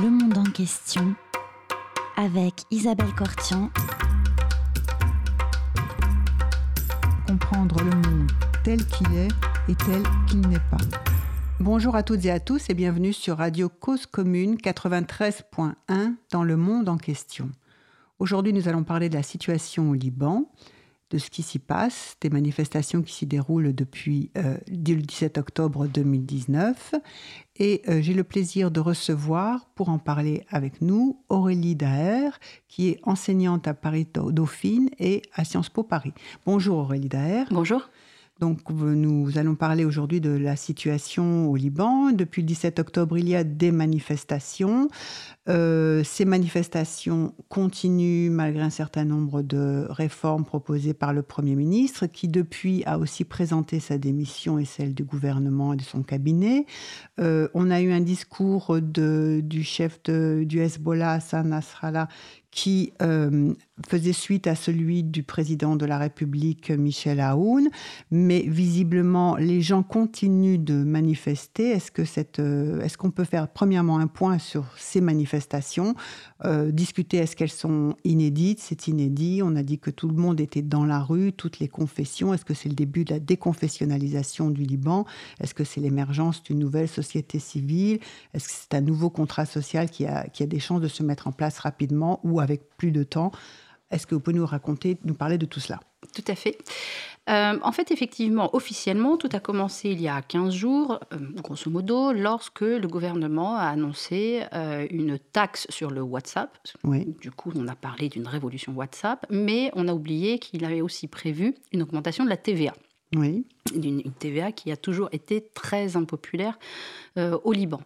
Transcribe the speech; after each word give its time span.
Le 0.00 0.08
monde 0.08 0.38
en 0.38 0.44
question 0.44 1.14
avec 2.16 2.62
Isabelle 2.70 3.14
Cortian. 3.14 3.70
Comprendre 7.26 7.76
le 7.84 7.90
monde 7.90 8.30
tel 8.64 8.86
qu'il 8.86 9.12
est 9.14 9.28
et 9.68 9.74
tel 9.74 10.02
qu'il 10.26 10.40
n'est 10.48 10.56
pas. 10.70 10.78
Bonjour 11.60 11.94
à 11.94 12.02
toutes 12.02 12.24
et 12.24 12.30
à 12.30 12.40
tous 12.40 12.70
et 12.70 12.74
bienvenue 12.74 13.12
sur 13.12 13.36
Radio 13.36 13.68
Cause 13.68 14.06
Commune 14.06 14.54
93.1 14.54 16.14
dans 16.30 16.42
le 16.42 16.56
monde 16.56 16.88
en 16.88 16.96
question. 16.96 17.50
Aujourd'hui, 18.18 18.54
nous 18.54 18.68
allons 18.68 18.84
parler 18.84 19.10
de 19.10 19.14
la 19.14 19.22
situation 19.22 19.90
au 19.90 19.94
Liban, 19.94 20.50
de 21.12 21.18
ce 21.18 21.30
qui 21.30 21.42
s'y 21.42 21.58
passe, 21.58 22.16
des 22.22 22.30
manifestations 22.30 23.02
qui 23.02 23.12
s'y 23.12 23.26
déroulent 23.26 23.74
depuis 23.74 24.30
euh, 24.38 24.56
le 24.66 25.02
17 25.02 25.36
octobre 25.36 25.86
2019. 25.86 26.94
Et 27.58 27.82
euh, 27.88 28.00
j'ai 28.00 28.14
le 28.14 28.24
plaisir 28.24 28.70
de 28.70 28.80
recevoir, 28.80 29.66
pour 29.74 29.90
en 29.90 29.98
parler 29.98 30.44
avec 30.48 30.80
nous, 30.80 31.22
Aurélie 31.28 31.76
Daher, 31.76 32.40
qui 32.68 32.88
est 32.88 32.98
enseignante 33.02 33.68
à 33.68 33.74
Paris 33.74 34.06
Dauphine 34.12 34.88
et 34.98 35.20
à 35.34 35.44
Sciences 35.44 35.68
Po 35.68 35.82
Paris. 35.82 36.14
Bonjour 36.46 36.78
Aurélie 36.78 37.10
Daher. 37.10 37.44
Bonjour. 37.50 37.90
Donc, 38.42 38.58
nous 38.70 39.38
allons 39.38 39.54
parler 39.54 39.84
aujourd'hui 39.84 40.20
de 40.20 40.30
la 40.30 40.56
situation 40.56 41.48
au 41.48 41.54
Liban. 41.54 42.10
Depuis 42.10 42.42
le 42.42 42.46
17 42.48 42.80
octobre, 42.80 43.16
il 43.16 43.28
y 43.28 43.36
a 43.36 43.44
des 43.44 43.70
manifestations. 43.70 44.88
Euh, 45.48 46.02
ces 46.02 46.24
manifestations 46.24 47.34
continuent 47.48 48.32
malgré 48.32 48.64
un 48.64 48.70
certain 48.70 49.04
nombre 49.04 49.42
de 49.42 49.86
réformes 49.90 50.44
proposées 50.44 50.92
par 50.92 51.12
le 51.12 51.22
Premier 51.22 51.54
ministre, 51.54 52.06
qui 52.06 52.26
depuis 52.26 52.82
a 52.84 52.98
aussi 52.98 53.22
présenté 53.22 53.78
sa 53.78 53.96
démission 53.96 54.58
et 54.58 54.64
celle 54.64 54.92
du 54.92 55.04
gouvernement 55.04 55.74
et 55.74 55.76
de 55.76 55.82
son 55.82 56.02
cabinet. 56.02 56.66
Euh, 57.20 57.46
on 57.54 57.70
a 57.70 57.80
eu 57.80 57.92
un 57.92 58.00
discours 58.00 58.80
de, 58.80 59.40
du 59.40 59.62
chef 59.62 60.02
du 60.02 60.58
Hezbollah, 60.58 61.12
Hassan 61.12 61.48
Nasrallah, 61.48 62.08
qui 62.52 62.92
euh, 63.00 63.54
faisait 63.88 64.12
suite 64.12 64.46
à 64.46 64.54
celui 64.54 65.02
du 65.02 65.22
président 65.22 65.74
de 65.74 65.86
la 65.86 65.96
République, 65.96 66.70
Michel 66.70 67.18
Aoun. 67.18 67.68
Mais 68.10 68.44
visiblement, 68.46 69.36
les 69.36 69.62
gens 69.62 69.82
continuent 69.82 70.62
de 70.62 70.74
manifester. 70.74 71.70
Est-ce 71.70 71.90
que 71.90 72.04
cette, 72.04 72.40
euh, 72.40 72.82
est-ce 72.82 72.98
qu'on 72.98 73.10
peut 73.10 73.24
faire 73.24 73.48
premièrement 73.48 73.98
un 73.98 74.06
point 74.06 74.38
sur 74.38 74.66
ces 74.76 75.00
manifestations, 75.00 75.94
euh, 76.44 76.70
discuter 76.70 77.16
est-ce 77.16 77.34
qu'elles 77.34 77.48
sont 77.48 77.96
inédites? 78.04 78.60
C'est 78.60 78.86
inédit. 78.86 79.40
On 79.42 79.56
a 79.56 79.62
dit 79.62 79.78
que 79.78 79.90
tout 79.90 80.08
le 80.08 80.14
monde 80.14 80.38
était 80.38 80.62
dans 80.62 80.84
la 80.84 81.00
rue, 81.00 81.32
toutes 81.32 81.58
les 81.58 81.68
confessions. 81.68 82.34
Est-ce 82.34 82.44
que 82.44 82.54
c'est 82.54 82.68
le 82.68 82.74
début 82.74 83.04
de 83.04 83.14
la 83.14 83.20
déconfessionnalisation 83.20 84.50
du 84.50 84.62
Liban? 84.62 85.06
Est-ce 85.40 85.54
que 85.54 85.64
c'est 85.64 85.80
l'émergence 85.80 86.42
d'une 86.42 86.58
nouvelle 86.58 86.88
société 86.88 87.38
civile? 87.38 87.98
Est-ce 88.34 88.48
que 88.48 88.54
c'est 88.54 88.76
un 88.76 88.82
nouveau 88.82 89.08
contrat 89.08 89.46
social 89.46 89.88
qui 89.88 90.04
a, 90.04 90.28
qui 90.28 90.42
a 90.42 90.46
des 90.46 90.60
chances 90.60 90.82
de 90.82 90.88
se 90.88 91.02
mettre 91.02 91.28
en 91.28 91.32
place 91.32 91.58
rapidement 91.58 92.20
ou 92.24 92.41
avec 92.42 92.76
plus 92.76 92.90
de 92.90 93.02
temps. 93.02 93.32
Est-ce 93.90 94.06
que 94.06 94.14
vous 94.14 94.20
pouvez 94.20 94.36
nous 94.36 94.46
raconter, 94.46 94.96
nous 95.04 95.14
parler 95.14 95.38
de 95.38 95.46
tout 95.46 95.60
cela? 95.60 95.80
Tout 96.14 96.24
à 96.26 96.34
fait. 96.34 96.58
Euh, 97.30 97.58
en 97.62 97.70
fait, 97.70 97.92
effectivement, 97.92 98.54
officiellement, 98.54 99.16
tout 99.16 99.28
a 99.32 99.38
commencé 99.38 99.90
il 99.90 100.00
y 100.00 100.08
a 100.08 100.20
15 100.22 100.52
jours, 100.52 100.98
euh, 101.12 101.18
grosso 101.36 101.70
modo, 101.70 102.12
lorsque 102.12 102.62
le 102.62 102.86
gouvernement 102.88 103.56
a 103.56 103.66
annoncé 103.66 104.42
euh, 104.52 104.86
une 104.90 105.18
taxe 105.18 105.66
sur 105.70 105.90
le 105.90 106.02
WhatsApp. 106.02 106.50
Du 107.20 107.30
coup, 107.30 107.52
on 107.54 107.68
a 107.68 107.76
parlé 107.76 108.08
d'une 108.08 108.26
révolution 108.26 108.72
WhatsApp, 108.72 109.24
mais 109.30 109.70
on 109.74 109.86
a 109.86 109.94
oublié 109.94 110.40
qu'il 110.40 110.64
avait 110.64 110.80
aussi 110.80 111.06
prévu 111.06 111.54
une 111.72 111.82
augmentation 111.82 112.24
de 112.24 112.30
la 112.30 112.36
TVA. 112.36 112.72
Oui. 113.14 113.46
Une, 113.74 114.02
TVA 114.18 114.50
qui 114.50 114.72
a 114.72 114.76
toujours 114.76 115.08
été 115.12 115.46
très 115.54 115.96
impopulaire 115.96 116.58
au 117.16 117.52
Liban. 117.52 117.80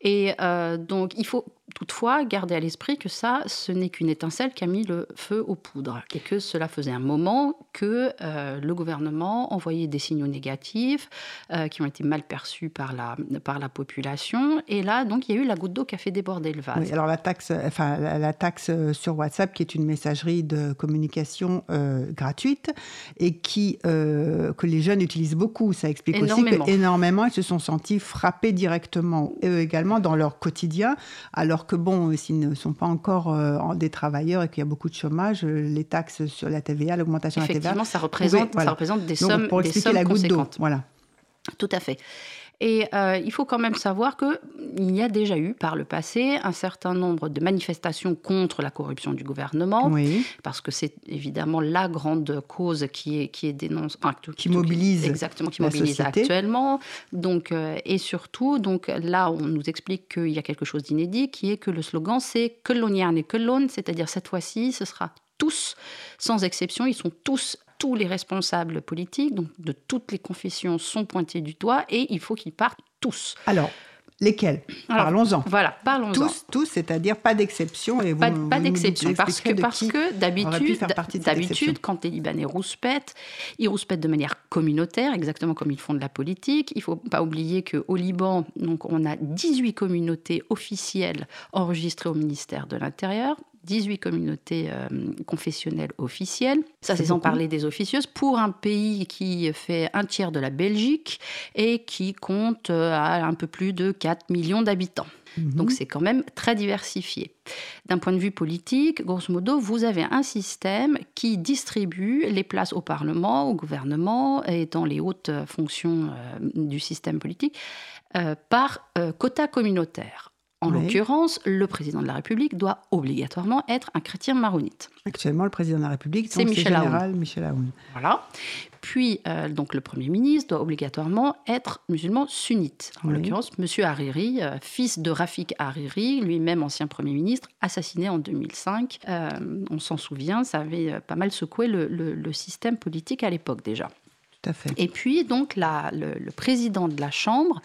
Et 0.00 0.34
donc, 0.78 1.12
il 1.18 1.26
faut 1.26 1.44
toutefois 1.74 2.24
garder 2.24 2.54
à 2.54 2.60
l'esprit 2.60 2.98
que 2.98 3.08
ça, 3.08 3.42
ce 3.46 3.72
n'est 3.72 3.88
qu'une 3.88 4.10
étincelle 4.10 4.52
qui 4.52 4.64
a 4.64 4.66
mis 4.66 4.84
le 4.84 5.08
feu 5.16 5.42
aux 5.46 5.54
poudres 5.54 6.02
et 6.14 6.18
que 6.18 6.38
cela 6.38 6.68
faisait 6.68 6.90
un 6.90 6.98
moment 6.98 7.56
que 7.72 8.12
euh, 8.20 8.60
le 8.60 8.74
gouvernement 8.74 9.52
envoyait 9.54 9.86
des 9.86 9.98
signaux 9.98 10.26
négatifs 10.26 11.08
euh, 11.52 11.68
qui 11.68 11.80
ont 11.80 11.86
été 11.86 12.04
mal 12.04 12.22
perçus 12.22 12.68
par 12.68 12.92
la, 12.92 13.16
par 13.42 13.58
la 13.58 13.70
population. 13.70 14.60
Et 14.68 14.82
là, 14.82 15.04
donc, 15.04 15.28
il 15.28 15.36
y 15.36 15.38
a 15.38 15.42
eu 15.42 15.46
la 15.46 15.54
goutte 15.54 15.72
d'eau 15.72 15.84
qui 15.84 15.94
a 15.94 15.98
fait 15.98 16.10
déborder 16.10 16.52
le 16.52 16.60
vase. 16.60 16.76
Oui, 16.80 16.92
alors 16.92 17.06
la 17.06 17.16
taxe, 17.16 17.50
enfin, 17.50 17.98
la, 17.98 18.32
taxe 18.34 18.70
sur 18.92 19.16
WhatsApp, 19.16 19.54
qui 19.54 19.62
est 19.62 19.74
une 19.74 19.86
messagerie 19.86 20.42
de 20.42 20.74
communication 20.74 21.64
euh, 21.70 22.12
gratuite 22.12 22.72
et 23.18 23.38
qui, 23.38 23.78
que 23.82 24.66
les 24.66 24.82
jeunes 24.82 25.00
utilisent 25.00 25.34
beaucoup, 25.34 25.72
ça 25.72 25.88
explique 25.88 26.22
aussi 26.22 26.44
qu'énormément, 26.44 27.24
ils 27.24 27.32
se 27.32 27.42
sont 27.42 27.58
sentis 27.58 27.98
frappés 27.98 28.52
directement, 28.52 29.32
eux 29.44 29.60
également, 29.60 29.98
dans 30.00 30.14
leur 30.14 30.38
quotidien. 30.38 30.96
Alors 31.32 31.53
alors 31.54 31.68
que 31.68 31.76
bon, 31.76 32.16
s'ils 32.16 32.40
ne 32.40 32.52
sont 32.56 32.72
pas 32.72 32.86
encore 32.86 33.32
euh, 33.32 33.76
des 33.76 33.88
travailleurs 33.88 34.42
et 34.42 34.48
qu'il 34.48 34.58
y 34.58 34.62
a 34.62 34.64
beaucoup 34.64 34.88
de 34.88 34.94
chômage, 34.94 35.44
euh, 35.44 35.68
les 35.68 35.84
taxes 35.84 36.26
sur 36.26 36.50
la 36.50 36.60
TVA, 36.60 36.96
l'augmentation 36.96 37.40
de 37.40 37.46
la 37.46 37.46
TVA. 37.46 37.58
Effectivement, 37.60 37.84
ça 37.84 38.00
représente, 38.00 38.52
ça 38.54 38.70
représente 38.70 39.06
des 39.06 39.14
sommes, 39.14 39.46
pour 39.46 39.60
expliquer 39.60 39.92
la 39.92 40.02
goutte 40.02 40.22
d'eau, 40.22 40.44
voilà. 40.58 40.82
Tout 41.56 41.68
à 41.70 41.78
fait. 41.78 41.96
Et 42.60 42.86
euh, 42.94 43.20
il 43.22 43.32
faut 43.32 43.44
quand 43.44 43.58
même 43.58 43.74
savoir 43.74 44.16
qu'il 44.16 44.94
y 44.94 45.02
a 45.02 45.08
déjà 45.08 45.36
eu 45.36 45.54
par 45.54 45.76
le 45.76 45.84
passé 45.84 46.38
un 46.42 46.52
certain 46.52 46.94
nombre 46.94 47.28
de 47.28 47.40
manifestations 47.42 48.14
contre 48.14 48.62
la 48.62 48.70
corruption 48.70 49.12
du 49.12 49.24
gouvernement, 49.24 49.90
parce 50.42 50.60
que 50.60 50.70
c'est 50.70 50.94
évidemment 51.06 51.60
la 51.60 51.88
grande 51.88 52.42
cause 52.46 52.86
qui 52.92 53.20
est, 53.20 53.28
qui 53.28 53.48
est 53.48 53.52
dénoncée, 53.52 53.98
qui 54.36 54.48
mobilise 54.48 55.04
exactement, 55.04 55.50
qui 55.50 55.62
mobilise 55.62 56.00
actuellement. 56.00 56.80
Donc, 57.12 57.52
euh, 57.52 57.76
et 57.84 57.98
surtout, 57.98 58.58
donc 58.58 58.88
là, 58.88 59.30
on 59.30 59.46
nous 59.46 59.62
explique 59.68 60.14
qu'il 60.14 60.30
y 60.30 60.38
a 60.38 60.42
quelque 60.42 60.64
chose 60.64 60.84
d'inédit, 60.84 61.30
qui 61.30 61.50
est 61.50 61.56
que 61.56 61.70
le 61.70 61.82
slogan 61.82 62.20
c'est 62.20 62.58
que 62.62 62.72
l'on 62.72 62.94
et 62.94 63.24
que 63.24 63.36
l'on, 63.36 63.68
c'est-à-dire 63.68 64.08
cette 64.08 64.28
fois-ci, 64.28 64.72
ce 64.72 64.84
sera 64.84 65.10
tous, 65.38 65.74
sans 66.18 66.44
exception, 66.44 66.86
ils 66.86 66.94
sont 66.94 67.10
tous 67.24 67.58
tous 67.84 67.94
les 67.94 68.06
responsables 68.06 68.80
politiques, 68.80 69.34
donc 69.34 69.48
de 69.58 69.72
toutes 69.72 70.10
les 70.10 70.18
confessions, 70.18 70.78
sont 70.78 71.04
pointés 71.04 71.42
du 71.42 71.52
doigt 71.52 71.84
et 71.90 72.06
il 72.14 72.18
faut 72.18 72.34
qu'ils 72.34 72.54
partent 72.54 72.80
tous. 72.98 73.34
Alors, 73.46 73.70
Lesquels? 74.20 74.62
Parlons-en. 74.88 75.44
Voilà, 75.46 75.76
parlons-en. 75.84 76.12
Tous, 76.12 76.46
tous 76.50 76.64
c'est-à-dire 76.64 77.18
pas 77.18 77.34
d'exception. 77.34 78.00
Et 78.00 78.14
pas, 78.14 78.30
pas 78.30 78.58
d'exception, 78.60 79.12
parce 79.12 79.42
que, 79.42 79.52
parce 79.60 79.86
que 79.86 80.14
d'habitude, 80.14 80.78
d'habitude, 81.22 81.78
quand 81.80 82.04
les 82.04 82.10
Libanais 82.10 82.46
rouspètent, 82.46 83.14
ils 83.58 83.68
rouspètent 83.68 84.00
de 84.00 84.08
manière 84.08 84.48
communautaire, 84.48 85.12
exactement 85.12 85.52
comme 85.52 85.70
ils 85.70 85.80
font 85.80 85.92
de 85.92 86.00
la 86.00 86.08
politique. 86.08 86.72
Il 86.76 86.78
ne 86.78 86.84
faut 86.84 86.96
pas 86.96 87.22
oublier 87.22 87.64
qu'au 87.64 87.96
Liban, 87.96 88.46
donc, 88.56 88.86
on 88.90 89.04
a 89.04 89.16
18 89.16 89.74
communautés 89.74 90.42
officielles 90.48 91.26
enregistrées 91.52 92.08
au 92.08 92.14
ministère 92.14 92.66
de 92.66 92.76
l'Intérieur. 92.76 93.36
18 93.64 93.98
communautés 93.98 94.68
euh, 94.70 94.88
confessionnelles 95.26 95.92
officielles. 95.98 96.62
Ça, 96.80 96.96
c'est 96.96 97.06
sans 97.06 97.18
parler 97.18 97.48
des 97.48 97.64
officieuses. 97.64 98.06
Pour 98.06 98.38
un 98.38 98.50
pays 98.50 99.06
qui 99.06 99.52
fait 99.52 99.90
un 99.94 100.04
tiers 100.04 100.32
de 100.32 100.40
la 100.40 100.50
Belgique 100.50 101.20
et 101.54 101.80
qui 101.80 102.12
compte 102.12 102.70
euh, 102.70 102.92
à 102.92 103.24
un 103.24 103.34
peu 103.34 103.46
plus 103.46 103.72
de 103.72 103.92
4 103.92 104.30
millions 104.30 104.62
d'habitants. 104.62 105.06
Mhm. 105.36 105.54
Donc 105.54 105.72
c'est 105.72 105.86
quand 105.86 106.00
même 106.00 106.22
très 106.34 106.54
diversifié. 106.54 107.34
D'un 107.86 107.98
point 107.98 108.12
de 108.12 108.18
vue 108.18 108.30
politique, 108.30 109.04
grosso 109.04 109.32
modo, 109.32 109.58
vous 109.58 109.82
avez 109.84 110.04
un 110.10 110.22
système 110.22 110.98
qui 111.14 111.38
distribue 111.38 112.24
les 112.30 112.44
places 112.44 112.72
au 112.72 112.80
Parlement, 112.80 113.50
au 113.50 113.54
gouvernement 113.54 114.44
et 114.44 114.66
dans 114.66 114.84
les 114.84 115.00
hautes 115.00 115.30
fonctions 115.46 116.10
euh, 116.10 116.38
du 116.54 116.78
système 116.78 117.18
politique 117.18 117.58
par 118.48 118.92
quota 119.18 119.48
communautaire. 119.48 120.33
En 120.64 120.70
l'occurrence, 120.70 121.40
le 121.44 121.66
président 121.66 122.00
de 122.02 122.06
la 122.06 122.14
République 122.14 122.56
doit 122.56 122.78
obligatoirement 122.90 123.64
être 123.68 123.90
un 123.94 124.00
chrétien 124.00 124.34
maronite. 124.34 124.90
Actuellement, 125.06 125.44
le 125.44 125.50
président 125.50 125.78
de 125.78 125.82
la 125.82 125.90
République, 125.90 126.28
c'est 126.30 126.44
Michel 126.44 126.74
général 126.74 127.14
Michel 127.14 127.44
Aoun. 127.44 127.70
Voilà. 127.92 128.26
Puis, 128.80 129.20
euh, 129.26 129.48
donc, 129.48 129.74
le 129.74 129.80
Premier 129.80 130.08
ministre 130.08 130.50
doit 130.50 130.60
obligatoirement 130.60 131.36
être 131.46 131.80
musulman 131.88 132.26
sunnite. 132.28 132.92
En 133.02 133.08
l'occurrence, 133.08 133.50
M. 133.58 133.66
Hariri, 133.84 134.42
euh, 134.42 134.58
fils 134.60 134.98
de 134.98 135.10
Rafik 135.10 135.54
Hariri, 135.58 136.20
lui-même 136.20 136.62
ancien 136.62 136.86
Premier 136.86 137.12
ministre, 137.12 137.48
assassiné 137.60 138.08
en 138.08 138.18
2005. 138.18 138.98
Euh, 139.08 139.30
on 139.70 139.78
s'en 139.78 139.96
souvient, 139.96 140.44
ça 140.44 140.60
avait 140.60 141.00
pas 141.00 141.16
mal 141.16 141.30
secoué 141.32 141.66
le 141.66 142.32
système 142.32 142.76
politique 142.76 143.22
à 143.22 143.30
l'époque 143.30 143.62
déjà. 143.64 143.88
Et 144.76 144.88
puis, 144.88 145.24
donc, 145.24 145.54
le, 145.56 146.30
président 146.30 146.88
de 146.88 147.00
la 147.00 147.10
Chambre, 147.10 147.60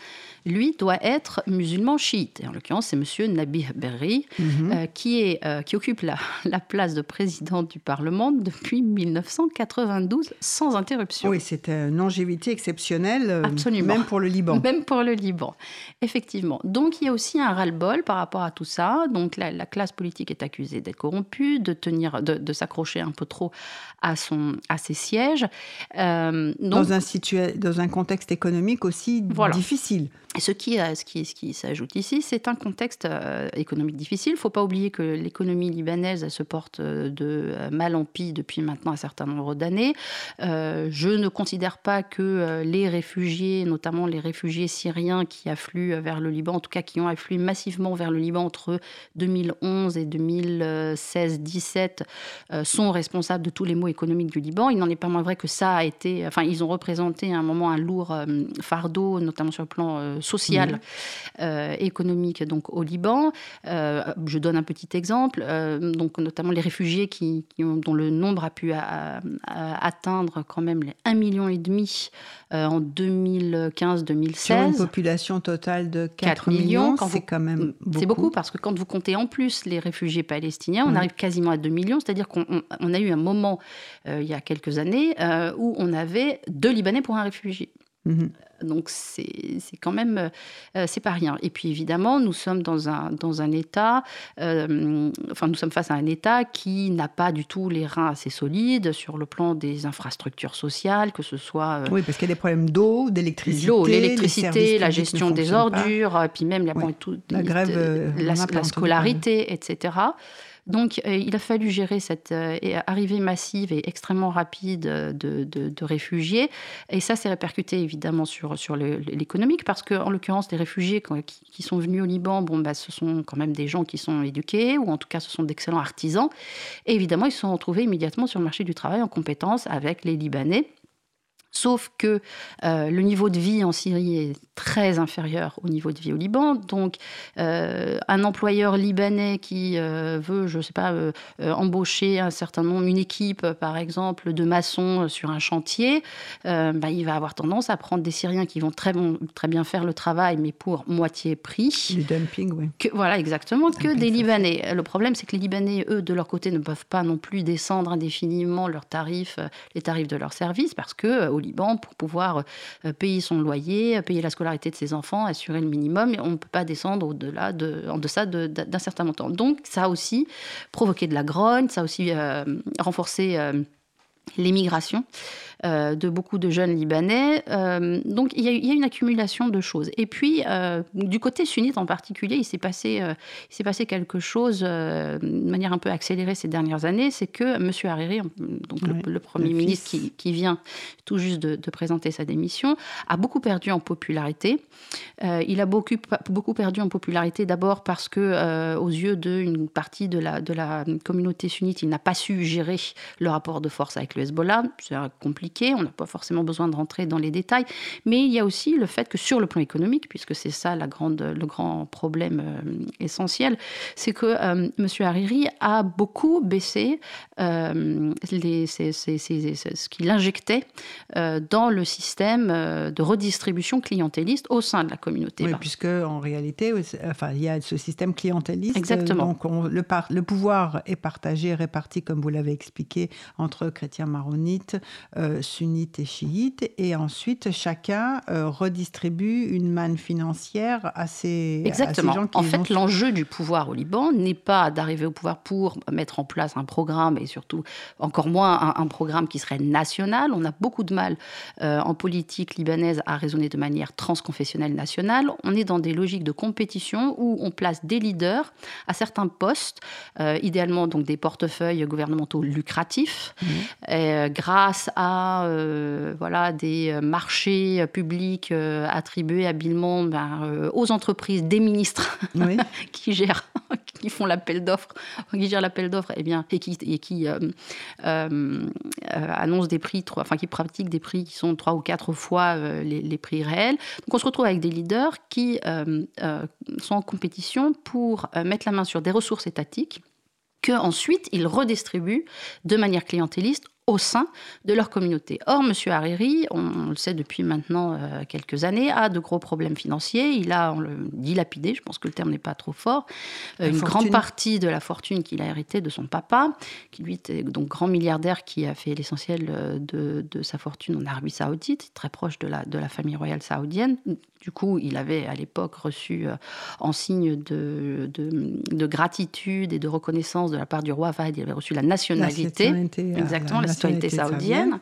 lui, 0.45 0.75
doit 0.77 0.97
être 1.03 1.41
musulman 1.47 1.97
chiite. 1.97 2.41
Et 2.43 2.47
en 2.47 2.51
l'occurrence, 2.51 2.87
c'est 2.87 2.95
M. 2.97 3.33
Nabih 3.33 3.67
Berri, 3.75 4.25
mhm. 4.37 4.71
euh, 4.71 4.85
qui, 4.87 5.21
est, 5.21 5.45
euh, 5.45 5.61
qui 5.61 5.75
occupe 5.75 6.01
la, 6.01 6.17
la, 6.45 6.59
place 6.59 6.93
de 6.93 7.01
président 7.01 7.63
du 7.63 7.79
Parlement 7.79 8.31
depuis 8.31 8.81
1992, 8.81 10.33
sans 10.39 10.75
interruption. 10.75 11.29
Oui, 11.29 11.39
c'est 11.39 11.69
une 11.69 11.95
longévité 11.95 12.51
exceptionnelle, 12.51 13.29
euh, 13.29 13.43
Absolument. 13.43 13.95
même 13.95 14.03
pour 14.05 14.19
le 14.19 14.27
Liban. 14.27 14.59
Même 14.69 14.83
pour 14.83 15.03
le 15.03 15.13
Liban, 15.13 15.55
effectivement. 16.01 16.59
Donc, 16.63 17.01
il 17.01 17.05
y 17.05 17.07
a 17.07 17.13
aussi 17.13 17.39
un 17.39 17.53
ras-le-bol 17.53 18.03
par 18.03 18.17
rapport 18.17 18.43
à 18.43 18.51
tout 18.51 18.65
ça. 18.65 19.05
Donc, 19.11 19.37
la, 19.37 19.51
classe 19.65 19.91
politique 19.91 20.31
est 20.31 20.43
accusée 20.43 20.81
d'être 20.81 20.95
corrompue, 20.95 21.59
de, 21.59 21.73
tenir, 21.73 22.21
de, 22.21 22.35
de 22.35 22.53
s'accrocher 22.53 22.99
un 22.99 23.11
peu 23.11 23.25
trop 23.25 23.51
à, 24.01 24.15
son, 24.15 24.57
à 24.67 24.77
ses 24.77 24.93
sièges 24.93 25.47
dans, 25.95 26.93
un 26.93 26.99
dans 27.55 27.79
un 27.79 27.87
contexte 27.87 28.31
économique 28.31 28.85
aussi 28.85 29.23
difficile. 29.53 30.09
Qui, 30.51 30.79
euh, 30.79 30.95
ce 30.95 31.05
qui, 31.05 31.25
ce 31.25 31.35
qui 31.35 31.53
s'ajoute 31.53 31.95
ici, 31.95 32.21
c'est 32.21 32.47
un 32.47 32.55
contexte 32.55 33.05
euh, 33.05 33.49
économique 33.53 33.95
difficile. 33.95 34.31
Il 34.31 34.35
ne 34.35 34.39
faut 34.39 34.49
pas 34.49 34.63
oublier 34.63 34.91
que 34.91 35.01
l'économie 35.01 35.69
libanaise 35.69 36.27
se 36.27 36.43
porte 36.43 36.79
euh, 36.79 37.09
de 37.09 37.53
mal 37.71 37.95
en 37.95 38.05
pis 38.05 38.33
depuis 38.33 38.61
maintenant 38.61 38.91
un 38.91 38.97
certain 38.97 39.25
nombre 39.25 39.55
d'années. 39.55 39.93
je 40.39 41.09
ne 41.09 41.27
considère 41.27 41.77
pas 41.79 42.03
que 42.03 42.61
les 42.63 42.87
réfugiés, 42.89 43.65
notamment 43.65 44.05
les 44.05 44.19
réfugiés 44.19 44.67
syriens 44.67 45.25
qui 45.25 45.49
affluent 45.49 45.99
vers 45.99 46.19
le 46.19 46.29
Liban, 46.29 46.53
en 46.55 46.59
tout 46.59 46.69
cas 46.69 46.81
qui 46.81 46.99
ont 46.99 47.07
afflué 47.07 47.37
massivement 47.37 47.93
vers 47.93 48.11
le 48.11 48.19
Liban 48.19 48.43
entre 48.45 48.79
2011 49.15 49.97
et 49.97 50.05
2016-17, 50.05 52.03
sont 52.63 52.91
responsables 52.91 53.43
de 53.43 53.49
tous 53.49 53.65
les 53.65 53.75
maux 53.75 53.87
économiques 53.87 54.31
du 54.31 54.39
Liban. 54.39 54.69
Il 54.69 54.77
n'en 54.77 54.89
est 54.89 54.95
pas 54.95 55.07
moins 55.07 55.21
vrai 55.23 55.35
que 55.35 55.47
ça 55.47 55.75
a 55.75 55.83
été, 55.83 56.25
enfin, 56.27 56.43
ils 56.43 56.63
ont 56.63 56.67
représenté 56.67 57.33
à 57.33 57.37
un 57.37 57.43
moment 57.43 57.71
un 57.71 57.77
lourd 57.77 58.15
fardeau, 58.61 59.19
notamment 59.19 59.51
sur 59.51 59.63
le 59.63 59.67
plan 59.67 60.18
social, 60.21 60.79
euh, 61.39 61.75
économique 61.79 62.43
donc 62.43 62.73
au 62.73 62.83
Liban. 62.83 63.31
Euh, 63.65 64.03
je 64.25 64.39
donne 64.39 64.57
un 64.57 64.63
petit 64.63 64.89
exemple, 64.93 65.43
euh, 65.43 65.91
donc 65.91 66.17
notamment 66.17 66.51
les 66.51 66.61
réfugiés 66.61 67.07
qui, 67.07 67.45
ont, 67.59 67.75
dont 67.75 67.93
le 67.93 68.09
nombre 68.09 68.43
a 68.43 68.49
pu 68.49 68.73
atteindre 68.73 70.43
quand 70.47 70.61
même 70.61 70.83
les 70.83 70.93
1,5 71.05 71.15
million 71.15 71.47
et 71.47 71.57
demi 71.57 72.09
en 72.51 72.81
2015-2016. 72.81 74.35
Sur 74.35 74.55
une 74.55 74.75
population 74.75 75.39
totale 75.39 75.89
de 75.89 76.07
4, 76.07 76.49
millions, 76.49 76.95
c'est 77.09 77.21
quand 77.21 77.39
même 77.39 77.73
beaucoup. 77.79 77.99
C'est 77.99 78.05
beaucoup 78.05 78.31
parce 78.31 78.51
que 78.51 78.57
quand 78.57 78.77
vous 78.77 78.85
comptez 78.85 79.15
en 79.15 79.27
plus 79.27 79.65
les 79.65 79.79
réfugiés 79.79 80.23
palestiniens, 80.23 80.85
on 80.87 80.95
arrive 80.95 81.13
quasiment 81.13 81.51
à 81.51 81.57
2 81.57 81.69
millions, 81.69 81.99
c'est-à-dire 81.99 82.27
qu'on 82.27 82.43
a 82.45 82.99
eu 82.99 83.11
un 83.11 83.17
moment 83.17 83.59
il 84.07 84.23
y 84.23 84.33
a 84.33 84.41
quelques 84.41 84.77
années 84.77 85.15
où 85.57 85.75
on 85.77 85.93
avait 85.93 86.41
deux 86.47 86.71
Libanais 86.71 87.01
pour 87.01 87.15
un 87.15 87.23
réfugié. 87.23 87.71
Mhm. 88.05 88.31
Donc 88.63 88.89
c'est 88.89 89.27
quand 89.81 89.91
même, 89.91 90.29
euh, 90.75 90.85
c'est 90.87 90.99
pas 90.99 91.11
rien. 91.11 91.37
Et 91.41 91.49
puis 91.49 91.69
évidemment, 91.69 92.19
nous 92.19 92.33
sommes 92.33 92.63
dans 92.63 92.89
un, 92.89 93.11
dans 93.11 93.41
un 93.41 93.51
État, 93.51 94.03
euh, 94.39 95.11
enfin 95.31 95.47
nous 95.47 95.55
sommes 95.55 95.71
face 95.71 95.91
à 95.91 95.95
un 95.95 96.05
État 96.05 96.43
qui 96.43 96.89
n'a 96.91 97.07
pas 97.07 97.31
du 97.31 97.45
tout 97.45 97.69
les 97.69 97.85
reins 97.85 98.09
assez 98.09 98.29
solides 98.29 98.91
sur 98.91 99.17
le 99.17 99.25
plan 99.25 99.55
des 99.55 99.85
infrastructures 99.85 100.55
sociales, 100.55 101.11
que 101.11 101.23
ce 101.23 101.37
soit... 101.37 101.83
Euh, 101.83 101.87
oui, 101.91 102.01
parce 102.01 102.17
qu'il 102.17 102.27
y 102.27 102.31
a 102.31 102.35
des 102.35 102.39
problèmes 102.39 102.69
d'eau, 102.69 103.09
d'électricité. 103.09 103.67
L'eau, 103.67 103.85
l'électricité, 103.85 104.77
la 104.79 104.89
gestion 104.89 105.31
des 105.31 105.53
ordures, 105.53 106.27
puis 106.33 106.45
même 106.45 106.65
la, 106.65 106.73
la 107.29 107.43
grève, 107.43 108.13
la, 108.17 108.33
la 108.33 108.63
scolarité, 108.63 109.53
etc. 109.53 109.93
Donc, 110.69 111.01
euh, 111.05 111.15
il 111.15 111.35
a 111.35 111.39
fallu 111.39 111.69
gérer 111.69 111.99
cette 111.99 112.31
euh, 112.31 112.57
arrivée 112.87 113.19
massive 113.19 113.73
et 113.73 113.87
extrêmement 113.89 114.29
rapide 114.29 114.81
de, 114.81 115.83
réfugiés. 115.83 116.49
Et 116.89 116.99
ça 116.99 117.15
s'est 117.15 117.29
répercuté 117.29 117.81
évidemment 117.81 118.25
sur, 118.25 118.57
sur 118.57 118.75
l'économique, 118.75 119.63
parce 119.63 119.81
qu'en 119.81 120.09
l'occurrence, 120.09 120.51
les 120.51 120.57
réfugiés 120.57 121.01
qui, 121.25 121.63
sont 121.63 121.79
venus 121.79 122.03
au 122.03 122.05
Liban, 122.05 122.41
bon, 122.41 122.59
bah, 122.59 122.73
ce 122.73 122.91
sont 122.91 123.23
quand 123.23 123.37
même 123.37 123.53
des 123.53 123.67
gens 123.67 123.83
qui 123.83 123.97
sont 123.97 124.21
éduqués, 124.21 124.77
ou 124.77 124.91
en 124.91 124.97
tout 124.97 125.07
cas, 125.07 125.19
ce 125.19 125.29
sont 125.29 125.43
d'excellents 125.43 125.79
artisans. 125.79 126.29
Et 126.85 126.93
évidemment, 126.93 127.25
ils 127.25 127.31
se 127.31 127.39
sont 127.39 127.51
retrouvés 127.51 127.83
immédiatement 127.83 128.27
sur 128.27 128.39
le 128.39 128.45
marché 128.45 128.63
du 128.63 128.75
travail 128.75 129.01
en 129.01 129.07
compétence 129.07 129.65
avec 129.67 130.05
les 130.05 130.15
Libanais. 130.15 130.67
Sauf 131.51 131.91
que 131.97 132.21
euh, 132.63 132.89
le 132.91 133.01
niveau 133.01 133.29
de 133.29 133.39
vie 133.39 133.63
en 133.63 133.71
Syrie 133.71 134.17
est 134.17 134.35
très 134.53 134.99
inférieur 134.99 135.59
au 135.63 135.69
niveau 135.69 135.91
de 135.91 135.99
vie 135.99 136.13
au 136.13 136.17
Liban. 136.17 136.53
Donc, 136.53 136.95
euh, 137.39 137.97
un 138.07 138.23
employeur 138.23 138.77
libanais 138.77 139.39
qui 139.39 139.77
euh, 139.77 140.19
veut, 140.21 140.45
je 140.45 140.57
ne 140.57 140.61
sais 140.61 140.73
pas, 140.73 140.93
embaucher 141.39 142.19
un 142.19 142.29
certain 142.29 142.61
nombre, 142.63 142.85
une 142.85 142.97
équipe, 142.97 143.45
par 143.53 143.77
exemple, 143.77 144.33
de 144.33 144.43
maçons 144.43 145.07
sur 145.07 145.31
un 145.31 145.39
chantier, 145.39 146.03
bah, 146.43 146.89
il 146.89 147.03
va 147.03 147.15
avoir 147.15 147.33
tendance 147.33 147.69
à 147.69 147.77
prendre 147.77 148.03
des 148.03 148.11
Syriens 148.11 148.45
qui 148.45 148.59
vont 148.59 148.71
très, 148.71 148.93
bon, 148.93 149.17
très 149.33 149.47
bien 149.47 149.63
faire 149.63 149.83
le 149.83 149.93
travail, 149.93 150.37
mais 150.37 150.51
pour 150.51 150.83
moitié 150.87 151.35
prix. 151.35 151.93
Du 151.95 152.03
dumping, 152.03 152.51
oui. 152.53 152.69
Que, 152.77 152.89
voilà, 152.93 153.17
exactement, 153.17 153.71
que 153.71 153.95
des 153.95 154.09
Libanais. 154.09 154.73
Le 154.73 154.83
problème, 154.83 155.15
c'est 155.15 155.25
que 155.25 155.35
les 155.35 155.41
Libanais, 155.41 155.85
eux, 155.89 156.01
de 156.01 156.13
leur 156.13 156.27
côté, 156.27 156.51
ne 156.51 156.59
peuvent 156.59 156.85
pas 156.85 157.03
non 157.03 157.17
plus 157.17 157.43
descendre 157.43 157.91
indéfiniment 157.91 158.67
leurs 158.67 158.85
tarifs, 158.85 159.39
les 159.73 159.81
tarifs 159.81 160.07
de 160.07 160.17
leurs 160.17 160.33
services, 160.33 160.73
parce 160.73 160.93
que 160.93 161.38
Liban 161.39 161.77
pour 161.77 161.95
pouvoir 161.95 162.43
euh, 162.85 162.93
payer 162.93 163.21
son 163.21 163.39
loyer, 163.39 164.01
payer 164.01 164.21
la 164.21 164.29
scolarité 164.29 164.69
de 164.69 164.75
ses 164.75 164.93
enfants, 164.93 165.25
assurer 165.25 165.61
le 165.61 165.67
minimum. 165.67 166.15
On 166.19 166.31
ne 166.31 166.35
peut 166.35 166.49
pas 166.51 166.63
descendre 166.63 167.07
au-delà 167.07 167.53
de, 167.53 167.85
en 167.89 167.97
deçà 167.97 168.25
d'un 168.25 168.79
certain 168.79 169.03
montant. 169.03 169.29
Donc, 169.29 169.59
ça 169.63 169.83
a 169.83 169.89
aussi 169.89 170.27
provoqué 170.71 171.07
de 171.07 171.13
la 171.13 171.23
grogne, 171.23 171.69
ça 171.69 171.81
a 171.81 171.83
aussi 171.83 172.11
euh, 172.11 172.43
renforcé 172.79 173.37
euh, 173.37 173.63
l'émigration. 174.37 175.03
Euh, 175.65 175.93
de 175.93 176.07
beaucoup 176.07 176.37
de 176.37 176.49
jeunes 176.49 176.73
Libanais. 176.73 177.43
Euh, 177.49 177.99
donc 178.05 178.31
il 178.33 178.45
y, 178.45 178.69
a, 178.69 178.73
une 178.73 178.85
accumulation 178.85 179.49
de 179.49 179.59
choses. 179.59 179.91
Et 179.97 180.05
puis, 180.05 180.41
euh, 180.47 180.83
du 180.93 181.19
côté 181.19 181.43
sunnite 181.43 181.77
en 181.77 181.85
particulier, 181.85 182.37
il 182.37 182.45
s'est 182.45 182.57
passé, 182.57 183.01
il 183.59 183.65
passé 183.65 183.85
quelque 183.85 184.21
chose 184.21 184.61
de 184.61 185.49
manière 185.49 185.73
un 185.73 185.77
peu 185.77 185.89
accélérée 185.89 186.33
ces 186.33 186.47
dernières 186.47 186.85
années, 186.85 187.11
c'est 187.11 187.27
que 187.27 187.43
M. 187.43 187.71
Hariri, 187.83 188.21
donc 188.37 188.79
le, 189.05 189.19
Premier 189.19 189.53
ministre 189.53 189.97
qui, 190.15 190.31
vient 190.31 190.59
tout 191.03 191.17
juste 191.17 191.39
de, 191.39 191.69
présenter 191.69 192.11
sa 192.11 192.23
démission, 192.23 192.77
a 193.09 193.17
beaucoup 193.17 193.41
perdu 193.41 193.71
en 193.71 193.81
popularité. 193.81 194.61
il 195.21 195.59
a 195.59 195.65
beaucoup, 195.65 195.95
beaucoup 196.29 196.53
perdu 196.53 196.79
en 196.79 196.87
popularité 196.87 197.45
d'abord 197.45 197.83
parce 197.83 198.07
que, 198.07 198.77
aux 198.77 198.89
yeux 198.89 199.17
d'une 199.17 199.67
partie 199.67 200.07
de 200.07 200.19
la, 200.19 200.39
de 200.39 200.53
la 200.53 200.85
communauté 201.03 201.49
sunnite, 201.49 201.81
il 201.81 201.89
n'a 201.89 201.99
pas 201.99 202.13
su 202.13 202.45
gérer 202.45 202.77
le 203.19 203.29
rapport 203.29 203.59
de 203.59 203.67
force 203.67 203.97
avec 203.97 204.15
le 204.15 204.21
Hezbollah. 204.21 204.63
C'est 204.79 204.95
compliqué 205.19 205.48
on 205.75 205.83
n'a 205.83 205.89
pas 205.89 206.05
forcément 206.05 206.43
besoin 206.43 206.67
de 206.67 206.75
rentrer 206.75 207.05
dans 207.05 207.17
les 207.17 207.31
détails. 207.31 207.65
Mais 208.05 208.19
il 208.19 208.31
y 208.31 208.39
a 208.39 208.45
aussi 208.45 208.75
le 208.75 208.85
fait 208.85 209.07
que 209.07 209.17
sur 209.17 209.39
le 209.39 209.47
plan 209.47 209.61
économique, 209.61 210.09
puisque 210.09 210.35
c'est 210.35 210.51
ça 210.51 210.75
la 210.75 210.87
grande, 210.87 211.21
le 211.21 211.45
grand 211.45 211.85
problème 211.85 212.41
euh, 212.43 212.85
essentiel, 212.99 213.57
c'est 213.95 214.13
que 214.13 214.25
euh, 214.25 214.69
M. 214.77 214.87
Hariri 214.99 215.47
a 215.59 215.83
beaucoup 215.83 216.41
baissé 216.41 216.99
euh, 217.39 218.13
les, 218.31 218.67
ce 218.67 219.89
qu'il 219.89 220.09
injectait 220.09 220.65
dans 221.15 221.69
le 221.69 221.85
système 221.85 222.47
de 222.47 223.01
redistribution 223.01 223.81
clientéliste 223.81 224.45
au 224.49 224.61
sein 224.61 224.83
de 224.83 224.89
la 224.89 224.97
communauté. 224.97 225.45
Oui, 225.45 225.53
puisque 225.59 225.85
en 225.85 226.19
réalité, 226.19 226.73
enfin, 227.05 227.31
il 227.31 227.41
y 227.41 227.49
a 227.49 227.61
ce 227.61 227.77
système 227.77 228.13
clientéliste. 228.13 228.77
Exactement. 228.77 229.27
Donc 229.27 229.43
le, 229.69 229.83
le, 230.09 230.21
pouvoir 230.21 230.81
est 230.85 230.95
partagé, 230.95 231.55
réparti, 231.55 232.01
comme 232.01 232.21
vous 232.21 232.29
l'avez 232.29 232.51
expliqué, 232.51 233.09
entre 233.37 233.69
chrétiens 233.69 234.05
maronites, 234.05 234.77
sunnites 235.41 235.99
et 235.99 236.05
chiites, 236.05 236.71
et 236.77 236.95
ensuite 236.95 237.51
chacun 237.51 238.21
euh, 238.29 238.49
redistribue 238.49 239.45
une 239.45 239.71
manne 239.71 239.97
financière 239.97 240.91
à 240.95 241.07
ces, 241.07 241.63
Exactement. 241.65 242.13
gens 242.13 242.27
qui 242.27 242.37
En 242.37 242.43
fait, 242.43 242.69
l'enjeu 242.69 243.11
du 243.11 243.25
pouvoir 243.25 243.69
au 243.69 243.73
Liban 243.73 244.11
n'est 244.11 244.33
pas 244.33 244.71
d'arriver 244.71 245.05
au 245.05 245.11
pouvoir 245.11 245.37
pour 245.39 245.77
mettre 245.91 246.19
en 246.19 246.23
place 246.23 246.57
un 246.57 246.65
programme, 246.65 247.17
et 247.17 247.25
surtout 247.25 247.63
encore 247.99 248.27
moins 248.27 248.73
un, 248.75 248.87
programme 248.87 249.27
qui 249.27 249.39
serait 249.39 249.59
national. 249.59 250.31
On 250.33 250.43
a 250.45 250.51
beaucoup 250.59 250.83
de 250.83 250.93
mal 250.93 251.17
euh, 251.61 251.79
en 251.81 251.93
politique 251.93 252.55
libanaise 252.55 253.01
à 253.05 253.17
raisonner 253.17 253.49
de 253.49 253.57
manière 253.57 253.95
transconfessionnelle 253.95 254.73
nationale. 254.73 255.29
On 255.43 255.55
est 255.55 255.63
dans 255.63 255.79
des 255.79 255.93
logiques 255.93 256.23
de 256.23 256.31
compétition 256.31 257.15
où 257.17 257.37
on 257.39 257.51
place 257.51 257.85
des 257.85 257.99
leaders 257.99 258.51
à 258.87 258.93
certains 258.93 259.27
postes, 259.27 259.79
euh, 260.19 260.39
idéalement 260.41 260.87
donc 260.87 261.03
des 261.03 261.17
portefeuilles 261.17 261.85
gouvernementaux 261.85 262.41
lucratifs, 262.41 263.35
mmh. 263.41 264.27
grâce 264.29 264.89
à 264.95 265.28
euh, 265.43 266.13
voilà, 266.17 266.51
des 266.51 266.91
euh, 266.91 267.01
marchés 267.01 267.85
publics 267.87 268.51
euh, 268.51 268.87
attribués 268.89 269.47
habilement 269.47 270.03
ben, 270.03 270.69
aux 270.73 270.91
entreprises, 270.91 271.43
des 271.43 271.59
ministres 271.59 272.19
qui 272.91 273.13
gèrent, 273.13 273.45
qui 273.99 274.09
font 274.09 274.25
l'appel 274.25 274.63
d'offres, 274.63 274.89
qui 275.31 275.47
gèrent 275.47 275.61
l'appel 275.61 275.89
d'offres, 275.89 276.11
et 276.11 276.15
eh 276.17 276.23
bien, 276.23 276.45
et 276.51 276.59
qui, 276.59 276.77
et 276.81 276.99
qui 276.99 277.27
annoncent 279.13 279.67
des 279.67 279.79
prix, 279.79 280.03
enfin 280.17 280.37
qui 280.37 280.47
pratiquent 280.47 280.89
des 280.89 280.99
prix 280.99 281.23
qui 281.23 281.35
sont 281.35 281.55
trois 281.55 281.73
ou 281.73 281.81
quatre 281.81 282.13
fois 282.13 282.55
les, 282.55 283.01
les, 283.01 283.17
prix 283.17 283.43
réels. 283.43 283.77
Donc 284.07 284.13
on 284.13 284.17
se 284.17 284.25
retrouve 284.25 284.45
avec 284.45 284.59
des 284.59 284.69
leaders 284.69 285.15
qui 285.29 285.59
sont 285.63 286.95
en 286.95 287.01
compétition 287.01 287.73
pour 287.73 288.27
mettre 288.45 288.65
la 288.65 288.71
main 288.71 288.83
sur 288.83 289.01
des 289.01 289.11
ressources 289.11 289.47
étatiques 289.47 290.01
que 290.61 290.71
ensuite 290.71 291.29
ils 291.31 291.47
redistribuent 291.47 292.25
de 292.65 292.77
manière 292.77 293.05
clientéliste 293.05 293.65
au 293.89 293.97
sein 293.97 294.27
de 294.65 294.73
leur 294.73 294.89
communauté. 294.89 295.39
Or, 295.47 295.61
M. 295.61 295.73
Hariri, 295.87 296.45
on, 296.51 296.89
le 296.89 296.95
sait 296.95 297.13
depuis 297.13 297.43
maintenant 297.43 297.93
euh, 297.93 298.23
quelques 298.27 298.63
années, 298.63 298.91
a 298.91 299.09
de 299.09 299.19
gros 299.19 299.39
problèmes 299.39 299.75
financiers. 299.75 300.29
Il 300.29 300.51
a 300.51 300.73
on 300.73 300.79
le 300.79 301.09
dilapidé, 301.11 301.73
je 301.73 301.81
pense 301.81 301.97
que 301.97 302.07
le 302.07 302.13
terme 302.13 302.29
n'est 302.29 302.37
pas 302.37 302.53
trop 302.53 302.71
fort, 302.71 303.07
euh, 303.59 303.69
une 303.69 303.79
grande 303.79 304.11
partie 304.11 304.59
de 304.59 304.67
la 304.67 304.79
fortune 304.79 305.23
qu'il 305.23 305.41
a 305.41 305.45
héritée 305.45 305.81
de 305.81 305.89
son 305.89 306.05
papa, 306.05 306.53
qui 306.91 307.03
lui 307.03 307.15
était 307.15 307.43
donc 307.43 307.67
grand 307.67 307.87
milliardaire 307.87 308.43
qui 308.43 308.65
a 308.65 308.75
fait 308.75 308.93
l'essentiel 308.93 309.47
euh, 309.49 309.79
de, 309.79 310.41
sa 310.43 310.57
fortune 310.57 310.95
en 310.95 311.05
Arabie 311.05 311.31
saoudite, 311.31 311.91
très 311.93 312.09
proche 312.09 312.39
de 312.39 312.47
la, 312.47 312.63
de 312.65 312.77
la 312.77 312.89
famille 312.89 313.15
royale 313.15 313.41
saoudienne. 313.41 313.97
Du 314.41 314.51
coup, 314.51 314.79
il 314.79 314.95
avait 314.95 315.25
à 315.25 315.33
l'époque 315.33 315.75
reçu 315.75 316.27
en 316.79 316.93
signe 316.93 317.35
de, 317.35 318.09
de, 318.13 318.87
gratitude 318.87 319.73
et 319.73 319.79
de 319.79 319.87
reconnaissance 319.89 320.49
de 320.49 320.57
la 320.57 320.65
part 320.65 320.81
du 320.81 320.93
roi 320.93 321.11
Fahd, 321.11 321.35
il 321.35 321.43
avait 321.43 321.51
reçu 321.51 321.73
la 321.73 321.81
nationalité. 321.81 322.67
exactement, 323.17 323.59
la 323.59 323.67
citoyenneté 323.67 324.09
saoudienne. 324.09 324.79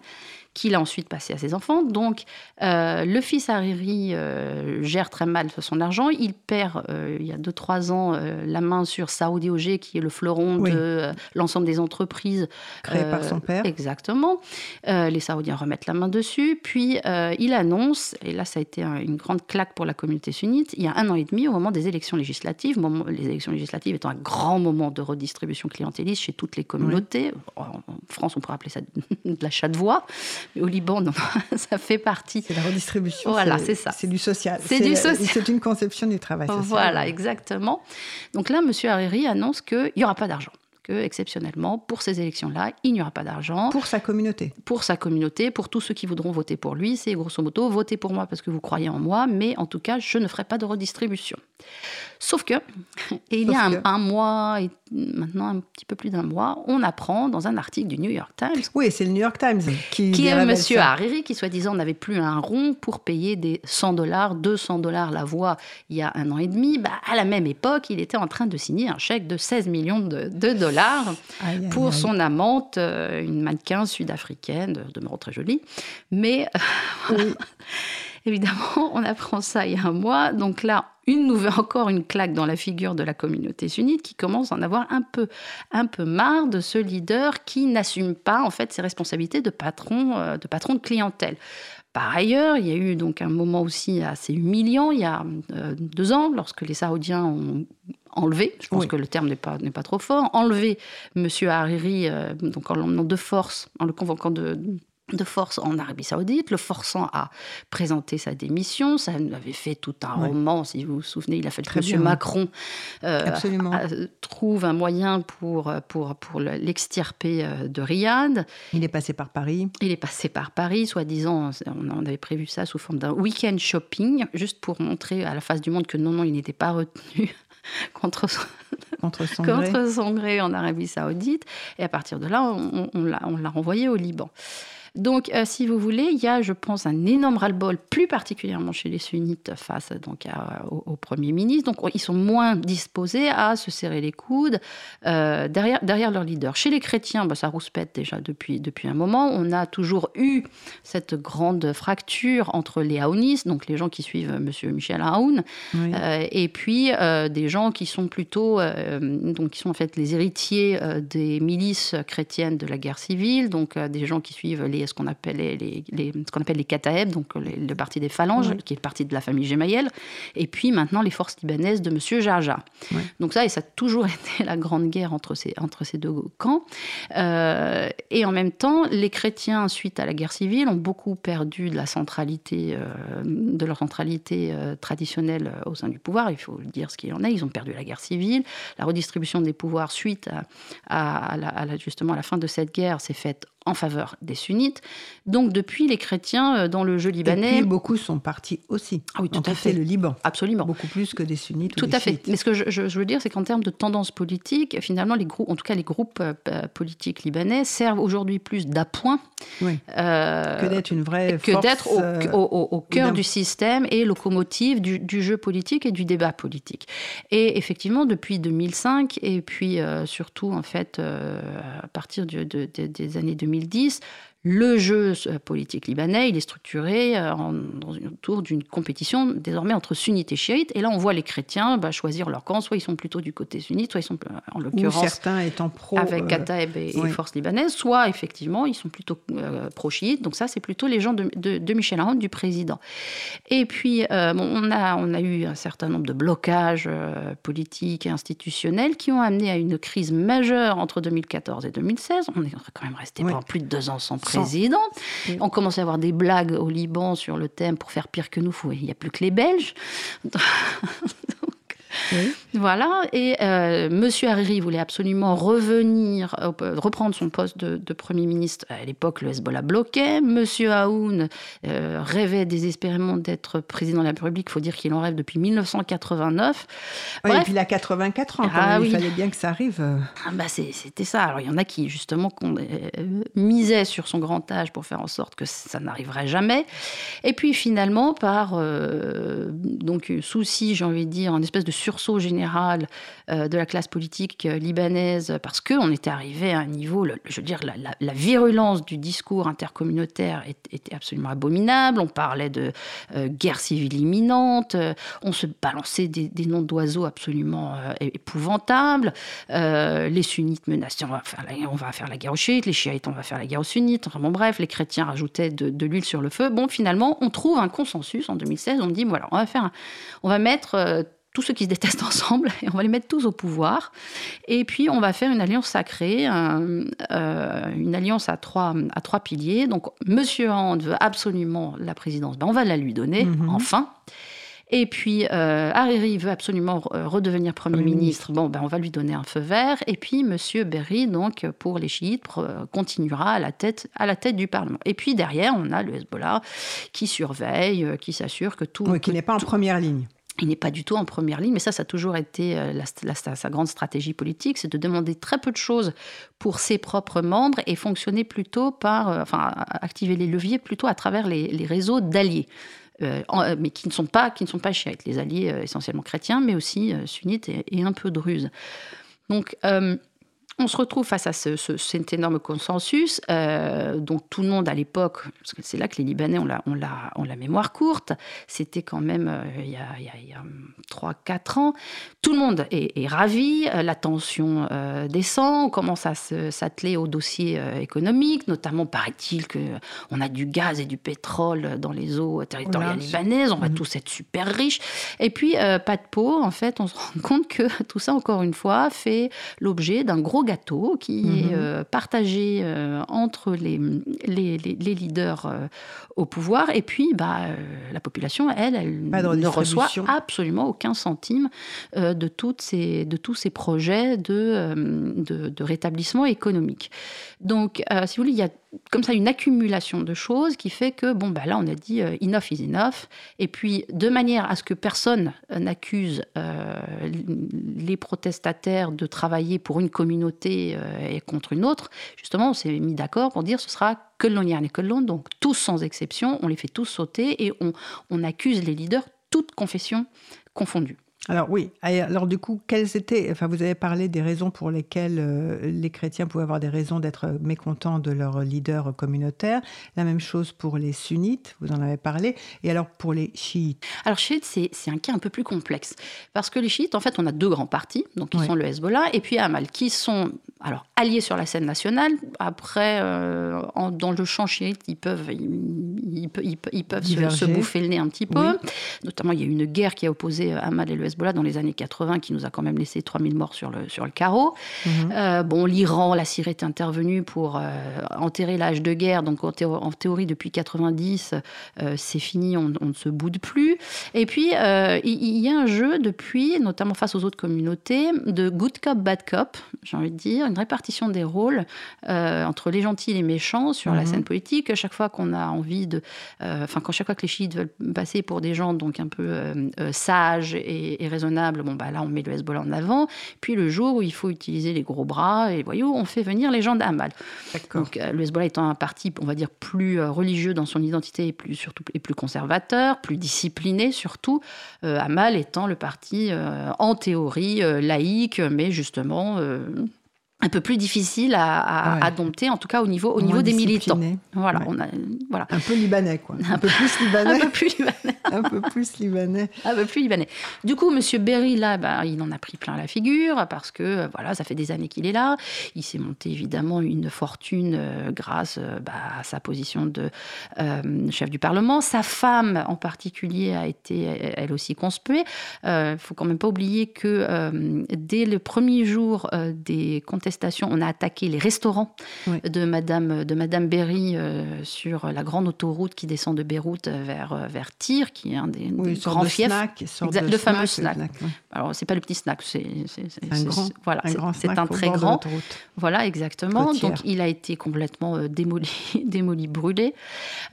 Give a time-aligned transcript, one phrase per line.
[0.53, 1.83] Qu'il a ensuite passé à ses enfants.
[1.83, 2.23] Donc,
[2.61, 6.09] euh, le fils Hariri euh, gère très mal son argent.
[6.09, 10.01] Il perd, euh, il y a 2-3 ans, la main sur Saudi OG, qui est
[10.01, 12.47] le fleuron de l'ensemble des entreprises.
[12.83, 13.65] Créées par son père.
[13.65, 14.37] Exactement.
[14.85, 16.59] les Saoudiens remettent la main dessus.
[16.61, 20.73] Puis, il annonce, et là, ça a été une grande claque pour la communauté sunnite,
[20.77, 23.95] il y a un an et demi, au moment des élections législatives, les élections législatives
[23.95, 27.31] étant un grand moment de redistribution clientéliste chez toutes les communautés.
[27.55, 28.81] En France, on pourrait appeler ça
[29.25, 30.05] de l'achat de voix.
[30.59, 31.03] Au Liban,
[31.55, 32.43] ça fait partie.
[32.47, 33.31] C'est la redistribution.
[33.31, 33.91] Voilà, c'est ça.
[33.91, 34.59] C'est du social.
[34.65, 35.27] C'est du social.
[35.31, 36.65] C'est une conception du travail social.
[36.65, 37.81] Voilà, exactement.
[38.33, 38.71] Donc là, M.
[38.89, 40.51] Hariri annonce qu'il n'y aura pas d'argent
[40.87, 43.69] que, exceptionnellement, pour ces élections-là, il n'y aura pas d'argent.
[43.69, 44.53] Pour sa communauté.
[44.65, 46.97] Pour sa communauté, pour tous ceux qui voudront voter pour lui.
[46.97, 49.79] C'est grosso modo, votez pour moi parce que vous croyez en moi, mais en tout
[49.79, 51.37] cas, je ne ferai pas de redistribution.
[52.19, 52.53] Sauf que,
[53.31, 56.81] et il y a un, mois, et maintenant un petit peu plus d'un mois, on
[56.83, 58.63] apprend dans un article du New York Times.
[58.73, 60.11] Oui, c'est le New York Times qui.
[60.11, 64.35] Qui est Monsieur Hariri, qui soi-disant n'avait plus un rond pour payer des 100 dollars,
[64.35, 65.57] 200 dollars la voix
[65.89, 66.77] il y a un an et demi.
[66.77, 69.67] Bah, à la même époque, il était en train de signer un chèque de 16
[69.67, 70.76] millions de, dollars
[71.71, 75.61] pour son amante, euh, une mannequin sud-africaine, de demeurant très jolie.
[76.11, 76.47] Mais.
[77.11, 77.33] Oui.
[78.27, 80.33] Évidemment, on apprend ça il y a un mois.
[80.33, 84.15] Donc là, une nouvelle, encore une claque dans la figure de la communauté sunnite qui
[84.15, 85.29] commence à en avoir un peu,
[85.71, 90.17] un peu marre de ce leader qui n'assume pas en fait ses responsabilités de patron,
[90.17, 91.37] euh, de patron de clientèle.
[91.97, 95.25] Par ailleurs, il y a eu donc un moment aussi assez humiliant il y a
[95.51, 97.65] euh, deux ans, lorsque les Saoudiens ont
[98.11, 100.77] enlevé, je pense que le terme n'est pas, pas trop fort, enlevé
[101.15, 101.27] M.
[101.49, 104.59] Hariri euh, donc en l'emmenant de force, en le convoquant de,
[105.13, 107.29] de force en Arabie Saoudite, le forçant à
[107.69, 108.97] présenter sa démission.
[108.97, 111.37] Ça avait fait tout un roman, si vous vous souvenez.
[111.37, 112.01] Il a fait que M.
[112.01, 112.49] Macron
[113.05, 113.37] euh,
[114.19, 118.45] trouve un moyen pour, pour, pour l'extirper euh, de Riyad.
[118.73, 119.69] Il est passé par Paris.
[119.81, 124.25] Il est passé par Paris, soi-disant, on avait prévu ça sous forme d'un week-end shopping,
[124.33, 127.33] juste pour montrer à la face du monde que non, non, il n'était pas retenu
[127.93, 128.41] contre son,
[128.99, 129.43] contre son,
[130.11, 130.41] gré.
[130.41, 131.45] en Arabie Saoudite.
[131.79, 134.29] Et à partir de là, on, on l'a renvoyé au Liban.
[134.95, 138.71] Donc, euh, si vous voulez, il y a, je pense, un énorme ras-le-bol, plus particulièrement
[138.71, 140.25] chez les sunnites face donc,
[140.69, 141.71] au, Premier ministre.
[141.71, 144.59] Donc, ils sont moins disposés à se serrer les coudes
[145.05, 146.55] euh, derrière, derrière leur leader.
[146.55, 149.29] Chez les chrétiens, bah, ça rouspète déjà depuis, depuis un moment.
[149.31, 150.43] On a toujours eu
[150.83, 154.51] cette grande fracture entre les haounistes, donc les gens qui suivent M.
[154.73, 155.43] Michel Aoun,
[155.75, 156.91] euh, et puis
[157.29, 162.57] des gens qui sont plutôt, donc qui sont en fait les héritiers des milices chrétiennes
[162.57, 166.31] de la guerre civile, donc des gens qui suivent les ce qu'on appelle les, ce
[166.31, 169.21] qu'on appelle les Kataeb, donc le parti des phalanges, qui est le parti de la
[169.21, 169.89] famille Gemayel,
[170.35, 172.21] et puis maintenant les forces libanaises de M.
[172.21, 172.59] Jarja.
[173.19, 176.13] Donc ça, et ça a toujours été la grande guerre entre ces, entre ces deux
[176.37, 176.65] camps.
[177.15, 181.69] Euh, et en même temps, les chrétiens, suite à la guerre civile, ont beaucoup perdu
[181.69, 186.31] de la centralité, euh, de leur centralité euh, traditionnelle au sein du pouvoir.
[186.31, 187.31] Il faut dire ce qu'il en est.
[187.31, 188.43] Ils ont perdu la guerre civile.
[188.77, 190.29] La redistribution des pouvoirs suite
[190.87, 194.81] à, la, justement à la fin de cette guerre s'est faite en faveur des sunnites.
[195.25, 197.61] Donc depuis, les chrétiens euh, dans le jeu libanais...
[197.63, 199.01] Beaucoup sont partis aussi.
[199.13, 199.73] Ah oui, tout à fait.
[199.73, 200.15] le Liban.
[200.23, 200.65] Absolument.
[200.65, 202.21] Beaucoup plus que des sunnites Tout ou des à fait.
[202.27, 205.49] Mais ce que je, veux dire, c'est qu'en termes de tendance politique, finalement, les groupes,
[205.49, 206.33] en tout cas les groupes euh,
[206.73, 209.19] politiques libanais, servent aujourd'hui plus d'appoint
[209.61, 209.79] oui.
[209.97, 214.81] euh, que d'être une vraie que d'être au, euh, au, cœur du système et locomotive
[214.81, 216.87] du, du, jeu politique et du débat politique.
[217.31, 223.99] Et effectivement, depuis 2005 et puis surtout en fait à partir de, des années 2010,
[224.49, 227.33] le jeu euh, politique libanais, il est structuré euh,
[228.13, 230.71] autour d'une compétition désormais entre sunnites et chiites.
[230.73, 232.61] Et là, on voit les chrétiens bah, choisir leur camp.
[232.61, 235.67] Soit ils sont plutôt du côté sunnite, soit ils sont, euh, en l'occurrence, certains étant
[235.67, 239.19] pro, avec Kataeb et, les forces libanaises, soit effectivement, ils sont plutôt
[239.75, 240.21] pro-chiites.
[240.21, 242.79] Donc ça, c'est plutôt les gens de, Michel Aoun, du président.
[243.49, 246.89] Et puis, on, a, on a eu un certain nombre de blocages
[247.43, 252.27] politiques et institutionnels qui ont amené à une crise majeure entre 2014 et 2016.
[252.35, 254.36] On est quand même resté pendant plus de deux ans sans président.
[255.39, 258.39] On commençait à avoir des blagues au Liban sur le thème pour faire pire que
[258.39, 258.55] nous.
[258.71, 259.73] Il n'y a plus que les Belges.
[262.53, 268.65] Voilà, et euh, Monsieur Hariri voulait absolument revenir, euh, reprendre son poste de, Premier ministre.
[268.69, 270.21] À l'époque, le Hezbollah bloquait.
[270.21, 271.29] Monsieur Aoun
[271.65, 274.47] euh, rêvait désespérément d'être président de la République.
[274.49, 276.67] Il faut dire qu'il en rêve depuis 1989.
[277.25, 279.81] et puis il a 84 ans, ah il fallait bien que ça arrive.
[280.25, 281.23] Ah bah C'était ça.
[281.23, 282.31] Alors il y en a qui, justement,
[283.35, 286.65] misaient sur son grand âge pour faire en sorte que ça n'arriverait jamais.
[287.23, 288.61] Et puis finalement, par
[289.53, 292.87] donc souci, j'ai envie de dire, en espèce de sursaut général
[293.29, 297.59] de la classe politique libanaise parce qu'on était arrivé à un niveau, je veux dire,
[297.63, 302.01] la, virulence du discours intercommunautaire était absolument abominable.
[302.01, 302.71] On parlait de
[303.27, 304.75] guerre civile imminente,
[305.21, 309.13] on se balançait des, noms d'oiseaux absolument épouvantables.
[309.49, 312.73] les sunnites menaçaient, on va, faire la, on va faire la guerre aux chiites, les
[312.73, 314.07] chiites, on va faire la guerre aux sunnites.
[314.07, 316.49] Enfin bon, bref, les chrétiens rajoutaient de, l'huile sur le feu.
[316.49, 318.79] Bon, finalement, on trouve un consensus en 2016.
[318.81, 319.71] On dit, voilà, on va faire,
[320.23, 321.03] on va mettre euh,
[321.37, 323.91] tous ceux qui se détestent ensemble et on va les mettre tous au pouvoir.
[324.47, 326.83] Et puis on va faire une alliance sacrée, euh,
[327.75, 329.67] une alliance à trois, à trois piliers.
[329.67, 333.49] Donc Monsieur Hand veut absolument la présidence, ben, on va la lui donner, mhm.
[333.49, 333.89] enfin.
[334.69, 338.33] Et puis, euh, Hariri veut absolument euh, redevenir Premier, ministre.
[338.33, 339.77] Bon, ben, on va lui donner un feu vert.
[339.87, 340.35] Et puis, M.
[340.65, 342.25] Berry, donc, pour les chiites,
[342.73, 344.79] continuera à la, tête, à la tête du Parlement.
[344.83, 346.41] Et puis, derrière, on a le Hezbollah
[346.91, 348.83] qui surveille, euh, qui s'assure que tout...
[348.87, 350.05] Oui, qui n'est pas en première ligne.
[350.41, 352.81] Il n'est pas du tout en première ligne, mais ça, ça a toujours été euh,
[353.13, 355.93] sa grande stratégie politique, c'est de demander très peu de choses
[356.39, 359.51] pour ses propres membres et fonctionner plutôt par, enfin,
[359.81, 362.47] activer les leviers plutôt à travers les réseaux d'alliés.
[363.03, 365.61] Euh, euh, mais qui ne sont pas qui ne sont pas chiites, les alliés euh,
[365.61, 368.49] essentiellement chrétiens, mais aussi sunnites et, un peu druzes.
[369.29, 369.55] Donc
[370.59, 373.21] on se retrouve face à ce, cet énorme consensus.
[373.29, 376.45] Euh, donc tout le monde à l'époque, parce que c'est là que les Libanais ont
[376.45, 378.13] la, la, la mémoire courte,
[378.47, 380.41] c'était quand même euh, il, y a, il, y a,
[380.91, 381.73] 3-4 ans,
[382.23, 384.67] tout le monde est, ravi, euh, la tension
[385.09, 390.85] descend, on commence à s'atteler au dossier économique, notamment paraît-il qu'on a du gaz et
[390.85, 393.75] du pétrole dans les eaux territoriales libanaises, on va mhm.
[393.75, 394.79] tous être super riches.
[395.19, 398.43] Et puis, pas de peau, en fait, on se rend compte que tout ça, encore
[398.43, 401.51] une fois, fait l'objet d'un gros gâteau qui est mhm.
[401.53, 403.79] euh, partagé euh, entre les,
[404.25, 405.67] les, les, leaders euh,
[406.15, 406.69] au pouvoir.
[406.73, 407.41] Et puis, bah,
[407.93, 411.49] la population, elle, elle ne reçoit absolument aucun centime
[411.95, 414.73] de, toutes ces, de tous ces projets de,
[415.15, 416.89] de, de rétablissement économique.
[417.41, 418.49] Donc, si vous voulez, il y a
[418.91, 422.01] comme ça une accumulation de choses qui fait que, bon, bah là, on a dit
[422.01, 423.07] euh, enough is enough.
[423.39, 426.79] Et puis, de manière à ce que personne euh, n'accuse euh,
[427.75, 430.77] les protestataires de travailler pour une communauté
[431.09, 434.43] et contre une autre, justement, on s'est mis d'accord pour dire ce sera que l'on
[434.43, 435.01] y et que l'on.
[435.01, 437.53] Donc, tous sans exception, on les fait tous sauter et
[438.09, 440.05] on accuse les leaders, toutes confessions
[440.53, 440.97] confondues.
[441.29, 445.17] Alors oui, alors du coup, quelles étaient, enfin vous avez parlé des raisons pour lesquelles
[445.19, 449.61] euh, les chrétiens pouvaient avoir des raisons d'être mécontents de leur leader communautaire.
[449.97, 452.35] La même chose pour les sunnites, vous en avez parlé.
[452.63, 453.83] Et alors pour les chiites?
[454.05, 455.95] Alors chiites, c'est, un cas un peu plus complexe.
[456.31, 458.63] Parce que les chiites, en fait, on a deux grands partis, donc ils sont le
[458.63, 462.13] Hezbollah et puis Amal, qui sont alors alliés sur la scène nationale.
[462.39, 468.07] Après, euh, dans le champ chiite, ils peuvent, ils, peuvent se, bouffer le nez un
[468.07, 468.57] petit peu.
[469.03, 471.41] Notamment, il y a eu une guerre qui a opposé Amal et le Hezbollah dans
[471.41, 474.11] les années 80 qui nous a quand même laissé 3000 morts sur le, sur le
[474.11, 474.53] carreau.
[474.85, 475.11] Mhm.
[475.11, 477.61] Euh, bon, l'Iran, la Syrie est intervenue pour euh,
[478.17, 479.23] enterrer l'âge de guerre.
[479.23, 481.33] Donc en, théorie, depuis 90,
[481.81, 483.77] euh, c'est fini, on, ne se boude plus.
[484.13, 488.79] Et puis, il y, a un jeu depuis, notamment face aux autres communautés, de good
[488.79, 491.65] cop, bad cop, j'ai envie de dire, une répartition des rôles
[492.07, 494.07] entre les gentils et les méchants sur la mhm.
[494.07, 494.73] scène politique.
[494.75, 496.01] Chaque fois qu'on a envie de...
[496.41, 499.69] Enfin, quand chaque fois que les chiites veulent passer pour des gens donc un peu
[499.91, 503.07] sages et raisonnable, bon, bah là, on met le Hezbollah en avant.
[503.41, 506.49] Puis le jour où il faut utiliser les gros bras et voyons, on fait venir
[506.49, 507.11] les gens d'Amal.
[507.73, 510.81] Donc euh, le Hezbollah étant un parti, on va dire, plus euh, religieux dans son
[510.81, 514.41] identité et plus, surtout, et plus conservateur, plus discipliné surtout,
[514.83, 516.31] euh, Amal étant le parti
[516.79, 519.39] en théorie laïque, mais justement
[520.39, 523.53] un peu plus difficile à, à, dompter, en tout cas au niveau, au niveau des
[523.53, 523.99] militants.
[524.33, 524.85] Voilà, on a,
[525.29, 525.47] voilà.
[525.49, 526.35] Un peu libanais, quoi.
[526.49, 527.35] Un, peu plus libanais.
[527.35, 528.16] un peu plus libanais.
[528.31, 529.49] Un peu plus libanais.
[529.65, 530.27] Un peu plus libanais.
[530.63, 534.09] Du coup, Monsieur Berry, là, bah, il en a pris plein la figure parce que,
[534.13, 535.37] voilà, ça fait des années qu'il est là.
[535.75, 540.09] Il s'est monté évidemment une fortune euh, grâce euh, bah, à sa position de
[540.59, 541.81] euh, chef du Parlement.
[541.81, 545.23] Sa femme, en particulier, a été elle aussi conspuée.
[545.63, 550.81] Il ne faut quand même pas oublier que dès le premier jour des contestations on
[550.81, 551.95] a attaqué les restaurants
[552.27, 557.33] de Madame de Madame Berry euh, sur la grande autoroute qui descend de Beyrouth vers
[557.33, 559.51] euh, vers Tyr, qui est un des, grands fiefs.
[560.01, 561.09] le fameux snack.
[561.51, 562.65] Alors c'est pas le petit snack, c'est
[563.31, 564.01] un grand, voilà,
[564.33, 565.19] c'est un très grand.
[565.75, 566.73] Voilà exactement.
[566.73, 568.69] Donc il a été complètement euh, démoli,
[569.05, 569.93] démoli, brûlé.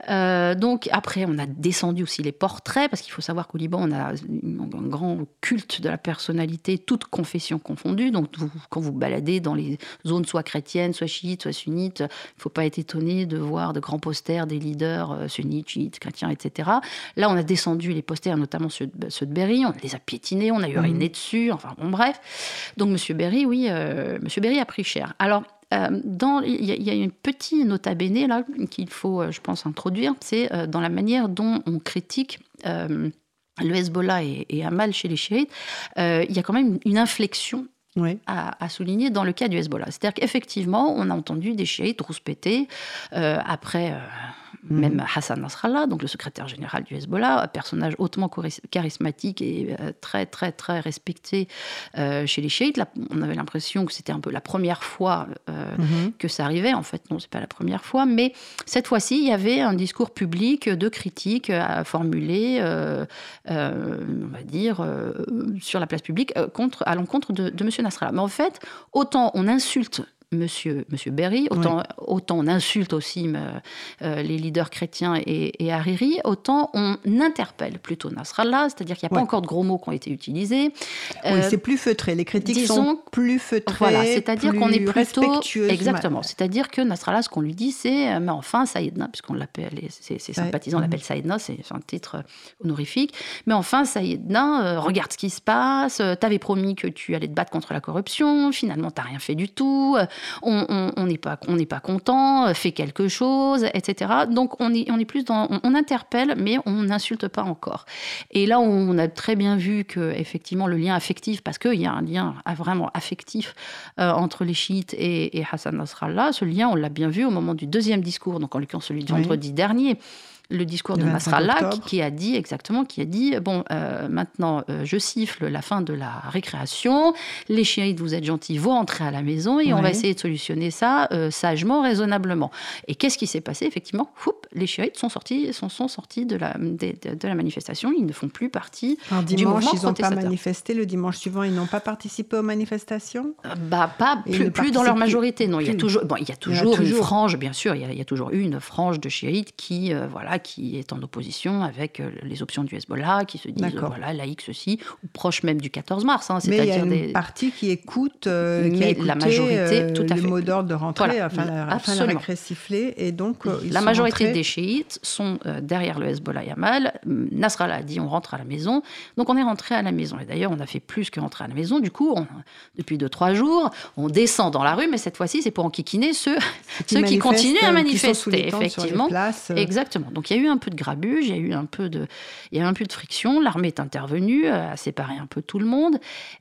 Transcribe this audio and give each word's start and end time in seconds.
donc 0.07 0.87
après 0.91 1.25
on 1.27 1.37
a 1.39 1.45
descendu 1.45 2.03
aussi 2.03 2.21
les 2.21 2.31
portraits 2.31 2.89
parce 2.89 3.01
qu'il 3.01 3.11
faut 3.11 3.21
savoir 3.21 3.47
qu'au 3.47 3.57
Liban 3.57 3.79
on 3.81 3.91
a 3.91 4.11
un 4.11 4.87
grand 4.87 5.19
culte 5.41 5.81
de 5.81 5.89
la 5.89 5.97
personnalité, 5.97 6.77
toute 6.77 7.05
confession 7.05 7.59
confondue. 7.59 8.11
Donc 8.11 8.29
quand 8.69 8.81
vous 8.81 8.91
baladez 8.91 9.39
dans 9.39 9.55
les 9.55 9.77
zones 10.05 10.25
soit 10.25 10.43
chrétiennes, 10.43 10.93
soit 10.93 11.07
chiites, 11.07 11.43
soit 11.43 11.53
sunnites. 11.53 11.99
Il 11.99 12.03
ne 12.03 12.41
faut 12.41 12.49
pas 12.49 12.65
être 12.65 12.77
étonné 12.77 13.25
de 13.25 13.37
voir 13.37 13.73
de 13.73 13.79
grands 13.79 13.99
posters 13.99 14.47
des 14.47 14.59
leaders 14.59 15.11
euh, 15.11 15.27
sunnites, 15.27 15.69
chiites, 15.69 15.99
chrétiens, 15.99 16.29
etc. 16.29 16.69
Là, 17.15 17.29
on 17.29 17.35
a 17.35 17.43
descendu 17.55 17.93
les 17.93 18.01
posters, 18.01 18.37
notamment 18.37 18.69
ceux 18.69 18.87
de, 18.87 19.25
Berry, 19.25 19.65
on 19.65 19.73
les 19.83 19.95
a 19.95 19.99
piétinés, 19.99 20.51
on 20.51 20.61
a 20.61 20.69
uriné 20.69 21.05
mmh. 21.05 21.11
dessus, 21.11 21.51
enfin 21.51 21.75
bon, 21.77 21.89
bref. 21.89 22.73
Donc 22.77 22.89
M. 22.89 23.17
Berry, 23.17 23.45
oui, 23.45 23.65
M. 23.67 24.27
Berry 24.37 24.59
a 24.59 24.65
pris 24.65 24.83
cher. 24.83 25.13
Alors, 25.19 25.43
il 25.71 26.63
y, 26.63 26.89
a 26.89 26.93
une 26.93 27.11
petite 27.11 27.65
nota 27.65 27.95
bene 27.95 28.27
là 28.27 28.43
qu'il 28.69 28.89
faut, 28.89 29.29
je 29.31 29.41
pense, 29.41 29.65
introduire, 29.65 30.13
c'est 30.21 30.49
dans 30.67 30.79
la 30.79 30.89
manière 30.89 31.27
dont 31.27 31.61
on 31.65 31.79
critique 31.79 32.39
le 32.63 33.11
Hezbollah 33.59 34.23
et, 34.23 34.45
et 34.49 34.63
Hamal 34.63 34.93
chez 34.93 35.07
les 35.07 35.17
chiites. 35.17 35.49
Il 35.97 36.31
y 36.31 36.39
a 36.39 36.43
quand 36.43 36.53
même 36.53 36.79
une 36.85 36.97
inflexion 36.97 37.67
à, 38.27 38.69
souligner 38.69 39.09
dans 39.09 39.23
le 39.23 39.31
cas 39.31 39.47
du 39.47 39.57
Hezbollah. 39.57 39.85
C'est-à-dire 39.87 40.13
qu'effectivement, 40.13 40.93
on 40.95 41.09
a 41.09 41.13
entendu 41.13 41.53
des 41.53 41.65
chiites 41.65 42.01
rouspéter 42.01 42.67
euh, 43.13 43.39
après. 43.45 43.91
Euh, 43.91 43.99
Mhm. 44.69 44.79
Même 44.79 45.05
Hassan 45.15 45.41
Nasrallah, 45.41 45.85
donc 45.85 46.01
le 46.01 46.07
secrétaire 46.07 46.47
général 46.47 46.83
du 46.83 46.95
Hezbollah, 46.95 47.43
un 47.43 47.47
personnage 47.47 47.93
hautement 47.99 48.29
charismatique 48.71 49.41
et 49.41 49.75
euh, 49.79 49.91
très, 50.01 50.25
très, 50.25 50.51
très 50.51 50.79
respecté 50.79 51.47
euh, 51.97 52.25
chez 52.25 52.41
les 52.41 52.49
chiites. 52.49 52.77
Là, 52.77 52.87
on 53.11 53.21
avait 53.21 53.35
l'impression 53.35 53.85
que 53.85 53.93
c'était 53.93 54.11
un 54.11 54.19
peu 54.19 54.31
la 54.31 54.41
première 54.41 54.83
fois 54.83 55.27
euh, 55.49 55.77
mhm. 55.77 56.13
que 56.17 56.27
ça 56.27 56.45
arrivait. 56.45 56.73
En 56.73 56.83
fait, 56.83 57.09
non, 57.11 57.19
c'est 57.19 57.29
pas 57.29 57.39
la 57.39 57.47
première 57.47 57.85
fois. 57.85 58.05
Mais 58.05 58.33
cette 58.65 58.87
fois-ci, 58.87 59.17
il 59.17 59.27
y 59.27 59.31
avait 59.31 59.61
un 59.61 59.73
discours 59.73 60.11
public 60.11 60.69
de 60.69 60.89
critique 60.89 61.49
à 61.49 61.83
formuler, 61.83 62.59
on 63.47 64.27
va 64.27 64.43
dire, 64.43 64.85
sur 65.61 65.79
la 65.79 65.87
place 65.87 66.01
publique 66.01 66.33
contre, 66.53 66.83
à 66.85 66.95
l'encontre 66.95 67.33
de, 67.33 67.49
de 67.49 67.63
M. 67.63 67.69
Nasrallah. 67.79 68.11
Mais 68.11 68.19
en 68.19 68.27
fait, 68.27 68.59
autant 68.93 69.31
on 69.33 69.47
insulte 69.47 70.01
Monsieur, 70.31 70.85
Monsieur 70.89 71.11
Berry, 71.11 71.47
autant, 71.51 71.83
autant 71.97 72.39
on 72.39 72.47
insulte 72.47 72.93
aussi 72.93 73.31
euh, 74.01 74.21
les 74.21 74.37
leaders 74.37 74.69
chrétiens 74.69 75.15
et, 75.25 75.71
Hariri, 75.71 76.19
autant 76.23 76.69
on 76.73 76.97
interpelle 77.21 77.79
plutôt 77.79 78.09
Nasrallah, 78.09 78.67
c'est-à-dire 78.69 78.97
qu'il 78.97 79.07
n'y 79.07 79.15
a 79.15 79.17
pas 79.17 79.23
encore 79.23 79.41
de 79.41 79.47
gros 79.47 79.63
mots 79.63 79.77
qui 79.77 79.89
ont 79.89 79.91
été 79.91 80.11
utilisés. 80.11 80.73
oui, 81.25 81.31
euh, 81.31 81.47
c'est 81.49 81.57
plus 81.57 81.77
feutré, 81.77 82.15
les 82.15 82.25
critiques 82.25 82.65
sont 82.65 82.99
plus 83.11 83.39
feutrées. 83.39 83.75
Voilà, 83.77 84.05
c'est-à-dire 84.05 84.53
qu'on 84.53 84.69
est 84.69 84.79
plutôt. 84.79 85.41
Exactement, 85.69 86.23
c'est-à-dire 86.23 86.69
que 86.69 86.81
Nasrallah, 86.81 87.21
ce 87.21 87.29
qu'on 87.29 87.41
lui 87.41 87.53
dit, 87.53 87.71
c'est 87.71 88.13
euh, 88.13 88.19
Mais 88.19 88.31
enfin, 88.31 88.65
Saïdna, 88.65 89.07
puisqu'on 89.07 89.33
l'appelle, 89.33 89.79
ses, 89.89 90.19
sympathisants 90.19 90.79
l'appellent 90.79 91.03
Saïdna, 91.03 91.39
c'est 91.39 91.59
un 91.71 91.79
titre 91.79 92.23
honorifique. 92.63 93.13
Mais 93.45 93.53
enfin, 93.53 93.85
Saïdna, 93.85 94.79
regarde 94.79 95.11
ce 95.11 95.17
qui 95.17 95.29
se 95.29 95.41
passe, 95.41 96.01
t'avais 96.19 96.39
promis 96.39 96.75
que 96.75 96.87
tu 96.87 97.15
allais 97.15 97.27
te 97.27 97.33
battre 97.33 97.51
contre 97.51 97.73
la 97.73 97.79
corruption, 97.79 98.51
finalement, 98.51 98.91
t'as 98.91 99.03
rien 99.03 99.19
fait 99.19 99.35
du 99.35 99.49
tout 99.49 99.97
on 100.41 101.05
n'est 101.05 101.17
pas, 101.17 101.39
on 101.47 101.57
pas 101.65 101.79
content, 101.79 102.47
euh, 102.47 102.53
fait 102.53 102.71
quelque 102.71 103.07
chose, 103.07 103.65
etc. 103.73 104.11
Donc 104.29 104.61
on 104.61 104.73
est, 104.73 104.89
on 104.91 104.99
est 104.99 105.05
plus 105.05 105.25
dans, 105.25 105.47
on, 105.63 105.75
interpelle, 105.75 106.35
mais 106.37 106.57
on 106.65 106.83
n'insulte 106.83 107.27
pas 107.27 107.43
encore. 107.43 107.85
Et 108.31 108.45
là, 108.45 108.59
on 108.59 108.97
a 108.97 109.07
très 109.07 109.35
bien 109.35 109.57
vu 109.57 109.83
que 109.83 110.11
effectivement 110.11 110.67
le 110.67 110.77
lien 110.77 110.95
affectif, 110.95 111.41
parce 111.41 111.57
qu'il 111.57 111.79
y 111.79 111.85
a 111.85 111.91
un 111.91 112.01
lien 112.01 112.35
vraiment 112.55 112.89
affectif 112.93 113.55
euh, 113.99 114.11
entre 114.11 114.43
les 114.43 114.53
chiites 114.53 114.93
et, 114.97 115.43
Hassan 115.51 115.77
Nasrallah, 115.77 116.31
ce 116.31 116.43
lien, 116.45 116.67
on 116.69 116.75
l'a 116.75 116.89
bien 116.89 117.09
vu 117.09 117.23
au 117.25 117.29
moment 117.29 117.53
du 117.53 117.67
deuxième 117.67 118.01
discours, 118.01 118.39
donc 118.39 118.55
en 118.55 118.59
l'occurrence 118.59 118.85
celui 118.85 119.03
du 119.03 119.11
vendredi 119.11 119.51
dernier 119.53 119.97
le 120.49 120.65
discours 120.65 120.97
de 120.97 121.03
Nasrallah 121.03 121.71
qui, 121.85 122.01
a 122.01 122.11
dit 122.11 122.35
exactement, 122.35 122.85
qui 122.85 123.01
a 123.01 123.05
dit 123.05 123.35
bon, 123.41 123.63
euh, 123.71 124.07
maintenant 124.07 124.63
euh, 124.69 124.81
je 124.83 124.97
siffle 124.97 125.47
la 125.47 125.61
fin 125.61 125.81
de 125.81 125.93
la 125.93 126.11
récréation, 126.29 127.13
les 127.49 127.63
chiites 127.63 127.99
vous 127.99 128.13
êtes 128.13 128.23
gentils, 128.23 128.57
vous 128.57 128.69
rentrez 128.69 129.05
à 129.05 129.11
la 129.11 129.21
maison 129.21 129.59
et 129.59 129.73
on 129.73 129.81
va 129.81 129.89
essayer 129.89 130.13
de 130.13 130.19
solutionner 130.19 130.71
ça 130.71 131.07
euh, 131.11 131.31
sagement, 131.31 131.81
raisonnablement. 131.81 132.51
Et 132.87 132.95
qu'est-ce 132.95 133.17
qui 133.17 133.27
s'est 133.27 133.41
passé? 133.41 133.65
Effectivement 133.65 134.11
Les 134.53 134.67
chiites 134.67 134.97
sont 134.97 135.09
sortis, 135.09 135.53
sont, 135.53 135.69
sont 135.69 135.87
sortis 135.87 136.25
de 136.25 136.35
la, 136.35 136.53
de, 136.57 137.27
la 137.27 137.35
manifestation, 137.35 137.91
ils 137.97 138.05
ne 138.05 138.13
font 138.13 138.29
plus 138.29 138.49
partie 138.49 138.97
du 139.25 139.45
mouvement 139.45 139.71
ils 139.73 139.85
n'ont 139.85 139.93
pas 139.93 140.09
manifesté. 140.11 140.73
Le 140.73 140.85
dimanche 140.85 141.17
suivant, 141.17 141.43
ils 141.43 141.53
n'ont 141.53 141.65
pas 141.65 141.79
participé 141.79 142.37
aux 142.37 142.43
manifestations? 142.43 143.33
bah 143.69 143.89
pas 143.97 144.21
plus, 144.25 144.51
plus 144.51 144.71
dans 144.71 144.83
leur 144.83 144.95
majorité. 144.95 145.47
Non, 145.47 145.59
il 145.59 145.67
y 145.67 145.69
a 145.69 145.75
toujours, 145.75 146.05
bon, 146.05 146.15
il 146.17 146.27
y 146.27 146.31
a 146.31 146.35
toujours, 146.35 146.79
une 146.79 146.93
frange, 146.93 147.37
bien 147.37 147.53
sûr, 147.53 147.75
il 147.75 147.81
y, 147.81 147.85
a, 147.85 147.91
il 147.91 147.97
y 147.97 148.01
a 148.01 148.05
toujours 148.05 148.31
eu 148.31 148.41
une 148.41 148.59
frange 148.59 148.99
de 148.99 149.09
chiites 149.09 149.53
qui, 149.55 149.93
voilà 150.11 150.34
qui 150.39 150.77
est 150.77 150.93
en 150.93 151.01
opposition 151.01 151.63
avec 151.63 151.99
euh, 151.99 152.09
les 152.23 152.41
options 152.41 152.63
du 152.63 152.75
Hezbollah, 152.75 153.25
qui 153.25 153.37
se 153.37 153.49
disent 153.49 153.75
voilà, 153.75 154.13
laïque 154.13 154.41
ceci, 154.41 154.79
ou 155.03 155.07
proche 155.13 155.43
même 155.43 155.59
du 155.59 155.69
14 155.69 156.05
mars. 156.05 156.29
Hein, 156.29 156.39
Mais 156.47 156.57
il 156.57 156.65
y 156.65 156.71
a 156.71 156.77
une 156.77 156.89
des... 156.89 157.11
partie 157.11 157.51
qui 157.51 157.69
écoute, 157.71 158.27
euh, 158.27 158.69
qui 158.69 158.83
a 158.83 158.93
la 159.03 159.15
majorité, 159.15 159.81
euh, 159.81 159.93
tout 159.93 160.05
à 160.09 160.15
le 160.15 160.21
mot 160.23 160.41
d'ordre 160.41 160.69
de 160.69 160.73
rentrer, 160.73 161.21
enfin, 161.23 161.45
la, 161.45 161.79
fin 161.79 161.95
la 161.95 162.35
siffler, 162.35 162.93
et 162.97 163.11
donc 163.11 163.45
La 163.69 163.81
majorité 163.81 164.31
des 164.31 164.43
chiites 164.43 164.99
sont 165.01 165.39
derrière 165.61 165.99
le 165.99 166.07
Hezbollah 166.07 166.43
et 166.43 166.51
Amal. 166.51 166.99
Nasrallah 167.05 167.75
a 167.75 167.83
dit 167.83 167.99
on 167.99 168.07
rentre 168.07 168.33
à 168.33 168.37
la 168.37 168.45
maison, 168.45 168.81
donc 169.17 169.29
on 169.29 169.37
est 169.37 169.43
rentré 169.43 169.75
à 169.75 169.81
la 169.81 169.91
maison. 169.91 170.17
Et 170.19 170.25
d'ailleurs, 170.25 170.51
on 170.51 170.59
a 170.59 170.65
fait 170.65 170.79
plus 170.79 171.09
que 171.09 171.19
rentrer 171.19 171.43
à 171.43 171.47
la 171.47 171.53
maison. 171.53 171.79
Du 171.79 171.91
coup, 171.91 172.13
on, 172.15 172.27
depuis 172.77 172.97
deux 172.97 173.09
trois 173.09 173.33
jours, 173.33 173.69
on 173.97 174.07
descend 174.07 174.51
dans 174.51 174.63
la 174.63 174.75
rue, 174.75 174.87
mais 174.89 174.97
cette 174.97 175.17
fois-ci, 175.17 175.41
c'est 175.41 175.51
pour 175.51 175.65
enquiquiner 175.65 176.13
ceux, 176.13 176.37
qui, 176.87 176.95
ceux 176.95 177.01
qui 177.03 177.17
continuent 177.17 177.63
à 177.63 177.71
manifester, 177.71 178.47
effectivement. 178.47 179.09
Exactement. 179.55 180.07
Donc 180.11 180.24
il 180.29 180.37
y 180.37 180.39
a 180.39 180.43
eu 180.43 180.47
un 180.47 180.57
peu 180.57 180.71
de 180.71 180.75
grabuge, 180.75 181.27
il 181.27 181.35
y 181.35 181.39
a 181.39 181.41
eu 181.41 181.53
un 181.53 181.65
peu 181.65 181.89
de, 181.89 182.07
il 182.51 182.57
y 182.57 182.61
a 182.61 182.67
un 182.67 182.73
peu 182.73 182.85
de 182.85 182.91
friction. 182.91 183.39
L'armée 183.39 183.67
est 183.67 183.79
intervenue, 183.79 184.47
euh, 184.47 184.71
a 184.71 184.77
séparé 184.77 185.17
un 185.17 185.27
peu 185.27 185.41
tout 185.41 185.59
le 185.59 185.65
monde. 185.65 185.97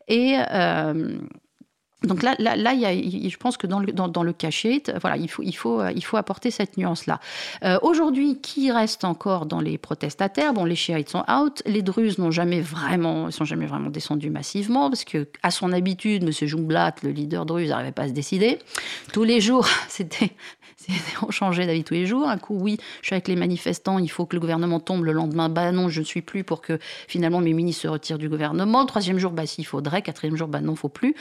Et. 0.09 0.38
Euh, 0.53 1.18
donc 2.05 2.23
là, 2.23 2.35
là, 2.38 2.75
y 2.75 2.85
a, 2.85 2.92
je 2.92 3.37
pense 3.37 3.57
que 3.57 3.66
dans 3.66 3.79
le, 3.79 4.33
cachet, 4.33 4.83
voilà, 5.01 5.16
il 5.16 5.29
faut, 5.29 5.42
il, 5.42 5.57
faut, 5.57 5.83
il 5.88 6.05
faut 6.05 6.16
apporter 6.16 6.51
cette 6.51 6.77
nuance-là. 6.77 7.20
Euh, 7.64 7.79
aujourd'hui, 7.83 8.40
qui 8.40 8.70
reste 8.70 9.05
encore 9.05 9.47
dans 9.47 9.61
les 9.61 9.79
protestataires 9.79 10.53
Bon, 10.53 10.64
les 10.64 10.77
chiites 10.77 11.09
sont 11.09 11.25
out, 11.31 11.62
les 11.66 11.83
druzes 11.83 12.18
n'ont 12.18 12.31
jamais 12.31 12.61
vraiment, 12.61 13.31
sont 13.31 13.44
jamais 13.44 13.66
vraiment 13.66 13.90
descendus 13.90 14.31
massivement, 14.31 14.90
parce 14.90 15.05
que 15.05 15.29
à 15.42 15.51
son 15.51 15.73
habitude, 15.73 16.25
M. 16.25 16.31
Jumblat, 16.31 16.94
le 17.03 17.11
leader 17.11 17.47
druze, 17.47 17.70
n'arrivait 17.70 17.92
pas 17.92 18.03
à 18.03 18.09
se 18.09 18.12
décider. 18.12 18.59
Tous 19.12 19.25
les 19.25 19.40
jours, 19.40 19.66
c'était 19.88 20.33
on 21.27 21.31
changeait 21.31 21.66
d'avis 21.66 21.85
tous 21.85 21.94
les 21.94 22.07
jours. 22.07 22.29
Un 22.29 22.38
coup, 22.38 22.57
oui, 22.61 22.79
je 23.01 23.07
suis 23.07 23.14
avec 23.14 23.29
les 23.29 23.37
manifestants, 23.37 23.99
il 23.99 24.11
faut 24.11 24.27
que 24.27 24.37
le 24.37 24.40
gouvernement 24.40 24.81
tombe. 24.81 25.05
Le 25.05 25.12
lendemain, 25.12 25.49
bah 25.49 25.73
non, 25.73 25.88
je 25.88 26.01
ne 26.01 26.05
suis 26.05 26.23
plus 26.23 26.44
pour 26.44 26.61
que 26.61 26.79
finalement 27.09 27.40
mes 27.40 27.53
ministres 27.53 27.83
se 27.83 27.88
retirent 27.88 28.18
du 28.18 28.29
gouvernement. 28.29 28.85
Troisième 28.87 29.18
jour, 29.18 29.33
bah 29.33 29.47
s'il 29.47 29.66
faudrait. 29.66 30.03
Quatrième 30.03 30.37
jour, 30.37 30.49
bah 30.49 30.61
non, 30.61 30.77
faut 30.77 30.88
plus. 30.88 31.14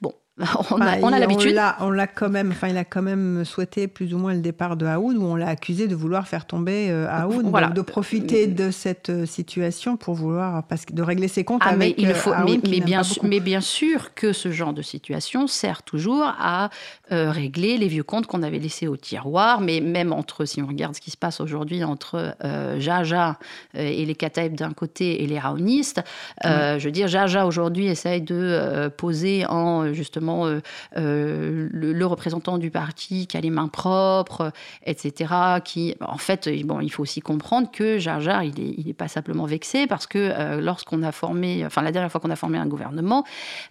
Bon, 0.00 0.12
on 0.70 0.80
a, 0.80 1.18
l'habitude. 1.18 1.60
On 1.80 1.90
l'a 1.90 2.06
quand 2.06 2.28
même, 2.28 2.50
enfin, 2.50 2.68
il 2.68 2.76
a 2.76 2.84
quand 2.84 3.02
même 3.02 3.44
souhaité 3.44 3.88
plus 3.88 4.14
ou 4.14 4.18
moins 4.18 4.34
le 4.34 4.40
départ 4.40 4.76
de 4.76 4.86
Haoud, 4.86 5.16
où 5.16 5.24
on 5.24 5.36
l'a 5.36 5.48
accusé 5.48 5.88
de 5.88 5.94
vouloir 5.94 6.26
faire 6.26 6.46
tomber 6.46 6.88
euh, 6.90 7.06
voilà. 7.44 7.68
de 7.68 7.80
profiter 7.82 8.46
de 8.46 8.70
cette 8.70 9.10
euh, 9.10 9.26
situation 9.26 9.96
pour 9.96 10.14
vouloir, 10.14 10.62
parce 10.64 10.86
de 10.86 11.02
régler 11.02 11.28
ses 11.28 11.44
comptes 11.44 11.62
ah, 11.64 11.70
avec 11.70 11.98
mais 11.98 12.04
il 12.08 12.14
faut, 12.14 12.32
mais, 12.44 12.80
bien 12.80 13.02
sûr, 13.02 13.24
mais, 13.24 13.40
bien 13.40 13.60
sûr, 13.60 14.14
que 14.14 14.32
ce 14.32 14.50
genre 14.50 14.72
de 14.72 14.82
situation 14.82 15.46
sert 15.46 15.82
toujours 15.82 16.32
à 16.38 16.70
euh, 17.12 17.30
régler 17.30 17.76
les 17.76 17.88
vieux 17.88 18.02
comptes 18.02 18.26
qu'on 18.26 18.42
avait 18.42 18.58
laissés 18.58 18.88
au 18.88 18.96
tiroir, 18.96 19.60
mais 19.60 19.80
même 19.80 20.12
entre, 20.12 20.44
si 20.44 20.62
on 20.62 20.66
regarde 20.66 20.94
ce 20.94 21.00
qui 21.00 21.10
se 21.10 21.16
passe 21.16 21.40
aujourd'hui 21.40 21.84
entre 21.84 22.34
Jaja 22.78 23.38
et 23.74 24.04
les 24.04 24.14
Kataeb 24.14 24.54
d'un 24.54 24.72
côté 24.72 25.22
et 25.22 25.26
les 25.26 25.38
Raonistes, 25.38 26.02
je 26.44 26.82
veux 26.82 26.90
dire, 26.90 27.08
Jaja 27.08 27.46
aujourd'hui 27.46 27.86
essaye 27.86 28.22
de 28.22 28.88
poser 28.96 29.46
en 29.46 29.92
justement 29.92 30.29
euh, 30.46 30.60
euh, 30.96 31.68
le, 31.72 32.06
représentant 32.06 32.58
du 32.58 32.70
parti 32.70 33.26
qui 33.26 33.36
a 33.36 33.40
les 33.40 33.50
mains 33.50 33.68
propres, 33.68 34.52
etc. 34.84 35.34
Qui, 35.64 35.94
en 36.00 36.18
fait, 36.18 36.48
bon, 36.64 36.80
il 36.80 36.90
faut 36.90 37.02
aussi 37.02 37.20
comprendre 37.20 37.70
que 37.70 37.98
Jar 37.98 38.20
Jar, 38.20 38.42
il 38.42 38.54
n'est 38.54 38.74
il 38.76 38.88
est 38.88 38.94
pas 38.94 39.08
simplement 39.08 39.44
vexé 39.44 39.86
parce 39.86 40.06
que 40.06 40.18
euh, 40.18 40.60
lorsqu'on 40.60 41.02
a 41.02 41.12
formé, 41.12 41.64
enfin 41.64 41.82
la 41.82 41.92
dernière 41.92 42.10
fois 42.10 42.20
qu'on 42.20 42.30
a 42.30 42.36
formé 42.36 42.58
un 42.58 42.66
gouvernement, 42.66 43.24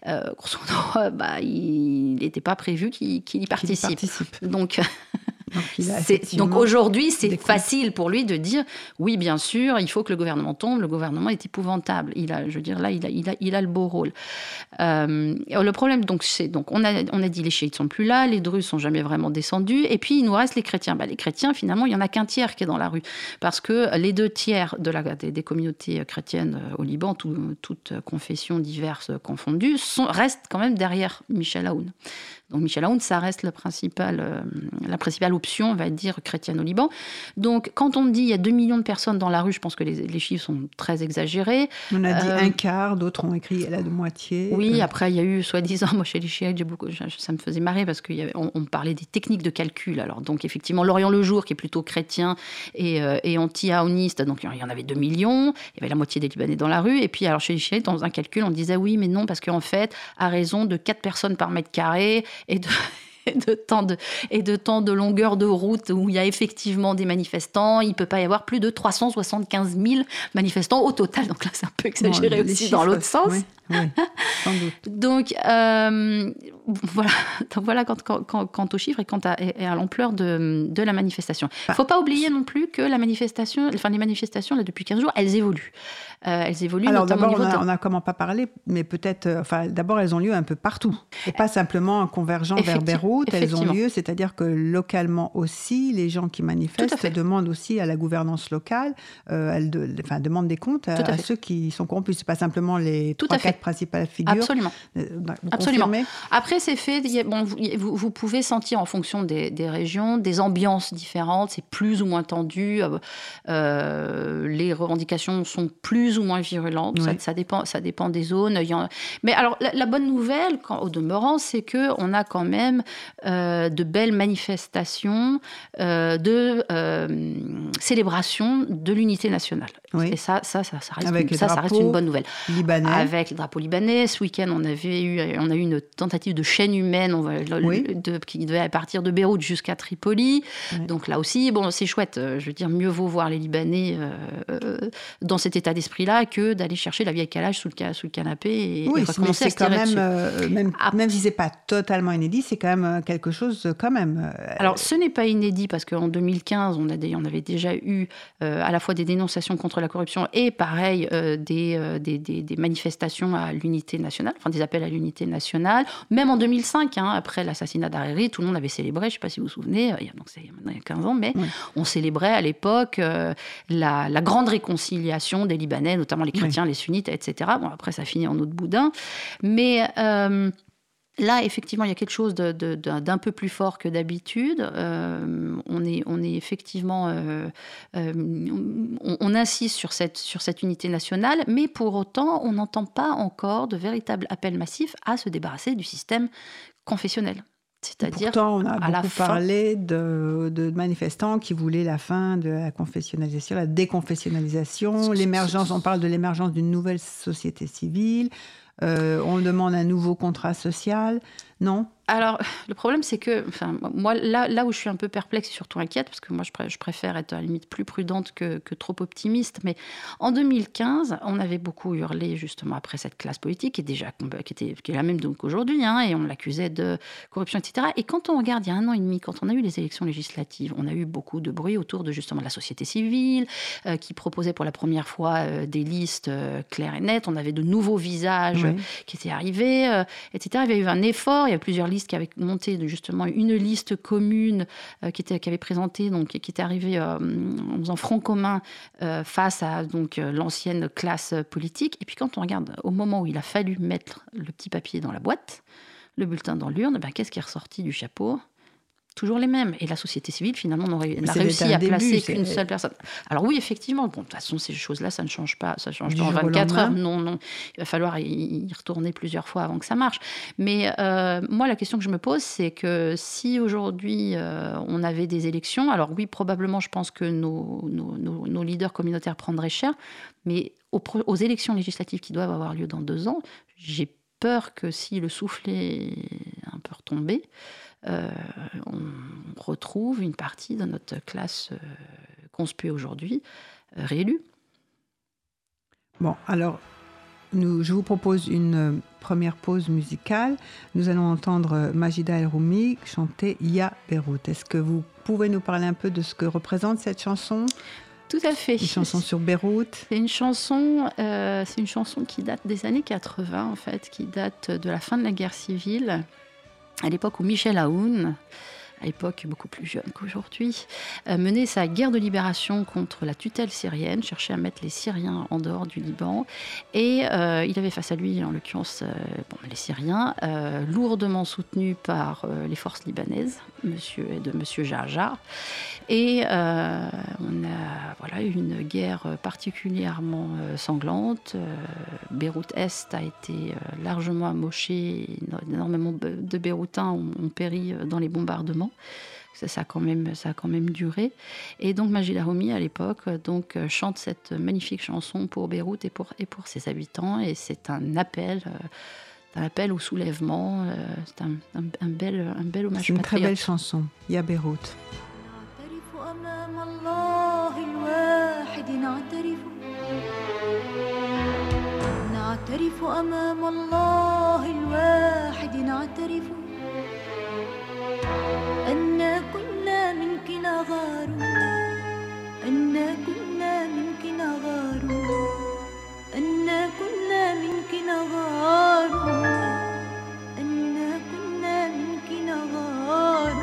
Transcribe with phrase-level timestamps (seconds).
[0.05, 3.89] grosso modo, bah, il n'était pas prévu qu'il y participe.
[3.89, 4.45] participe.
[4.45, 4.79] Donc
[6.33, 8.63] donc, aujourd'hui, c'est facile pour lui de dire
[8.99, 10.81] oui, bien sûr, il faut que le gouvernement tombe.
[10.81, 12.11] Le gouvernement est épouvantable.
[12.15, 14.11] Il a, je veux dire, là, il a, il a, il a le beau rôle.
[14.79, 18.05] Euh, le problème, donc, c'est donc on a, on a dit les chiites sont plus
[18.05, 20.95] là, les druzes sont jamais vraiment descendus, et puis il nous reste les chrétiens.
[20.95, 23.01] Bah, les chrétiens, finalement, il y en a qu'un tiers qui est dans la rue,
[23.39, 29.11] parce que les deux tiers de la, des, communautés chrétiennes au Liban, toutes confessions diverses
[29.23, 31.91] confondues, sont, restent quand même derrière Michel Aoun.
[32.51, 34.41] Donc Michel Aoun, ça reste euh,
[34.87, 36.89] la principale l'option, on va dire, chrétienne au Liban.
[37.37, 39.59] Donc, quand on dit il y a 2 millions de personnes dans la rue, je
[39.59, 41.69] pense que les, chiffres sont très exagérés.
[41.93, 44.49] On a dit euh, un quart, d'autres ont écrit la de moitié.
[44.51, 47.59] Oui, après, il y a eu, soi-disant, moi, chez les chiites, beaucoup, ça me faisait
[47.59, 49.99] marrer parce qu'on on parlait des techniques de calcul.
[49.99, 52.35] Alors, donc, effectivement, Lorient Le Jour, qui est plutôt chrétien
[52.73, 55.95] et, euh, et anti-aoniste, donc il y en avait 2 millions, il y avait la
[55.95, 56.99] moitié des Libanais dans la rue.
[56.99, 59.39] Et puis, alors, chez les chiites, dans un calcul, on disait oui, mais non, parce
[59.39, 62.67] qu'en fait, à raison de 4 personnes par mètre carré et de
[63.47, 63.97] de temps de,
[64.31, 67.81] et de temps de longueur de route où il y a effectivement des manifestants.
[67.81, 70.01] Il ne peut pas y avoir plus de 375 000
[70.33, 71.27] manifestants au total.
[71.27, 73.33] Donc là, c'est un peu exagéré aussi dans l'autre sens.
[74.87, 76.31] Donc, euh,
[76.65, 77.09] voilà,
[77.53, 80.91] donc voilà quant, quant, quant, aux chiffres et quant à, à l'ampleur de, de, la
[80.91, 81.49] manifestation.
[81.67, 84.85] Il ne faut pas oublier non plus que la manifestation, enfin, les manifestations, là, depuis
[84.85, 85.71] 15 jours, elles évoluent.
[86.27, 89.39] Euh, elles évoluent Alors d'abord, on, a, on a comment pas parlé, mais peut-être, euh,
[89.39, 90.99] enfin, d'abord, elles ont lieu un peu partout.
[91.25, 96.09] Et pas simplement en convergeant vers Beyrouth, elles ont lieu, c'est-à-dire que localement aussi, les
[96.09, 98.95] gens qui manifestent demandent aussi à la gouvernance locale,
[99.31, 102.17] euh, elles de, enfin, demandent des comptes à, ceux qui sont corrompus.
[102.17, 104.33] C'est pas simplement les trois, quatre principales figures.
[104.33, 104.73] Absolument.
[105.51, 105.89] Absolument.
[106.31, 107.01] Après, c'est fait.
[107.23, 111.51] Bon, vous, vous, pouvez sentir en fonction des, des, régions des ambiances différentes.
[111.51, 112.81] C'est plus ou moins tendu.
[113.47, 116.99] les revendications sont plus ou moins virulentes.
[117.19, 118.59] Ça, dépend, ça dépend des zones.
[119.23, 122.83] Mais alors, la, bonne nouvelle, quand, au demeurant, c'est que on a quand même
[123.25, 125.39] euh, de belles manifestations
[125.79, 127.33] euh, de euh,
[127.79, 129.69] célébration de l'unité nationale.
[130.03, 132.25] Et ça, ça, ça, ça, reste, ça, ça reste une bonne nouvelle.
[132.47, 132.89] Libanais.
[132.89, 134.07] Avec le drapeau libanais.
[134.07, 137.39] Ce week-end, on avait eu, on a eu une tentative de chaîne humaine on va,
[137.39, 140.43] de, qui devait partir de Beyrouth jusqu'à Tripoli.
[140.87, 142.19] Donc là aussi, bon, c'est chouette.
[142.37, 143.97] Je veux dire, mieux vaut voir les Libanais
[145.21, 148.11] dans cet état d'esprit là que d'aller chercher la vieille calage sous le, sous le
[148.11, 150.91] canapé et, oui, recommencer à quand même, euh, même, ah.
[150.93, 154.31] même si c'est pas totalement inédit, c'est quand même euh, quelque chose euh, quand même.
[154.57, 158.07] Alors ce n'est pas inédit parce qu'en 2015, on, a on avait déjà eu
[158.41, 163.51] à la fois des dénonciations contre la corruption et pareil des, des, des, manifestations à
[163.53, 165.85] l'unité nationale, enfin des appels à l'unité nationale.
[166.09, 169.19] Même en 2005, hein, après l'assassinat d'Hariri, tout le monde avait célébré, je ne sais
[169.19, 171.33] pas si vous vous souvenez, il y a, donc il y a 15 ans, mais
[171.75, 172.99] on célébrait à l'époque
[173.69, 177.51] la, la grande réconciliation des Libanais notamment les chrétiens, les sunnites, etc.
[177.59, 178.91] Bon, après, ça finit en eau de boudin.
[179.41, 179.87] Mais.
[179.97, 180.51] Euh,
[181.19, 184.61] là, effectivement, il y a quelque chose d'un peu plus fort que d'habitude.
[184.61, 187.49] Euh, on, est, on est effectivement, euh,
[187.93, 193.67] on, insiste sur cette, sur cette unité nationale, mais pour autant, on n'entend pas encore
[193.67, 196.29] de véritable appel massif à se débarrasser du système
[196.85, 197.43] confessionnel.
[197.81, 202.71] C'est-à-dire, Pourtant, on a beaucoup parlé de, de, manifestants qui voulaient la fin de la
[202.71, 205.71] confessionnalisation, la déconfessionnalisation, l'émergence.
[205.71, 208.29] On parle de l'émergence d'une nouvelle société civile.
[208.81, 211.21] Euh, on demande un nouveau contrat social.
[211.61, 211.87] Non?
[212.09, 215.49] Alors, le problème, c'est que, enfin, moi, là, là où je suis un peu perplexe
[215.49, 218.59] et surtout inquiète, parce que moi, je, préfère être à la limite plus prudente que,
[218.75, 219.75] trop optimiste, mais
[220.19, 224.11] en 2015, on avait beaucoup hurlé justement après cette classe politique, qui est déjà
[224.45, 226.97] qui était, qui est la même donc aujourd'hui, hein, et on l'accusait de
[227.29, 227.87] corruption, etc.
[227.97, 229.61] Et quand on regarde, il y a un an et demi, quand on a eu
[229.61, 233.47] les élections législatives, on a eu beaucoup de bruit autour de justement la société civile,
[233.85, 237.27] euh, qui proposait pour la première fois euh, des listes euh, claires et nettes.
[237.27, 238.65] On avait de nouveaux visages
[239.05, 240.63] qui étaient arrivés, etc.
[240.67, 243.25] Il y a eu un effort, il y a plusieurs listes qui avait monté justement
[243.25, 244.65] une liste commune
[245.03, 248.61] euh, qui, était, qui avait présenté, donc, qui était arrivée euh, en faisant front commun
[249.01, 251.97] euh, face à donc l'ancienne classe politique.
[252.01, 255.01] Et puis quand on regarde au moment où il a fallu mettre le petit papier
[255.01, 255.63] dans la boîte,
[256.15, 258.39] le bulletin dans l'urne, ben, qu'est-ce qui est ressorti du chapeau?
[259.19, 259.75] Toujours les mêmes.
[259.81, 262.93] Et la société civile, finalement, n'a réussi à placer qu'une seule personne.
[263.29, 265.73] Alors oui, effectivement, bon, de toute façon, ces choses-là, ça ne change pas.
[265.77, 266.91] Ça change pas en 24 heures.
[266.91, 267.37] Non, non.
[267.75, 270.19] Il va falloir y retourner plusieurs fois avant que ça marche.
[270.57, 275.03] Mais euh, moi, la question que je me pose, c'est que si aujourd'hui, euh, on
[275.03, 279.69] avait des élections, alors oui, probablement, je pense que nos, nos, nos, leaders communautaires prendraient
[279.69, 279.93] cher,
[280.45, 283.39] mais aux, aux élections législatives qui doivent avoir lieu dans deux ans,
[283.75, 287.43] j'ai peur que si le soufflet est un peu retombé,
[288.07, 288.29] euh,
[288.85, 291.77] on retrouve une partie de notre classe euh,
[292.53, 293.41] conspuée aujourd'hui
[293.97, 294.39] euh, réélue.
[296.21, 296.79] Bon, alors,
[297.51, 300.55] nous, je vous propose une première pause musicale.
[300.95, 304.47] Nous allons entendre Majida El Roumi chanter Ya Beyrouth.
[304.47, 307.65] Est-ce que vous pouvez nous parler un peu de ce que représente cette chanson?
[308.29, 308.75] Tout à fait.
[308.75, 310.05] Une chanson sur Beyrouth?
[310.09, 314.69] C'est une chanson, c'est une chanson qui date des années 80 en fait, qui date
[314.69, 316.23] de la fin de la guerre civile
[317.03, 318.35] à l'époque où Michel Aoun
[319.01, 320.85] à l'époque beaucoup plus jeune qu'aujourd'hui,
[321.27, 325.57] menait sa guerre de libération contre la tutelle syrienne, cherchait à mettre les Syriens en
[325.57, 326.45] dehors du Liban.
[326.93, 329.03] Et il avait face à lui, en l'occurrence,
[329.69, 330.35] les Syriens,
[330.87, 334.63] lourdement soutenus par les forces libanaises, monsieur, de M.
[334.85, 335.37] Jaja.
[336.09, 341.55] Et on a voilà, une guerre particulièrement sanglante.
[342.31, 345.37] Beyrouth Est a été largement amochée,
[345.71, 348.88] énormément de Beyrouthins ont, péri dans les bombardements.
[349.54, 351.32] Ça, a quand même, ça a quand même duré.
[351.80, 356.32] Et donc Majid Homi, à l'époque, donc chante cette magnifique chanson pour Beyrouth et pour,
[356.38, 357.38] et pour ses habitants.
[357.40, 358.62] Et c'est un appel,
[359.54, 360.84] un appel au soulèvement.
[361.26, 364.04] c'est un, un, bel, un bel hommage C'est une très belle chanson.
[364.28, 364.96] Ya Beyrouth.
[372.64, 376.42] نعترف أمام الله الواحد نعترف
[378.91, 379.19] أن
[379.53, 381.29] كنا منك نغار
[382.67, 385.01] أن كنا منك نغار
[386.37, 386.67] أن
[386.99, 389.11] كنا منك نغار
[390.61, 390.95] أن
[391.31, 393.55] كنا منك نغار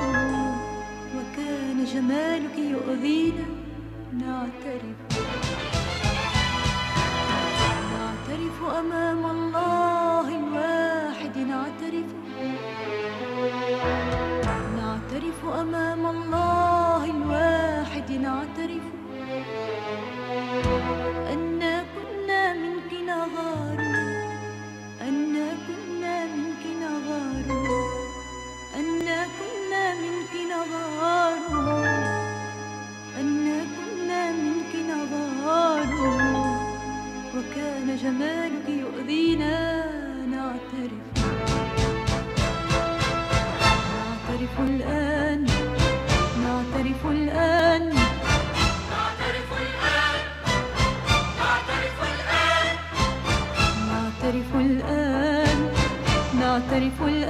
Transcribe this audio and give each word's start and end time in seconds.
وكان 1.16 1.79
جمالك 1.85 2.57
يؤذينا. 2.59 3.46
نعترف 4.12 4.98
أمام 8.79 9.22
الله 9.35 10.26
الواحد. 10.40 11.35
نعترف 11.38 12.09
أمام 15.55 16.07
الله 16.07 17.05
الواحد 17.05 18.13
نعترف 18.13 18.87
أن 21.33 21.61
كنا 21.95 22.53
منك 22.53 22.93
نغار 23.07 23.79
أن 25.01 25.35
كنا 25.67 26.25
منك 26.25 26.65
نغار 26.83 27.47
أن 28.77 29.09
كنا 29.39 29.85
منك 29.95 30.35
نغار 30.53 31.39
أن 33.21 33.67
كنا 33.77 34.33
منك 34.33 34.73
نغار 34.91 35.87
وكان 37.37 37.97
جمالك 37.97 38.69
يؤذينا. 38.69 40.06
نعترف 44.47 44.61
الآن. 44.61 45.47
نعترف 46.43 47.07
الآن. 47.07 47.83
نعترف 48.91 49.51
الآن. 49.63 50.23
نعترف 51.41 51.99
الآن. 52.11 52.77
نعترف 53.89 54.51
الآن. 54.55 55.59
نعترف 56.41 56.99
الآن. 57.03 57.26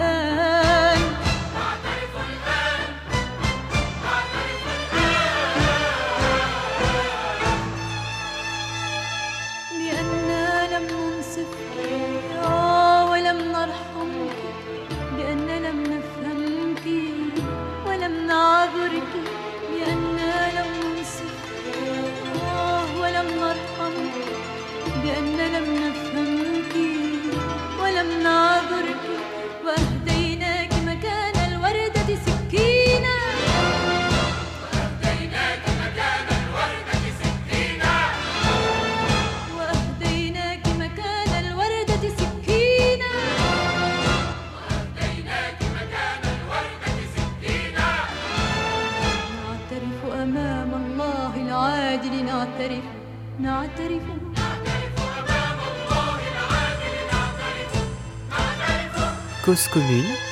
Cause 59.47 59.69
commune. 59.69 60.26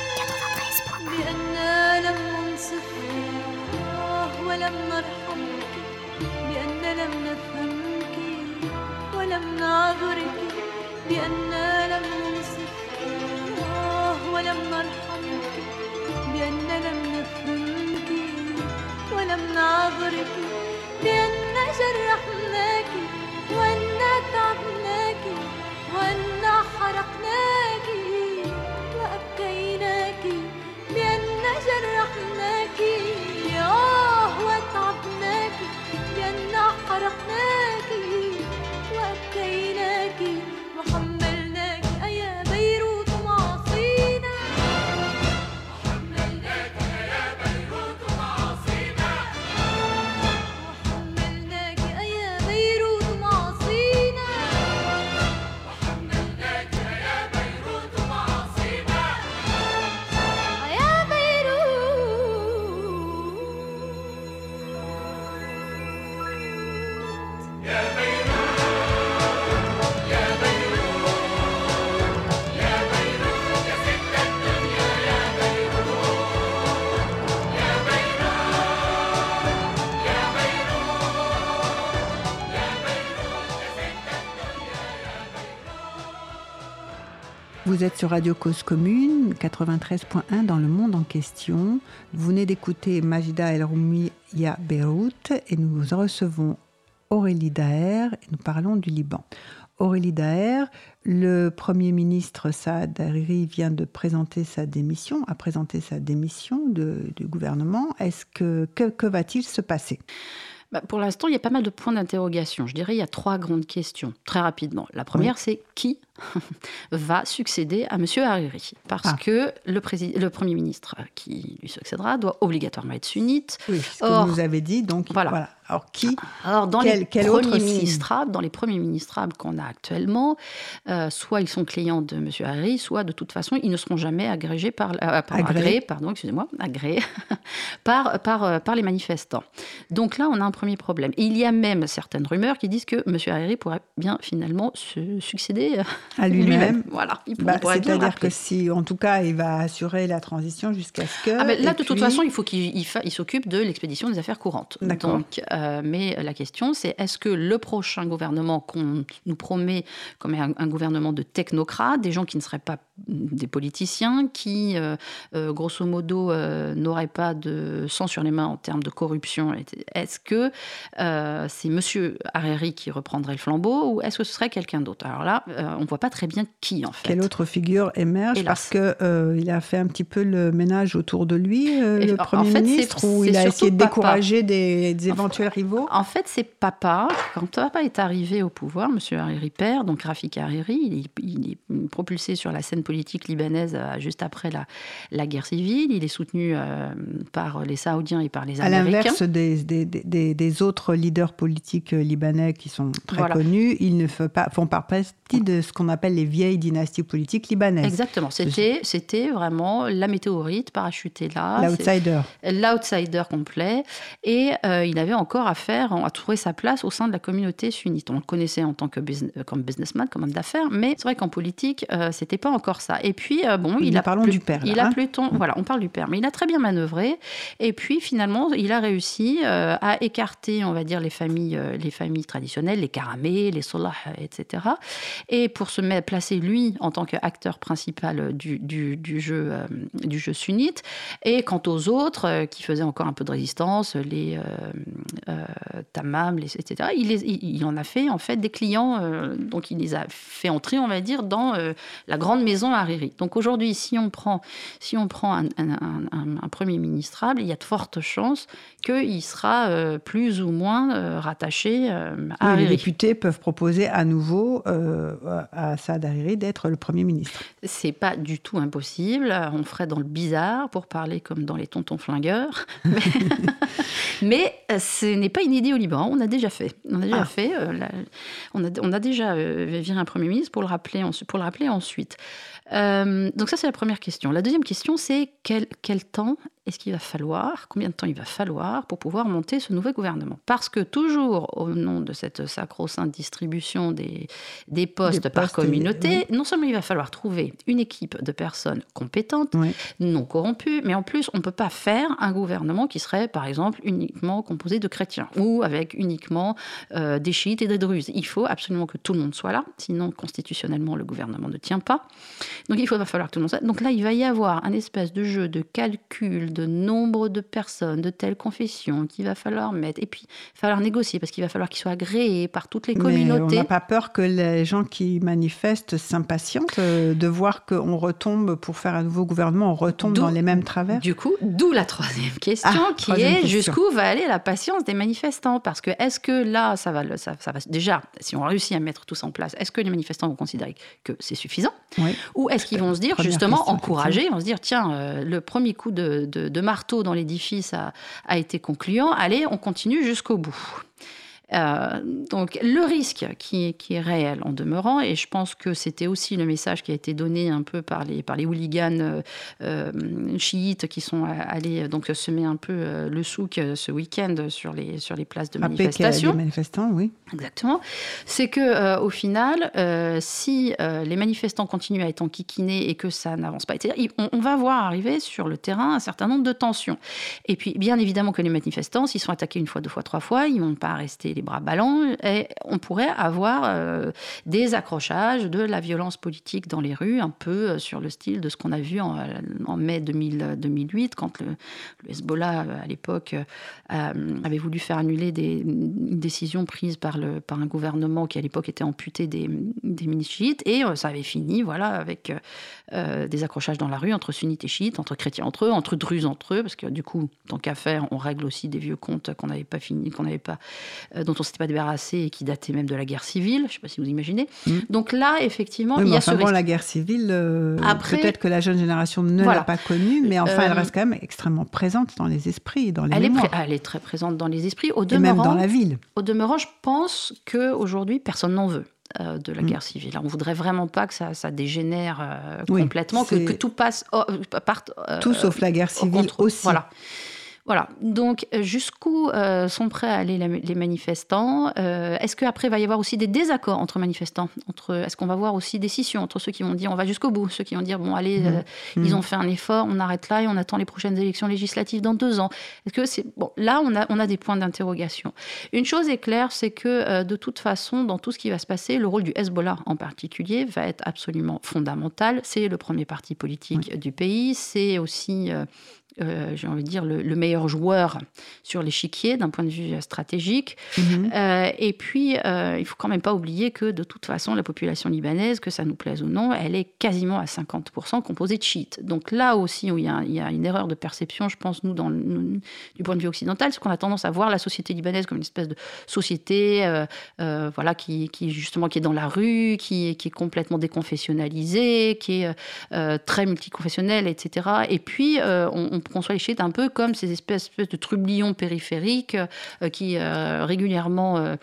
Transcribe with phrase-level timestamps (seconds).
[87.75, 91.81] Vous êtes sur Radio Cause Commune, 93.1 dans le monde en question.
[92.13, 94.11] Vous venez d'écouter Majida El Roumia
[94.59, 96.55] Beyrouth et nous recevons
[97.09, 99.25] Aurélie Daher et nous parlons du Liban.
[99.77, 100.67] Aurélie Daher,
[101.03, 107.27] le Premier ministre Saad Hariri vient de présenter sa démission, a présenté sa démission du
[107.27, 107.89] gouvernement.
[107.99, 109.99] Est-ce que, que va-t-il se passer?
[110.71, 112.67] Bah, pour l'instant, il y a pas mal de points d'interrogation.
[112.67, 114.87] Je dirais il y a trois grandes questions, très rapidement.
[114.93, 115.99] La première, c'est qui
[116.91, 118.05] va succéder à M.
[118.17, 119.17] Hariri Parce ah.
[119.19, 119.81] que le,
[120.19, 123.57] le, Premier ministre qui lui succédera doit obligatoirement être sunnite.
[123.69, 124.83] Oui, ce que vous avez dit.
[124.83, 125.49] Donc, voilà.
[125.67, 130.37] Alors, qui Alors, dans, les premiers ministrables, dans les premiers ministrables qu'on a actuellement,
[130.89, 132.29] euh, soit ils sont clients de M.
[132.43, 136.47] Hariri, soit de toute façon, ils ne seront jamais agrégés par, euh, agréés, pardon, excusez-moi,
[136.59, 137.01] agréés
[137.83, 139.43] par, par, euh, par les manifestants.
[139.89, 141.11] Donc là, on a un premier problème.
[141.17, 143.17] Et il y a même certaines rumeurs qui disent que M.
[143.27, 145.81] Hariri pourrait bien finalement se succéder
[146.17, 146.83] à lui-même.
[146.89, 147.21] voilà.
[147.39, 151.31] Bah, c'est-à-dire que si, en tout cas, il va assurer la transition jusqu'à ce que.
[151.39, 154.39] Ah ben là, de toute façon, il faut qu'il il, s'occupe de l'expédition des affaires
[154.39, 154.77] courantes.
[154.81, 159.85] Donc, euh, mais la question, c'est est-ce que le prochain gouvernement qu'on nous promet
[160.19, 162.77] comme un, gouvernement de technocrates, des gens qui ne seraient pas
[163.07, 164.95] des politiciens, qui, euh,
[165.35, 166.31] euh, grosso modo,
[166.75, 169.53] n'auraient pas de sang sur les mains en termes de corruption,
[169.93, 170.51] est-ce que
[170.97, 172.15] c'est M.
[172.33, 175.05] Hariri qui reprendrait le flambeau ou est-ce que ce serait quelqu'un d'autre?
[175.05, 175.43] Alors là,
[175.77, 177.09] on ne voit pas très bien qui, en fait.
[177.09, 178.43] Quelle autre figure émerge?
[178.43, 181.99] Parce qu'il euh, il a fait un petit peu le ménage autour de lui, euh,
[181.99, 185.87] le Premier ministre, ou il a essayé de décourager des, éventuels rivaux?
[185.91, 187.07] En fait, c'est papa.
[187.33, 189.19] Quand papa est arrivé au pouvoir, M.
[189.19, 191.57] Hariri père, donc Rafik Hariri, il est,
[191.89, 194.65] propulsé sur la scène politique libanaise euh, juste après la,
[195.11, 195.91] la guerre civile.
[195.91, 196.55] Il est soutenu
[197.33, 198.79] par les Saoudiens et par les Américains.
[198.79, 204.07] À l'inverse des, des, des, autres leaders politiques libanais qui sont très connus, ils ne
[204.07, 207.85] font pas, font pas partie de ce qu'on appelle les vieilles dynasties politiques libanaises.
[207.85, 208.29] Exactement.
[208.29, 211.67] C'était, c'était vraiment la météorite parachutée là.
[211.67, 212.21] L'outsider.
[212.43, 213.83] L'outsider complet.
[214.23, 217.19] Et euh, il avait encore à faire, à trouver sa place au sein de la
[217.19, 218.09] communauté sunnite.
[218.09, 221.15] On le connaissait en tant que business, comme businessman, comme homme d'affaires, mais c'est vrai
[221.15, 222.99] qu'en politique, euh, c'était pas encore ça.
[223.03, 224.03] Et puis, euh, bon, il, a.
[224.03, 224.61] Parlons du père.
[224.65, 225.29] il a Pluton.
[225.33, 226.07] Voilà, on parle du père.
[226.07, 227.19] Mais il a très bien manœuvré.
[227.59, 232.25] Et puis, finalement, il a réussi à écarter, on va dire, les familles, les familles
[232.25, 234.63] traditionnelles, les Karamé, les Solah, etc.
[235.29, 240.19] Et pour se mettre, placer lui en tant qu'acteur principal du, du, jeu, euh, du
[240.19, 240.83] jeu sunnite.
[241.23, 244.39] Et quant aux autres, euh, qui faisaient encore un peu de résistance, les
[245.27, 245.45] euh,
[245.93, 249.01] Tamam, les, etc., il, il, en a fait en fait des clients,
[249.37, 251.53] donc il les a fait entrer, on va dire, dans
[252.07, 253.13] la grande maison Hariri.
[253.17, 254.41] Donc aujourd'hui, si on prend,
[254.79, 258.47] si on prend un, un, premier ministrable, il y a de fortes chances
[258.83, 262.63] qu'il sera plus ou moins rattaché à Hariri.
[262.63, 267.41] les députés peuvent proposer à nouveau à Saad Hariri d'être le Premier ministre.
[267.63, 269.35] C'est pas du tout impossible.
[269.53, 272.65] On ferait dans le bizarre pour parler comme dans les tontons flingueurs.
[274.21, 276.07] Mais, euh, ce n'est pas une idée au Liban.
[276.11, 276.75] On a déjà fait.
[276.89, 277.25] On a déjà ah.
[277.25, 277.51] fait.
[277.55, 277.73] Euh,
[278.53, 281.43] on, a, on, a, déjà euh, viré un Premier ministre pour le rappeler, pour le
[281.43, 282.17] rappeler ensuite.
[282.71, 284.31] Donc ça, c'est la première question.
[284.31, 286.37] La deuxième question, c'est quel, quel temps
[286.67, 289.91] est-ce qu'il va falloir, combien de temps il va falloir pour pouvoir monter ce nouveau
[289.91, 290.39] gouvernement?
[290.47, 294.27] Parce que toujours au nom de cette sacro-sainte distribution des,
[294.67, 299.55] des, postes par communauté, non seulement il va falloir trouver une équipe de personnes compétentes,
[299.99, 303.45] non corrompues, mais en plus on ne peut pas faire un gouvernement qui serait par
[303.45, 306.55] exemple uniquement composé de chrétiens ou avec uniquement
[306.93, 308.09] euh, des chiites et des druzes.
[308.13, 311.79] Il faut absolument que tout le monde soit là, sinon constitutionnellement le gouvernement ne tient
[311.79, 312.07] pas.
[312.69, 313.67] Donc il va falloir que tout le monde soit là.
[313.67, 317.41] Donc là il va y avoir un espèce de jeu de calcul de nombre de
[317.41, 320.01] personnes, de telles confessions qu'il va falloir mettre.
[320.01, 322.87] Et puis, il va falloir négocier parce qu'il va falloir qu'ils soient agréés par toutes
[322.87, 323.55] les communautés.
[323.55, 327.97] Mais on n'a pas peur que les gens qui manifestent s'impatientent euh, de voir qu'on
[327.97, 330.99] retombe pour faire un nouveau gouvernement, on retombe dans les mêmes travers.
[330.99, 334.93] Du coup, d'où la troisième question ah, qui est jusqu'où va aller la patience des
[334.93, 335.59] manifestants?
[335.59, 338.79] Parce que est-ce que là, ça va, ça, ça va déjà, si on réussit à
[338.79, 341.73] mettre tout ça en place, est-ce que les manifestants vont considérer que c'est suffisant?
[342.35, 345.73] Ou est-ce qu'ils vont se dire, justement, encourager, vont se dire, tiens, euh, le premier
[345.73, 349.11] coup de de marteau dans l'édifice a été concluant.
[349.11, 350.83] Allez, on continue jusqu'au bout.
[351.53, 356.07] Euh, donc le risque qui, qui, est réel en demeurant, et je pense que c'était
[356.07, 359.21] aussi le message qui a été donné un peu par les, par les hooligans euh,
[359.61, 364.99] euh, chiites qui sont allés donc semer un peu le souk ce week-end sur les,
[364.99, 366.31] sur les places de manifestation.
[366.31, 367.11] Les manifestants, oui.
[367.33, 367.81] Exactement.
[368.25, 369.71] C'est que au final,
[370.21, 373.75] si les manifestants continuent à être enquiquinés et que ça n'avance pas,
[374.17, 376.97] on, on, va voir arriver sur le terrain un certain nombre de tensions.
[377.45, 380.19] Et puis, bien évidemment que les manifestants, s'ils sont attaqués une fois, deux fois, trois
[380.19, 384.11] fois, ils ne vont pas rester les bras ballants, et on pourrait avoir
[384.45, 388.49] des accrochages, de la violence politique dans les rues, un peu sur le style de
[388.49, 391.55] ce qu'on a vu en, mai 2008, quand le,
[392.09, 393.35] Hezbollah, à l'époque,
[393.89, 398.83] avait voulu faire annuler des, une décision prise par, un gouvernement qui, à l'époque, était
[398.83, 399.49] amputé des,
[399.83, 402.31] des mini-chiites, et ça avait fini voilà, avec
[402.91, 406.25] des accrochages dans la rue entre sunnites et chiites, entre chrétiens entre eux, entre druzes
[406.25, 409.33] entre eux, parce que du coup, tant qu'à faire, on règle aussi des vieux comptes
[409.33, 410.59] qu'on n'avait pas fini, qu'on n'avait pas,
[411.15, 413.61] euh, dont on s'était pas débarrassé et qui dataient même de la guerre civile.
[413.61, 414.47] Je ne sais pas si vous imaginez.
[414.67, 414.71] Mm.
[414.89, 417.77] Donc là, effectivement, il y a enfin, bon, la guerre civile, euh,
[418.09, 421.05] peut-être que la jeune génération ne l'a pas connue, mais enfin, elle euh, reste quand
[421.05, 423.45] même extrêmement présente dans les esprits, dans les elle mémoires.
[423.45, 424.91] Est elle est très présente dans les esprits.
[424.91, 425.97] Au et même dans la ville.
[426.15, 428.85] Au demeurant, je pense qu'aujourd'hui, personne n'en veut.
[429.21, 429.65] Euh, de la mm.
[429.65, 430.19] guerre civile.
[430.21, 434.23] On voudrait vraiment pas que ça, ça dégénère euh, complètement, que, tout passe, oh,
[434.65, 434.91] parte.
[435.21, 436.63] tout sauf la guerre civile aussi.
[436.63, 436.89] Voilà.
[437.65, 437.89] Voilà.
[437.99, 442.77] Donc, euh, jusqu'où euh, sont prêts à aller les manifestants euh, Est-ce qu'après, il va
[442.77, 446.21] y avoir aussi des désaccords entre manifestants entre, Est-ce qu'on va voir aussi des scissions
[446.21, 448.39] entre ceux qui vont dire on va jusqu'au bout, ceux qui vont dire bon, allez,
[448.39, 448.63] mmh.
[448.97, 449.15] ils mmh.
[449.15, 452.13] ont fait un effort, on arrête là et on attend les prochaines élections législatives dans
[452.13, 452.49] deux ans
[452.85, 453.25] Est-ce que c'est.
[453.35, 455.33] Bon, là, on a, on a des points d'interrogation.
[455.73, 458.67] Une chose est claire, c'est que de toute façon, dans tout ce qui va se
[458.67, 462.41] passer, le rôle du Hezbollah en particulier va être absolument fondamental.
[462.43, 465.51] C'est le premier parti politique du pays, c'est aussi
[466.21, 468.19] euh, j'ai envie de dire, le, meilleur joueur
[468.63, 470.77] sur l'échiquier d'un point de vue stratégique.
[470.97, 471.31] Mhm.
[471.33, 474.63] Euh, et puis, euh, il faut quand même pas oublier que de toute façon, la
[474.63, 478.63] population libanaise, que ça nous plaise ou non, elle est quasiment à 50% composée de
[478.63, 478.99] chiites.
[479.03, 481.57] Donc là aussi, où il y, a, il y a une erreur de perception, je
[481.57, 484.57] pense, nous, dans du point de vue occidental, c'est qu'on a tendance à voir la
[484.57, 485.75] société libanaise comme une espèce de
[486.07, 487.05] société
[487.37, 492.43] voilà, qui, qui, justement, qui est dans la rue, qui, qui est complètement déconfessionnalisée, qui
[492.43, 492.55] est
[493.25, 494.69] très multiconfessionnelle, etc.
[494.89, 499.37] Et puis, on qu'on soit les chiites un peu comme ces espèces, de trublions périphériques
[499.81, 501.55] euh, qui euh, régulièrement euh,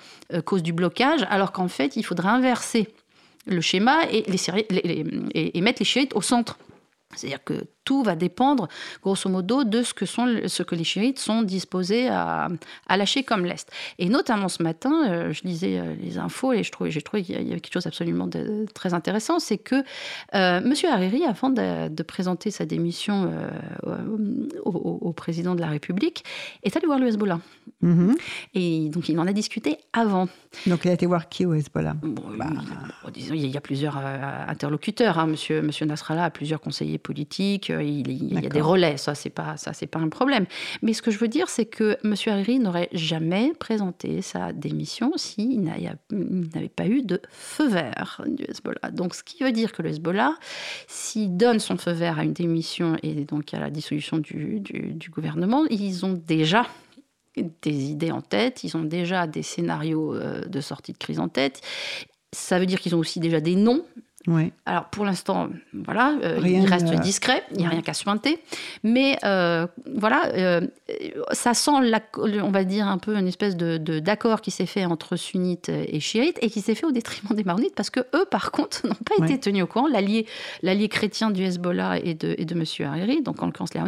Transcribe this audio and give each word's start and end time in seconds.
causent 0.45 0.63
du 0.63 0.73
blocage, 0.73 1.27
alors 1.31 1.53
qu'en 1.53 1.69
fait, 1.69 1.97
il 1.97 2.05
faudrait 2.05 2.29
inverser 2.29 2.89
le 3.47 3.61
schéma 3.61 4.03
et, 4.11 4.25
et 5.35 5.61
mettre 5.61 5.81
les 5.81 5.85
chiites 5.85 6.15
au 6.15 6.23
centre. 6.23 6.59
C'est-à-dire 7.15 7.43
que 7.45 7.67
tout 7.85 8.03
va 8.03 8.15
dépendre, 8.15 8.69
grosso 9.03 9.29
modo, 9.29 9.65
de 9.65 9.83
ce 9.83 9.95
que, 9.95 10.07
sont, 10.07 10.27
ce 10.47 10.63
que 10.63 10.75
les 10.75 10.85
chiites 10.85 11.19
sont 11.19 11.43
disposés 11.43 12.09
à, 12.09 12.49
lâcher 12.89 13.23
comme 13.25 13.45
lest. 13.45 13.71
Et 13.99 14.09
notamment 14.09 14.49
ce 14.49 14.63
matin, 14.63 15.09
euh, 15.09 15.33
je 15.33 15.43
lisais 15.45 15.79
euh, 15.79 15.95
les 16.01 16.19
infos 16.19 16.53
et 16.53 16.63
j'ai 16.63 17.03
trouvé, 17.03 17.23
qu'il 17.23 17.35
y 17.35 17.53
avait 17.53 17.61
quelque 17.61 17.73
chose 17.73 17.87
absolument 17.87 18.27
de, 18.27 18.67
très 18.75 18.95
intéressant, 18.95 19.39
c'est 19.39 19.59
que 19.59 19.77
euh, 19.77 19.83
M. 20.59 20.73
Hariri, 20.91 21.25
avant 21.25 21.51
de, 21.51 22.03
présenter 22.03 22.51
sa 22.51 22.67
démission 22.67 23.33
au, 24.65 25.13
président 25.13 25.55
de 25.55 25.61
la 25.61 25.69
République, 25.69 26.25
est 26.65 26.77
allé 26.77 26.87
voir 26.87 26.99
le 26.99 27.07
Hezbollah. 27.07 27.39
Mm-hmm. 27.83 28.15
Et 28.55 28.89
donc 28.89 29.09
il 29.09 29.19
en 29.21 29.27
a 29.27 29.33
discuté 29.33 29.79
avant. 29.93 30.29
Donc 30.67 30.85
il 30.85 30.91
a 30.91 30.95
été 30.95 31.07
voir 31.07 31.29
qui 31.29 31.47
au 31.47 31.55
Hezbollah? 31.55 31.95
Bah. 32.03 32.47
disons, 33.13 33.35
il 33.35 33.47
y 33.47 33.57
a 33.57 33.61
plusieurs 33.61 33.97
interlocuteurs. 33.97 35.19
Hein. 35.19 35.29
Monsieur, 35.29 35.63
Monsieur 35.63 35.87
Nasrallah 35.87 36.25
a 36.25 36.31
plusieurs 36.31 36.61
conseillers 36.61 36.99
politiques 36.99 37.72
il, 37.81 38.35
y 38.35 38.47
a 38.47 38.49
des 38.49 38.61
relais, 38.61 38.97
ça 38.97 39.15
c'est 39.15 39.31
pas 39.31 39.57
ça 39.57 39.73
c'est 39.73 39.87
pas 39.87 39.99
un 39.99 40.09
problème. 40.09 40.47
Mais 40.83 40.93
ce 40.93 41.03
que 41.03 41.11
je 41.11 41.19
veux 41.19 41.29
dire, 41.29 41.49
c'est 41.49 41.67
que 41.67 41.97
M. 42.05 42.15
Hariri 42.27 42.59
n'aurait 42.59 42.89
jamais 42.93 43.53
présenté 43.59 44.23
sa 44.23 44.53
démission 44.53 45.13
s'il 45.17 45.63
n'avait 45.63 46.69
pas 46.69 46.87
eu 46.87 47.03
de 47.03 47.21
feu 47.31 47.69
vert 47.69 48.23
du 48.27 48.45
Hezbollah. 48.45 48.91
Donc 48.93 49.15
ce 49.15 49.23
qui 49.23 49.43
veut 49.43 49.53
dire 49.53 49.73
que 49.73 49.83
le 49.83 49.91
Hezbollah, 49.91 50.35
s'il 50.89 51.37
donne 51.37 51.59
son 51.59 51.77
feu 51.77 51.93
vert 51.93 52.19
à 52.19 52.25
une 52.25 52.33
démission 52.33 52.97
et 53.03 53.25
donc 53.25 53.55
à 53.55 53.61
la 53.61 53.71
dissolution 53.71 54.19
du, 54.19 54.61
du 54.61 55.11
gouvernement, 55.11 55.65
ils 55.71 56.05
ont 56.05 56.13
déjà 56.13 56.67
des 57.37 57.91
idées 57.91 58.13
en 58.13 58.21
tête, 58.21 58.65
ils 58.65 58.77
ont 58.77 58.83
déjà 58.83 59.27
des 59.27 59.43
scénarios 59.43 60.15
euh, 60.15 60.45
de 60.45 60.61
sortie 60.61 60.93
de 60.93 60.99
crise 60.99 61.19
en 61.19 61.29
tête. 61.29 61.61
Ça 62.35 62.59
veut 62.59 62.67
dire 62.67 62.81
qu'ils 62.81 62.95
ont 62.95 62.99
aussi 62.99 63.21
déjà 63.21 63.41
des 63.41 63.57
noms 63.57 63.85
alors 64.67 64.85
pour 64.87 65.05
l'instant, 65.05 65.49
voilà, 65.73 66.15
euh, 66.23 66.41
il 66.45 66.65
reste 66.67 66.93
discret, 67.01 67.43
il 67.53 67.59
n'y 67.59 67.67
a 67.67 67.69
rien 67.69 67.83
qu'à 67.83 67.95
se 67.95 68.05
pointer. 68.05 68.39
Mais 68.85 69.19
euh, 69.25 69.67
voilà, 69.97 70.27
euh, 70.35 70.61
ça 71.33 71.55
sent, 71.55 71.73
on 71.73 72.51
va 72.51 72.65
dire, 72.65 72.87
un 72.87 72.99
peu 72.99 73.17
une 73.17 73.27
espèce 73.27 73.57
de, 73.57 73.99
d'accord 73.99 74.41
qui 74.41 74.51
s'est 74.51 74.67
fait 74.67 74.85
entre 74.85 75.17
sunnites 75.17 75.69
et 75.69 76.01
chiites 76.01 76.39
et 76.41 76.51
qui 76.51 76.61
s'est 76.61 76.75
fait 76.75 76.87
au 76.87 76.93
détriment 76.93 77.35
des 77.35 77.45
maronites 77.45 77.75
parce 77.75 77.91
que 77.91 78.01
eux, 78.15 78.25
par 78.31 78.53
contre, 78.53 78.87
n'ont 78.87 78.95
pas 78.95 79.25
été 79.25 79.41
tenus 79.41 79.65
au 79.65 79.67
courant. 79.67 79.89
L'allié, 79.89 80.27
l'allié 80.63 80.89
chrétien 80.89 81.31
du 81.31 81.43
Hezbollah 81.43 81.99
et 81.99 82.15
de, 82.15 82.35
et 82.39 82.45
de 82.45 82.55
M. 82.55 82.65
Hariri, 82.87 83.23
donc 83.23 83.43
en 83.43 83.47
l'occurrence 83.47 83.75
les 83.75 83.81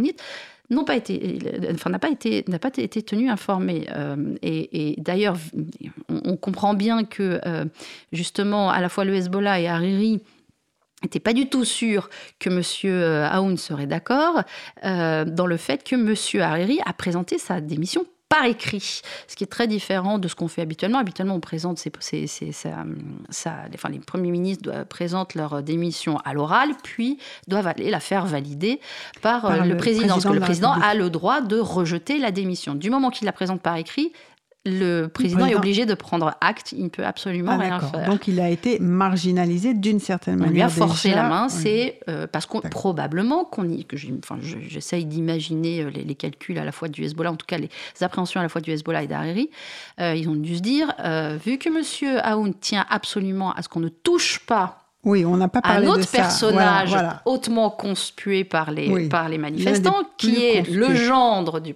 n'ont 0.71 0.85
pas 0.85 0.97
été, 0.97 1.39
enfin, 1.73 1.91
n'a 1.91 1.99
pas 1.99 2.09
été, 2.09 2.43
tenu 3.03 3.29
informé. 3.29 3.87
et, 4.43 4.95
d'ailleurs, 4.99 5.37
on, 6.09 6.37
comprend 6.37 6.75
bien 6.75 7.05
que 7.05 7.41
justement, 8.13 8.71
à 8.71 8.81
la 8.81 8.89
fois 8.89 9.05
le 9.05 9.15
Hezbollah 9.15 9.61
et 9.61 9.69
Hariri 9.69 10.21
n'était 11.05 11.21
pas 11.21 11.33
du 11.33 11.49
tout 11.49 11.65
sûr 11.65 12.11
que 12.39 12.51
M. 12.51 12.63
Euh, 12.85 13.29
Aoun 13.29 13.57
serait 13.57 13.87
d'accord 13.87 14.43
euh, 14.85 15.25
dans 15.25 15.47
le 15.47 15.57
fait 15.57 15.85
que 15.85 15.95
M. 15.95 16.43
Hariri 16.43 16.81
a 16.85 16.93
présenté 16.93 17.39
sa 17.39 17.61
démission 17.61 18.05
par 18.35 18.45
écrit, 18.47 19.03
ce 19.29 19.37
qui 19.37 19.45
est 19.45 19.49
très 19.49 19.67
différent 19.67 20.19
de 20.19 20.27
ce 20.29 20.35
qu'on 20.35 20.49
fait 20.49 20.63
habituellement. 20.63 20.99
Habituellement, 20.99 21.37
on 21.37 21.41
présente 21.41 21.79
ses, 21.79 21.93
enfin, 23.31 23.89
les 23.91 23.99
premiers 24.01 24.31
ministres 24.31 24.85
présentent 24.89 25.35
leur 25.35 25.63
démission 25.63 26.19
à 26.25 26.35
l'oral, 26.35 26.71
puis 26.83 27.19
doivent 27.47 27.69
aller 27.69 27.91
la 27.91 28.01
faire 28.01 28.27
valider 28.27 28.81
par, 29.23 29.47
euh, 29.47 29.61
le, 29.61 29.77
président, 29.77 30.15
parce 30.15 30.25
que 30.25 30.33
le 30.33 30.41
président 30.41 30.73
a 30.73 30.95
le 30.95 31.11
droit 31.11 31.41
de 31.41 31.59
rejeter 31.59 32.19
la 32.19 32.33
démission. 32.33 32.75
Du 32.75 32.91
moment 32.91 33.11
qu'il 33.11 33.27
la 33.27 33.33
présente 33.33 33.61
par 33.61 33.77
écrit, 33.77 34.13
le 34.67 35.09
président, 35.09 35.47
est 35.47 35.55
obligé 35.55 35.85
de 35.85 35.95
prendre 35.95 36.35
acte, 36.41 36.73
il 36.73 36.85
ne 36.85 36.89
peut 36.89 37.05
absolument 37.05 37.53
ah, 37.53 37.59
rien 37.59 37.81
faire. 37.81 38.09
Donc 38.09 38.29
il 38.29 38.41
a 38.41 38.49
été 38.49 38.79
marginalisé 38.79 39.75
d'une 39.75 40.01
certaine 40.01 40.37
manière. 40.37 40.51
On 40.51 40.55
lui 40.55 40.63
a 40.63 40.69
forcé 40.69 41.11
la 41.11 41.29
main, 41.29 41.49
c'est 41.49 42.01
euh, 42.09 42.27
parce 42.27 42.47
qu'on 42.47 42.61
probablement 42.61 43.45
qu'on 43.45 43.69
y, 43.69 43.85
que 43.85 43.97
j'essaye 43.97 45.05
d'imaginer 45.05 45.83
euh, 45.83 45.91
les, 45.91 46.15
calculs 46.15 46.59
à 46.59 46.65
la 46.65 46.73
fois 46.73 46.89
du 46.89 47.05
Hezbollah, 47.05 47.33
en 47.33 47.37
tout 47.37 47.47
cas 47.47 47.59
les 47.59 47.69
appréhensions 48.01 48.41
à 48.41 48.43
la 48.43 48.49
fois 48.49 48.63
du 48.63 48.71
Hezbollah 48.71 49.03
et 49.03 49.07
d'Hariri, 49.07 49.51
euh, 50.01 50.15
ils 50.15 50.29
ont 50.31 50.35
dû 50.35 50.57
se 50.57 50.63
dire, 50.63 50.95
vu 51.45 51.59
que 51.59 51.69
M. 51.69 52.21
Aoun 52.23 52.55
tient 52.55 52.87
absolument 52.89 53.53
à 53.53 53.63
ce 53.63 53.69
qu'on 53.69 53.81
ne 53.81 53.89
touche 53.89 54.41
pas 54.47 54.84
oui, 55.05 55.25
on 55.25 55.37
n'a 55.37 55.49
pas 55.49 55.61
parlé 55.61 55.87
un 55.87 55.91
autre 55.91 56.11
personnage 56.11 56.97
hautement 57.25 57.71
conspué 57.71 58.45
par 58.45 58.71
les, 58.71 59.09
par 59.09 59.29
les 59.29 59.39
manifestants, 59.39 60.05
qui 60.17 60.45
est 60.45 60.69
le 60.69 60.95
gendre 60.95 61.61
du, 61.61 61.75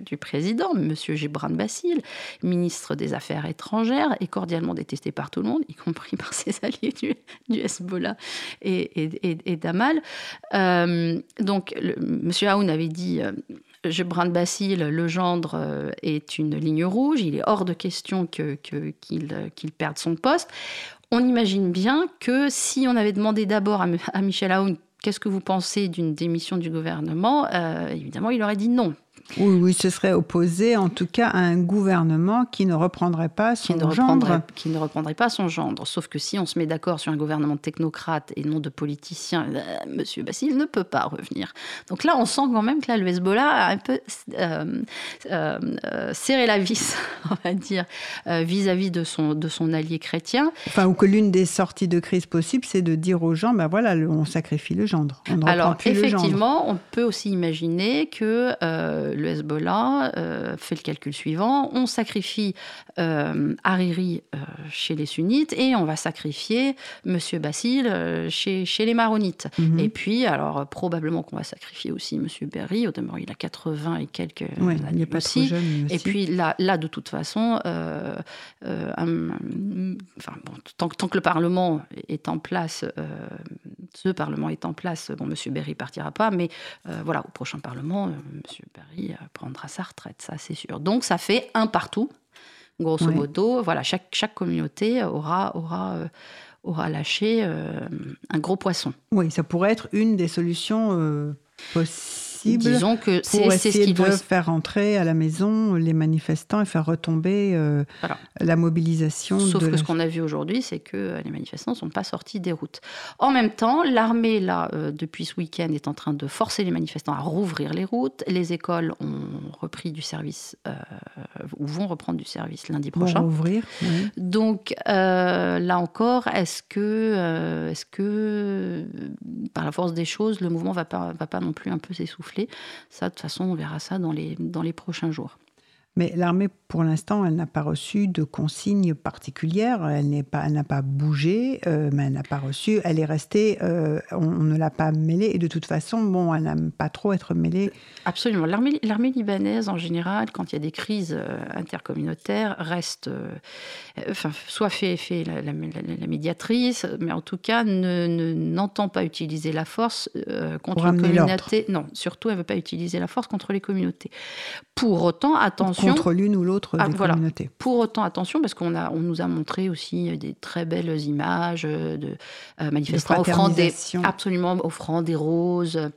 du, 0.00 0.16
président, 0.16 0.72
M. 0.74 0.94
Gibran 0.94 1.50
Bassil, 1.50 2.00
ministre 2.42 2.94
des 2.94 3.14
Affaires 3.14 3.46
étrangères, 3.46 4.16
et 4.20 4.26
cordialement 4.26 4.74
détesté 4.74 5.12
par 5.12 5.30
tout 5.30 5.42
le 5.42 5.48
monde, 5.48 5.62
y 5.68 5.74
compris 5.74 6.16
par 6.16 6.32
ses 6.32 6.54
alliés 6.62 6.92
du, 6.92 7.14
du 7.48 7.60
Hezbollah 7.60 8.16
et, 8.62 9.10
et, 9.22 9.56
d'Amal. 9.56 10.00
Euh, 10.54 11.20
donc, 11.40 11.74
M. 11.76 12.30
Aoun 12.48 12.70
avait 12.70 12.88
dit... 12.88 13.20
Euh, 13.20 13.32
Gibran 13.84 14.26
Bassil, 14.26 14.78
le 14.78 15.08
gendre, 15.08 15.56
euh, 15.56 15.90
est 16.02 16.38
une 16.38 16.54
ligne 16.54 16.84
rouge. 16.84 17.20
Il 17.20 17.34
est 17.34 17.42
hors 17.44 17.64
de 17.64 17.72
question 17.72 18.26
qu'il 18.26 18.56
que, 18.62 18.92
qu'il 19.00 19.72
perde 19.72 19.98
son 19.98 20.14
poste 20.14 20.48
on 21.12 21.20
imagine 21.20 21.70
bien 21.70 22.06
que 22.18 22.48
si 22.48 22.86
on 22.88 22.96
avait 22.96 23.12
demandé 23.12 23.46
d'abord 23.46 23.82
à, 23.82 24.22
Michel 24.22 24.50
Aoun 24.50 24.76
qu'est-ce 25.02 25.20
que 25.20 25.28
vous 25.28 25.40
pensez 25.40 25.88
d'une 25.88 26.14
démission 26.14 26.56
du 26.56 26.70
gouvernement, 26.70 27.46
euh, 27.52 27.88
évidemment, 27.88 28.30
il 28.30 28.42
aurait 28.42 28.56
dit 28.56 28.68
non. 28.68 28.94
Oui, 29.38 29.58
oui, 29.60 29.74
ce 29.74 29.90
serait 29.90 30.12
opposé 30.12 30.76
en 30.76 30.88
tout 30.88 31.06
cas 31.06 31.28
à 31.28 31.38
un 31.38 31.56
gouvernement 31.56 32.44
qui 32.44 32.66
ne 32.66 32.74
reprendrait 32.74 33.28
pas 33.28 33.56
son 33.56 33.74
qui 33.74 33.78
ne 33.78 33.90
gendre. 33.90 34.42
Qui 34.54 34.68
ne 34.68 34.78
reprendrait 34.78 35.14
pas 35.14 35.28
son 35.28 35.48
gendre. 35.48 35.86
Sauf 35.86 36.08
que 36.08 36.18
si 36.18 36.38
on 36.38 36.46
se 36.46 36.58
met 36.58 36.66
d'accord 36.66 37.00
sur 37.00 37.12
un 37.12 37.16
gouvernement 37.16 37.56
technocrate 37.56 38.32
et 38.36 38.44
non 38.44 38.60
de 38.60 38.68
politicien. 38.68 39.46
Euh, 39.54 39.60
Monsieur 39.88 40.22
Basile 40.22 40.56
ne 40.56 40.64
peut 40.64 40.84
pas 40.84 41.04
revenir. 41.04 41.52
Donc 41.88 42.04
là, 42.04 42.14
on 42.18 42.26
sent 42.26 42.42
quand 42.52 42.62
même 42.62 42.80
que 42.80 42.88
là, 42.88 42.96
le 42.96 43.06
Hezbollah 43.06 43.48
a 43.48 43.70
un 43.72 43.78
peu 43.78 44.00
euh, 44.38 44.82
euh, 45.30 46.10
serré 46.12 46.46
la 46.46 46.58
vis, 46.58 46.96
on 47.30 47.36
va 47.44 47.54
dire, 47.54 47.84
vis-à-vis 48.26 48.90
de, 48.90 49.04
son, 49.04 49.34
de 49.34 49.48
son 49.48 49.72
allié 49.72 49.98
chrétien. 49.98 50.52
Enfin, 50.66 50.86
ou 50.86 50.94
que 50.94 51.06
l'une 51.06 51.30
des 51.30 51.46
sorties 51.46 51.88
de 51.88 52.00
crise 52.00 52.26
possibles, 52.26 52.64
c'est 52.66 52.82
de 52.82 52.94
dire 52.94 53.22
aux 53.22 53.34
gens, 53.34 53.54
ben 53.54 53.68
voilà, 53.68 53.94
on 53.94 54.24
sacrifie 54.24 54.74
le 54.74 54.86
gendre. 54.86 55.22
On 55.30 55.42
Alors, 55.42 55.76
plus 55.76 55.90
effectivement, 55.90 56.70
on 56.70 56.78
peut 56.90 57.02
aussi 57.02 57.30
imaginer 57.30 58.06
que 58.06 58.52
le 59.14 59.28
Hezbollah 59.28 60.12
euh, 60.16 60.56
fait 60.56 60.74
le 60.74 60.82
calcul 60.82 61.12
suivant 61.12 61.70
on 61.72 61.86
sacrifie 61.86 62.54
euh, 62.98 63.54
Hariri 63.64 64.22
euh, 64.34 64.38
chez 64.70 64.94
les 64.94 65.06
sunnites 65.06 65.52
et 65.52 65.74
on 65.74 65.84
va 65.84 65.96
sacrifier 65.96 66.76
Monsieur 67.04 67.38
Basile 67.38 68.26
chez, 68.28 68.64
chez 68.64 68.84
les 68.84 68.94
maronites. 68.94 69.48
Mhm. 69.58 69.78
Et 69.78 69.88
puis, 69.88 70.26
alors, 70.26 70.66
probablement 70.66 71.22
qu'on 71.22 71.36
va 71.36 71.44
sacrifier 71.44 71.92
aussi 71.92 72.18
Monsieur 72.18 72.46
Berry, 72.46 72.86
au 72.86 72.92
demeurant, 72.92 73.16
il 73.16 73.30
a 73.30 73.34
80 73.34 73.96
et 73.96 74.06
quelques 74.06 74.44
ouais, 74.60 74.74
années 74.74 74.88
il 74.92 74.98
n'est 74.98 75.06
pas 75.06 75.18
aussi. 75.18 75.48
Trop 75.48 75.56
jeune, 75.56 75.86
Et 75.90 75.98
puis 75.98 76.26
là, 76.26 76.54
là, 76.58 76.76
de 76.76 76.86
toute 76.86 77.08
façon, 77.08 77.58
enfin, 77.64 78.22
bon, 80.44 80.52
tant, 80.76 80.88
tant, 80.88 81.08
que 81.08 81.16
le 81.16 81.22
Parlement 81.22 81.82
est 82.08 82.28
en 82.28 82.38
place, 82.38 82.84
ce 83.94 84.08
Parlement 84.10 84.48
est 84.48 84.64
en 84.64 84.72
place, 84.72 85.10
bon, 85.16 85.26
Monsieur 85.26 85.50
Berry 85.50 85.74
partira 85.74 86.10
pas, 86.12 86.30
mais 86.30 86.48
voilà, 87.04 87.24
au 87.26 87.30
prochain 87.30 87.58
Parlement, 87.58 88.10
Monsieur 88.32 88.64
Berry 88.74 89.01
prendra 89.32 89.68
sa 89.68 89.82
retraite, 89.82 90.22
ça 90.22 90.34
c'est 90.38 90.54
sûr. 90.54 90.80
Donc 90.80 91.04
ça 91.04 91.18
fait 91.18 91.50
un 91.54 91.66
partout, 91.66 92.10
grosso 92.80 93.10
modo. 93.10 93.62
Voilà, 93.62 93.82
chaque, 93.82 94.08
chaque 94.12 94.34
communauté 94.34 95.02
aura, 95.04 95.56
aura, 95.56 95.94
euh, 95.94 96.08
aura 96.62 96.88
lâché 96.88 97.40
euh, 97.42 97.80
un 98.30 98.38
gros 98.38 98.56
poisson. 98.56 98.92
Oui, 99.10 99.30
ça 99.30 99.42
pourrait 99.42 99.72
être 99.72 99.88
une 99.92 100.16
des 100.16 100.28
solutions 100.28 100.88
euh, 100.92 101.32
possibles 101.72 102.31
Disons 102.44 102.96
que 102.96 103.20
c'est 103.22 103.58
ce 103.58 103.78
qui 103.78 103.94
doit 103.94 104.10
faire 104.10 104.48
entrer 104.48 104.96
à 104.96 105.04
la 105.04 105.14
maison 105.14 105.74
les 105.74 105.92
manifestants 105.92 106.60
et 106.60 106.64
faire 106.64 106.86
retomber 106.86 107.52
euh, 107.54 107.84
la 108.40 108.56
mobilisation. 108.56 109.38
Sauf 109.38 109.70
que 109.70 109.76
ce 109.76 109.84
qu'on 109.84 109.98
a 109.98 110.06
vu 110.06 110.20
aujourd'hui, 110.20 110.62
c'est 110.62 110.78
que 110.78 110.96
euh, 110.96 111.20
les 111.24 111.30
manifestants 111.30 111.72
ne 111.72 111.76
sont 111.76 111.88
pas 111.88 112.04
sortis 112.04 112.40
des 112.40 112.52
routes. 112.52 112.80
En 113.18 113.30
même 113.30 113.50
temps, 113.50 113.82
l'armée, 113.82 114.40
là, 114.40 114.68
euh, 114.72 114.90
depuis 114.90 115.24
ce 115.24 115.34
week-end, 115.36 115.68
est 115.72 115.88
en 115.88 115.94
train 115.94 116.12
de 116.12 116.26
forcer 116.26 116.64
les 116.64 116.70
manifestants 116.70 117.12
à 117.12 117.20
rouvrir 117.20 117.72
les 117.72 117.84
routes. 117.84 118.24
Les 118.26 118.52
écoles 118.52 118.94
ont 119.00 119.52
repris 119.60 119.92
du 119.92 120.02
service, 120.02 120.56
ou 121.58 121.66
vont 121.66 121.86
reprendre 121.86 122.18
du 122.18 122.24
service 122.24 122.68
lundi 122.68 122.90
prochain. 122.90 123.20
Vont 123.20 123.26
rouvrir. 123.26 123.64
Donc, 124.16 124.74
là 124.86 125.78
encore, 125.78 126.26
est-ce 126.28 126.62
que, 126.62 127.68
est-ce 127.70 127.84
que, 127.86 128.84
par 129.54 129.64
la 129.64 129.72
force 129.72 129.94
des 129.94 130.04
choses, 130.04 130.40
le 130.40 130.48
mouvement 130.48 130.70
ne 130.70 130.76
va 130.76 130.84
pas, 130.84 131.12
va 131.12 131.26
pas 131.26 131.40
non 131.40 131.52
plus 131.52 131.70
un 131.70 131.78
peu 131.78 131.94
s'essouffler? 131.94 132.31
Ça, 132.90 133.08
de 133.08 133.14
toute 133.14 133.22
façon, 133.22 133.44
on 133.44 133.54
verra 133.54 133.78
ça 133.78 133.98
dans 133.98 134.12
les, 134.12 134.36
dans 134.38 134.62
les 134.62 134.72
prochains 134.72 135.10
jours. 135.10 135.38
Mais 135.94 136.10
l'armée, 136.16 136.48
pour 136.68 136.84
l'instant, 136.84 137.26
elle 137.26 137.36
n'a 137.36 137.44
pas 137.44 137.60
reçu 137.60 138.08
de 138.08 138.24
consignes 138.24 138.94
particulières. 138.94 139.86
Elle 139.86 140.08
n'est 140.08 140.22
pas, 140.22 140.48
n'a 140.48 140.64
pas 140.64 140.80
bougé, 140.80 141.60
euh, 141.66 141.90
mais 141.92 142.06
elle 142.06 142.14
n'a 142.14 142.22
pas 142.22 142.38
reçu. 142.38 142.80
Elle 142.82 142.98
est 142.98 143.04
restée. 143.04 143.58
Euh, 143.60 144.00
on, 144.10 144.24
ne 144.24 144.56
l'a 144.56 144.70
pas 144.70 144.90
mêlée. 144.90 145.32
Et 145.34 145.38
de 145.38 145.48
toute 145.48 145.66
façon, 145.66 146.02
bon, 146.02 146.32
elle 146.32 146.44
n'aime 146.44 146.72
pas 146.72 146.88
trop 146.88 147.12
être 147.12 147.34
mêlée. 147.34 147.70
Absolument. 148.06 148.46
L'armée, 148.46 149.10
libanaise, 149.14 149.68
en 149.68 149.76
général, 149.76 150.30
quand 150.32 150.52
il 150.52 150.54
y 150.54 150.56
a 150.56 150.60
des 150.60 150.70
crises 150.70 151.14
euh, 151.14 151.44
intercommunautaires, 151.54 152.56
reste, 152.58 153.10
enfin, 154.08 154.30
soit 154.48 154.70
fait, 154.70 154.96
fait 154.96 155.24
la, 155.24 155.52
médiatrice, 155.52 156.86
mais 157.00 157.12
en 157.12 157.20
tout 157.20 157.36
cas, 157.36 157.64
ne, 157.64 158.32
n'entend 158.32 158.88
pas 158.88 159.04
utiliser 159.04 159.52
la 159.52 159.66
force 159.66 160.08
contre 160.62 160.90
les 160.90 160.98
communautés. 160.98 161.66
Non, 161.68 161.84
surtout, 161.92 162.30
elle 162.30 162.36
ne 162.36 162.40
veut 162.40 162.44
pas 162.44 162.56
utiliser 162.56 162.98
la 162.98 163.08
force 163.08 163.26
contre 163.26 163.52
les 163.52 163.60
communautés. 163.60 164.10
Pour 164.74 165.02
autant, 165.02 165.36
attention 165.36 165.81
contre 165.86 166.12
l'une 166.12 166.36
ou 166.36 166.44
l'autre 166.44 166.76
ah, 166.78 166.88
des 166.88 166.94
communautés. 166.94 167.50
Pour 167.58 167.78
autant, 167.78 168.02
attention, 168.02 168.40
parce 168.40 168.54
qu'on 168.54 168.74
a, 168.74 168.90
on 168.90 169.00
nous 169.00 169.20
a 169.20 169.26
montré 169.26 169.68
aussi 169.68 170.16
des 170.16 170.34
très 170.34 170.64
belles 170.64 171.00
images 171.00 171.62
de 171.62 172.16
euh, 172.60 172.70
manifestants 172.70 173.20
offrant 173.20 173.48
des, 173.48 173.72
absolument 174.02 174.58
offrant 174.64 175.02
des 175.02 175.14
roses. 175.14 175.90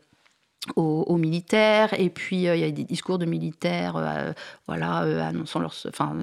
Aux, 0.76 1.18
militaires. 1.18 1.94
Et 2.00 2.10
puis 2.10 2.48
euh, 2.48 2.56
il 2.56 2.62
y 2.62 2.64
a 2.64 2.72
des 2.72 2.86
discours 2.86 3.20
de 3.20 3.26
militaires 3.28 3.98
euh, 3.98 4.34
voilà 4.66 5.28
annonçant 5.28 5.60
leur 5.60 5.76
enfin 5.88 6.16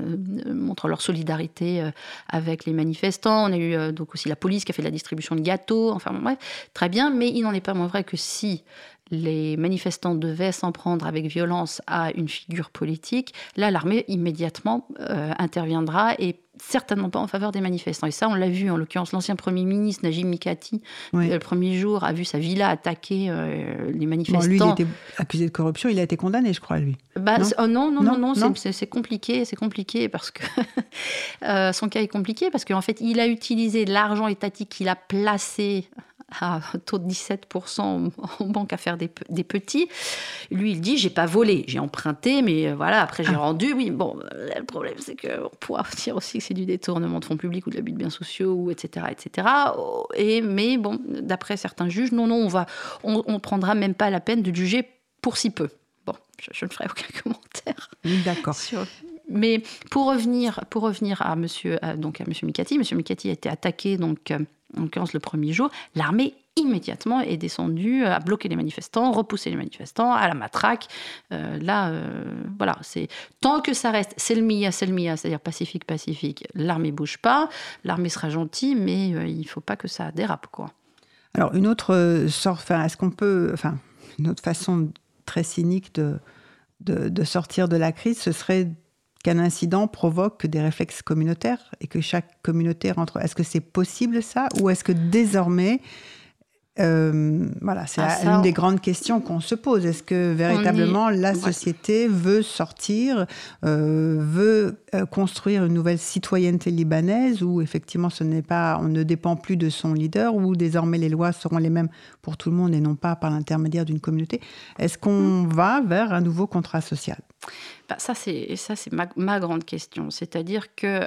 montrant 0.47 0.89
leur 0.89 1.01
solidarité 1.01 1.89
avec 2.29 2.65
les 2.65 2.73
manifestants. 2.73 3.49
On 3.49 3.53
a 3.53 3.57
eu 3.57 3.93
donc 3.93 4.15
aussi 4.15 4.29
la 4.29 4.35
police 4.35 4.65
qui 4.65 4.73
a 4.73 4.75
fait 4.75 4.83
de 4.83 4.89
la 4.89 4.91
distribution 4.91 5.37
de 5.37 5.43
gâteaux. 5.43 5.93
Enfin 5.93 6.13
bref 6.13 6.39
très 6.75 6.89
bien. 6.89 7.11
Mais 7.11 7.29
il 7.29 7.43
n'en 7.43 7.53
est 7.53 7.61
pas 7.61 7.73
moins 7.73 7.87
vrai 7.87 8.03
que 8.03 8.17
si 8.17 8.65
les 9.13 9.59
manifestants 9.59 10.15
devaient 10.15 10.53
s'en 10.53 10.73
prendre 10.73 11.07
avec 11.07 11.27
violence 11.27 11.83
à 11.87 12.11
une 12.13 12.29
figure 12.29 12.71
politique, 12.71 13.35
là, 13.57 13.71
l'armée 13.71 14.05
immédiatement 14.09 14.89
euh, 15.01 15.31
interviendra 15.39 16.15
et 16.19 16.37
certainement 16.59 17.11
pas 17.11 17.19
en 17.19 17.27
faveur 17.27 17.53
des 17.53 17.61
manifestants. 17.61 18.07
Et 18.07 18.13
ça, 18.13 18.29
on 18.29 18.35
l'a 18.35 18.49
vu, 18.49 18.71
en 18.71 18.77
l'occurrence, 18.77 19.13
l'ancien 19.13 19.37
Premier 19.37 19.65
ministre, 19.65 20.05
Najim 20.05 20.29
Mikati, 20.29 20.81
euh, 21.15 21.21
le 21.21 21.39
premier 21.39 21.79
jour, 21.79 22.05
a 22.05 22.13
vu 22.13 22.25
sa 22.25 22.39
villa 22.39 22.69
attaquer 22.69 23.27
euh, 23.29 23.91
les 23.93 24.07
manifestants. 24.07 24.47
lui, 24.47 24.59
il 24.59 24.71
était 24.71 24.87
accusé 25.19 25.47
de 25.47 25.51
corruption, 25.51 25.91
il 25.91 25.99
a 25.99 26.03
été 26.03 26.17
condamné, 26.17 26.53
je 26.55 26.61
crois, 26.61 26.79
lui. 26.79 26.97
Bah, 27.17 27.37
oh, 27.59 27.67
non, 27.67 27.91
non, 27.91 28.03
non, 28.03 28.35
non, 28.35 28.55
c'est 28.55 28.87
compliqué, 28.87 29.45
c'est 29.45 29.57
compliqué 29.57 30.09
parce 30.09 30.31
que 30.31 30.43
son 31.73 31.89
cas 31.89 32.01
est 32.01 32.09
compliqué 32.09 32.51
parce 32.51 32.65
qu'en 32.65 32.81
fait, 32.81 32.99
il 33.01 33.21
a 33.21 33.27
utilisé 33.27 33.85
l'argent 33.85 34.29
étatique 34.29 34.71
qu'il 34.71 34.89
a 34.89 34.97
placé 34.97 35.89
à 36.41 36.61
taux 36.87 36.99
de 36.99 37.09
17% 37.09 37.81
en 37.81 38.47
banque 38.47 38.73
à 38.73 38.77
faire 38.77 38.97
des, 38.97 39.09
petits. 39.09 39.89
Lui, 40.51 40.73
il 40.73 40.81
dit 40.81 40.97
j'ai 40.97 41.11
pas 41.11 41.27
volé, 41.27 41.65
j'ai 41.67 41.79
emprunté, 41.79 42.43
mais 42.43 42.69
euh, 42.69 42.75
voilà, 42.75 43.03
après 43.03 43.25
j'ai 43.25 43.35
ah. 43.35 43.39
rendu. 43.39 43.73
Oui, 43.73 43.91
bon, 43.91 44.17
le 44.33 44.65
problème, 44.65 44.95
c'est 44.99 45.17
qu'on 45.17 45.51
pourra 45.61 45.85
dire 45.97 46.17
aussi 46.17 46.39
que 46.39 46.45
c'est 46.45 46.55
du 46.55 46.67
détournement 46.67 47.21
de 47.21 47.25
fonds 47.25 47.37
publics 47.37 47.67
ou 47.67 47.71
de 47.71 47.77
l'abus 47.77 47.93
de 47.93 47.99
biens 47.99 48.11
sociaux, 48.11 48.55
ou 48.55 48.71
etc., 48.71 49.07
etc. 49.11 49.49
Et, 50.15 50.41
mais 50.43 50.77
bon, 50.79 50.99
d'après 51.07 51.57
certains 51.57 51.89
juges, 51.89 52.13
non, 52.13 52.27
non, 52.27 52.37
on 52.37 52.49
va, 52.49 52.67
on, 53.03 53.39
prendra 53.41 53.75
même 53.75 53.95
pas 53.95 54.11
la 54.11 54.21
peine 54.21 54.43
de 54.43 54.55
juger 54.55 54.89
pour 55.21 55.37
si 55.37 55.51
peu. 55.51 55.69
Bon, 56.07 56.15
je, 56.41 56.65
ne 56.65 56.71
ferai 56.71 56.87
aucun 56.91 57.07
commentaire. 57.23 57.91
D'accord. 58.25 58.57
Mais 59.29 59.63
pour 59.91 60.07
revenir, 60.07 60.61
pour 60.69 60.83
revenir 60.83 61.23
à 61.23 61.37
Monsieur, 61.37 61.79
donc 61.97 62.21
à 62.21 62.25
Monsieur 62.27 62.47
Mikati, 62.47 62.79
Monsieur 62.79 62.97
Mikati 62.97 63.31
a 63.31 63.33
été 63.33 63.49
attaqué 63.49 63.97
donc 63.97 64.31
euh, 64.31 64.39
en 64.77 64.83
l'occurrence 64.83 65.13
le 65.13 65.21
premier 65.21 65.53
jour, 65.53 65.71
l'armée 65.95 66.35
immédiatement 66.57 67.21
est 67.21 67.37
descendue 67.37 68.05
à 68.05 68.19
bloquer 68.19 68.49
les 68.49 68.57
manifestants, 68.57 69.11
repousser 69.13 69.51
les 69.51 69.57
manifestants 69.57 70.13
à 70.13 70.29
la 70.29 70.35
matraque. 70.35 70.87
Euh, 71.33 71.59
là, 71.59 71.89
euh, 71.89 72.25
voilà, 72.59 72.77
c'est 72.83 73.09
tant 73.41 73.61
que 73.61 73.73
ça 73.73 73.91
reste 73.91 74.13
c'est 74.17 74.35
le 74.35 74.43
MIA, 74.43 74.71
c'est 74.71 74.87
le 74.87 74.93
MIA, 74.93 75.17
c'est-à-dire 75.17 75.41
pacifique, 75.41 75.87
pacifique. 75.87 76.47
L'armée 76.55 76.93
bouge 76.93 77.19
pas, 77.19 77.49
l'armée 77.85 78.09
sera 78.09 78.29
gentille, 78.29 78.75
mais 78.75 79.15
euh, 79.15 79.27
il 79.27 79.45
faut 79.45 79.61
pas 79.61 79.77
que 79.77 79.89
ça 79.89 80.11
dérape, 80.13 80.47
quoi. 80.49 80.71
Alors 81.35 81.55
une 81.55 81.67
autre 81.67 82.27
sorte, 82.29 82.61
enfin, 82.61 82.85
est-ce 82.85 82.99
qu'on 82.99 83.11
peut, 83.11 83.51
enfin, 83.55 83.79
une 84.19 84.29
autre 84.29 84.43
façon 84.43 84.91
très 85.25 85.43
cynique 85.43 85.95
de, 85.95 86.19
de, 86.81 87.09
de 87.09 87.25
sortir 87.25 87.69
de 87.69 87.77
la 87.77 87.93
crise, 87.93 88.21
ce 88.21 88.33
serait 88.33 88.69
qu'un 89.23 89.39
incident 89.39 89.87
provoque 89.87 90.47
des 90.47 90.61
réflexes 90.61 91.03
communautaires 91.03 91.71
et 91.81 91.87
que 91.87 92.01
chaque 92.01 92.41
communauté 92.43 92.91
rentre. 92.91 93.19
Est-ce 93.19 93.35
que 93.35 93.43
c'est 93.43 93.61
possible 93.61 94.23
ça? 94.23 94.49
Ou 94.61 94.71
est-ce 94.71 94.85
que 94.85 94.93
désormais 94.93 95.81
euh, 96.81 97.49
voilà, 97.61 97.87
c'est 97.87 98.01
ah, 98.01 98.37
une 98.37 98.41
des 98.41 98.53
grandes 98.53 98.81
questions 98.81 99.21
qu'on 99.21 99.41
se 99.41 99.55
pose. 99.55 99.85
Est-ce 99.85 100.03
que 100.03 100.33
véritablement 100.33 101.11
la 101.11 101.35
société 101.35 102.09
veut 102.09 102.41
sortir, 102.41 103.27
euh, 103.65 104.17
veut 104.19 104.79
euh, 104.95 105.05
construire 105.05 105.67
une 105.67 105.75
nouvelle 105.75 105.99
citoyenneté 105.99 106.71
libanaise 106.71 107.43
où 107.43 107.61
effectivement 107.61 108.09
ce 108.09 108.25
n'est 108.25 108.43
pas, 108.43 108.79
on 108.81 108.89
ne 108.89 109.03
dépend 109.03 109.37
plus 109.37 109.59
de 109.59 109.69
son 109.69 109.93
leader, 109.93 110.35
où 110.35 110.57
désormais 110.57 110.97
les 110.97 111.11
lois 111.11 111.33
seront 111.33 111.59
les 111.59 111.71
mêmes 111.71 111.91
pour 112.23 112.39
tout 112.39 112.51
le 112.51 112.57
monde 112.57 112.75
et 112.75 112.81
non 112.81 112.95
pas 112.95 113.17
par 113.17 113.31
l'intermédiaire 113.31 113.85
d'une 113.85 114.01
communauté? 114.01 114.41
Est-ce 114.79 114.97
qu'on 114.97 115.43
hmm. 115.43 115.53
va 115.53 115.83
vers 115.83 116.15
un 116.15 116.23
nouveau 116.23 116.47
contrat 116.47 116.81
social? 116.81 117.19
Bah, 117.87 117.97
Ça, 117.99 118.15
c'est 118.15 118.57
ma, 118.93 119.09
ma, 119.17 119.41
grande 119.41 119.65
question. 119.65 120.11
C'est-à-dire 120.11 120.75
que 120.75 121.07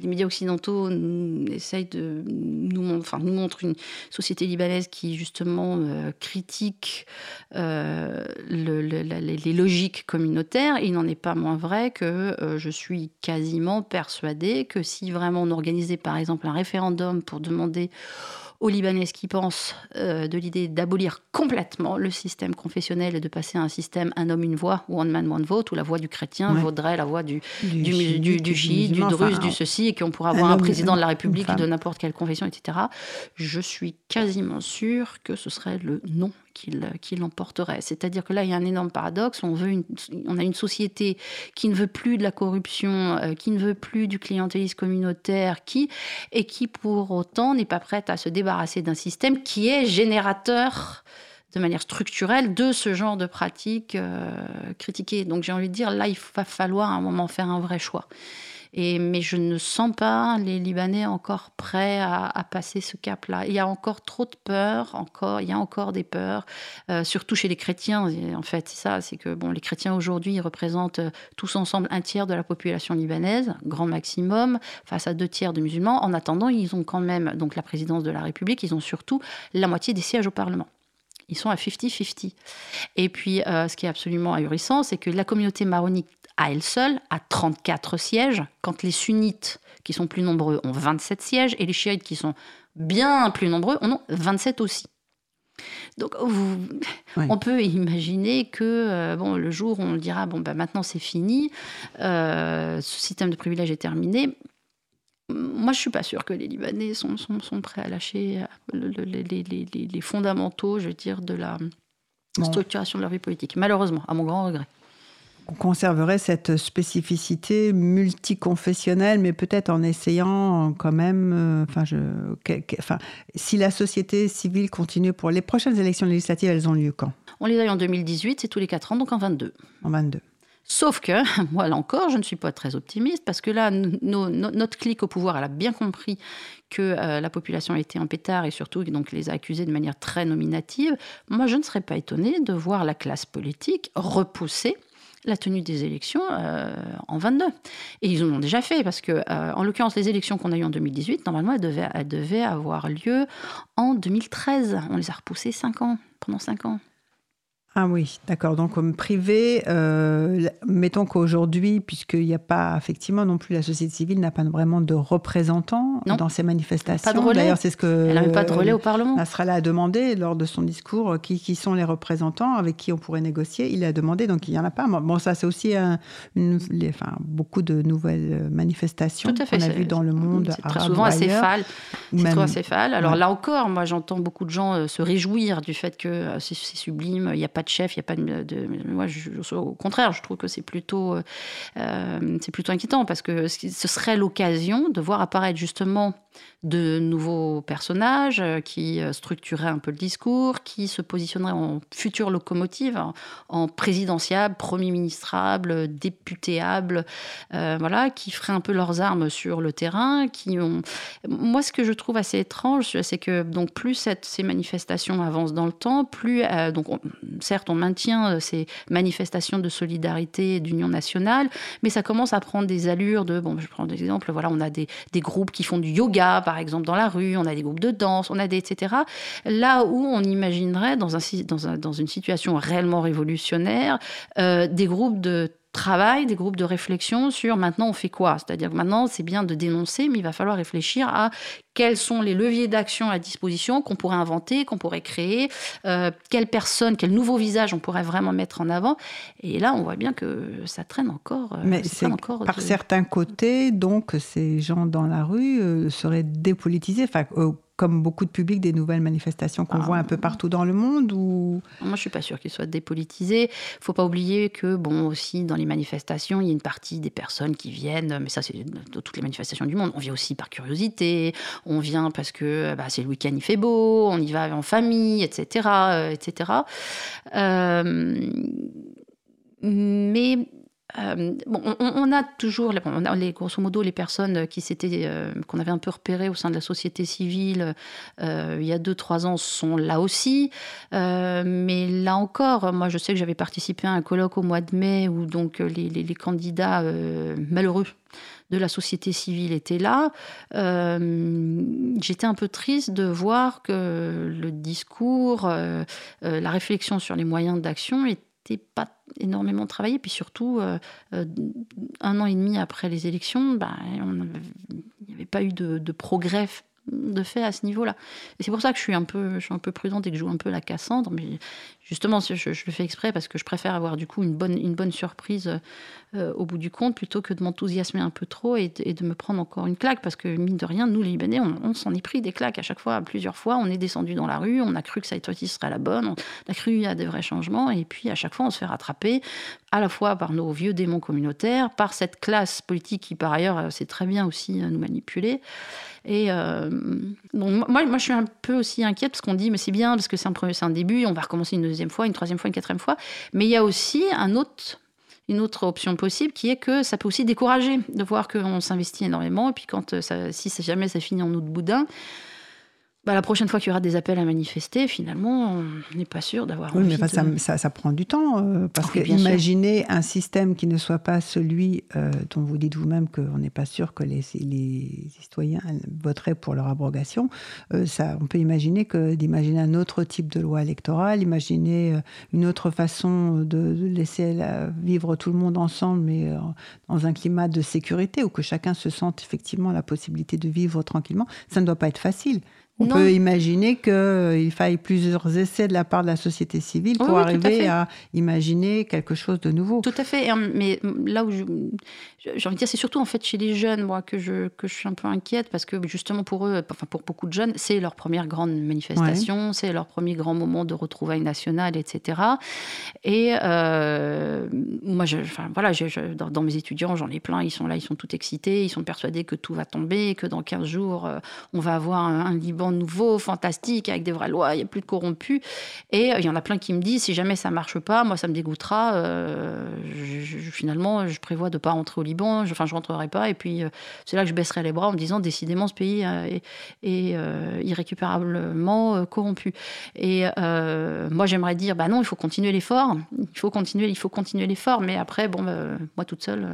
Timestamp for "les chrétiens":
67.48-68.08, 69.50-69.94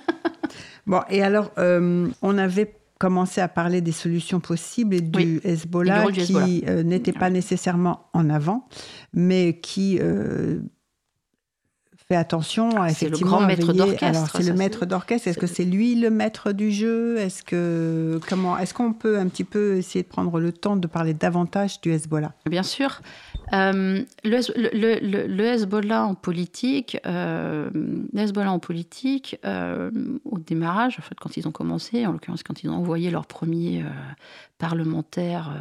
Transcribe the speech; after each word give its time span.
bon, 0.86 1.00
et 1.08 1.22
alors, 1.22 1.50
on 1.56 2.38
avait 2.38 2.79
commencer 3.00 3.40
à 3.40 3.48
parler 3.48 3.80
des 3.80 3.92
solutions 3.92 4.40
possibles 4.40 4.94
et 4.94 5.00
du 5.00 5.40
Hezbollah 5.42 6.12
qui 6.12 6.62
euh, 6.68 6.82
n'était 6.82 7.14
pas 7.14 7.30
nécessairement 7.30 8.10
en 8.12 8.28
avant, 8.28 8.68
mais 9.14 9.58
qui 9.58 9.98
euh, 10.00 10.60
fait 12.10 12.16
attention 12.16 12.82
à 12.82 12.90
effectivement 12.90 13.16
c'est 13.16 13.24
le 13.24 13.26
grand 13.28 13.40
maître 13.46 13.72
d'orchestre. 13.72 14.04
Alors 14.04 14.28
c'est 14.30 14.42
le 14.42 14.54
maître 14.54 14.84
d'orchestre. 14.84 15.28
Est-ce 15.28 15.38
que 15.38 15.46
c'est 15.46 15.64
lui 15.64 15.94
le 15.94 16.10
maître 16.10 16.50
du 16.50 16.72
jeu? 16.72 17.18
Est-ce 17.18 17.44
que 17.44 18.18
comment 18.28 18.58
Est-ce 18.58 18.74
qu'on 18.74 18.92
peut 18.92 19.16
un 19.16 19.28
petit 19.28 19.44
peu 19.44 19.76
essayer 19.76 20.02
de 20.02 20.08
prendre 20.08 20.40
le 20.40 20.52
temps 20.52 20.74
de 20.74 20.88
parler 20.88 21.14
davantage 21.14 21.80
du 21.80 21.92
Hezbollah? 21.92 22.32
Bien 22.46 22.64
sûr. 22.64 23.00
Euh, 23.52 24.02
le, 24.24 25.40
Hezbollah 25.44 26.04
en 26.04 26.16
politique, 26.16 26.98
euh, 27.06 27.70
Hezbollah 28.16 28.52
en 28.52 28.58
politique, 28.58 29.38
euh, 29.44 29.92
au 30.24 30.38
démarrage, 30.38 30.96
en 30.98 31.02
fait, 31.02 31.14
quand 31.20 31.36
ils 31.36 31.46
ont 31.46 31.52
commencé, 31.52 32.06
en 32.06 32.12
l'occurrence 32.12 32.42
quand 32.42 32.64
ils 32.64 32.70
ont 32.70 32.76
envoyé 32.76 33.10
leur 33.12 33.26
premier 33.26 33.84
parlementaire 34.58 35.54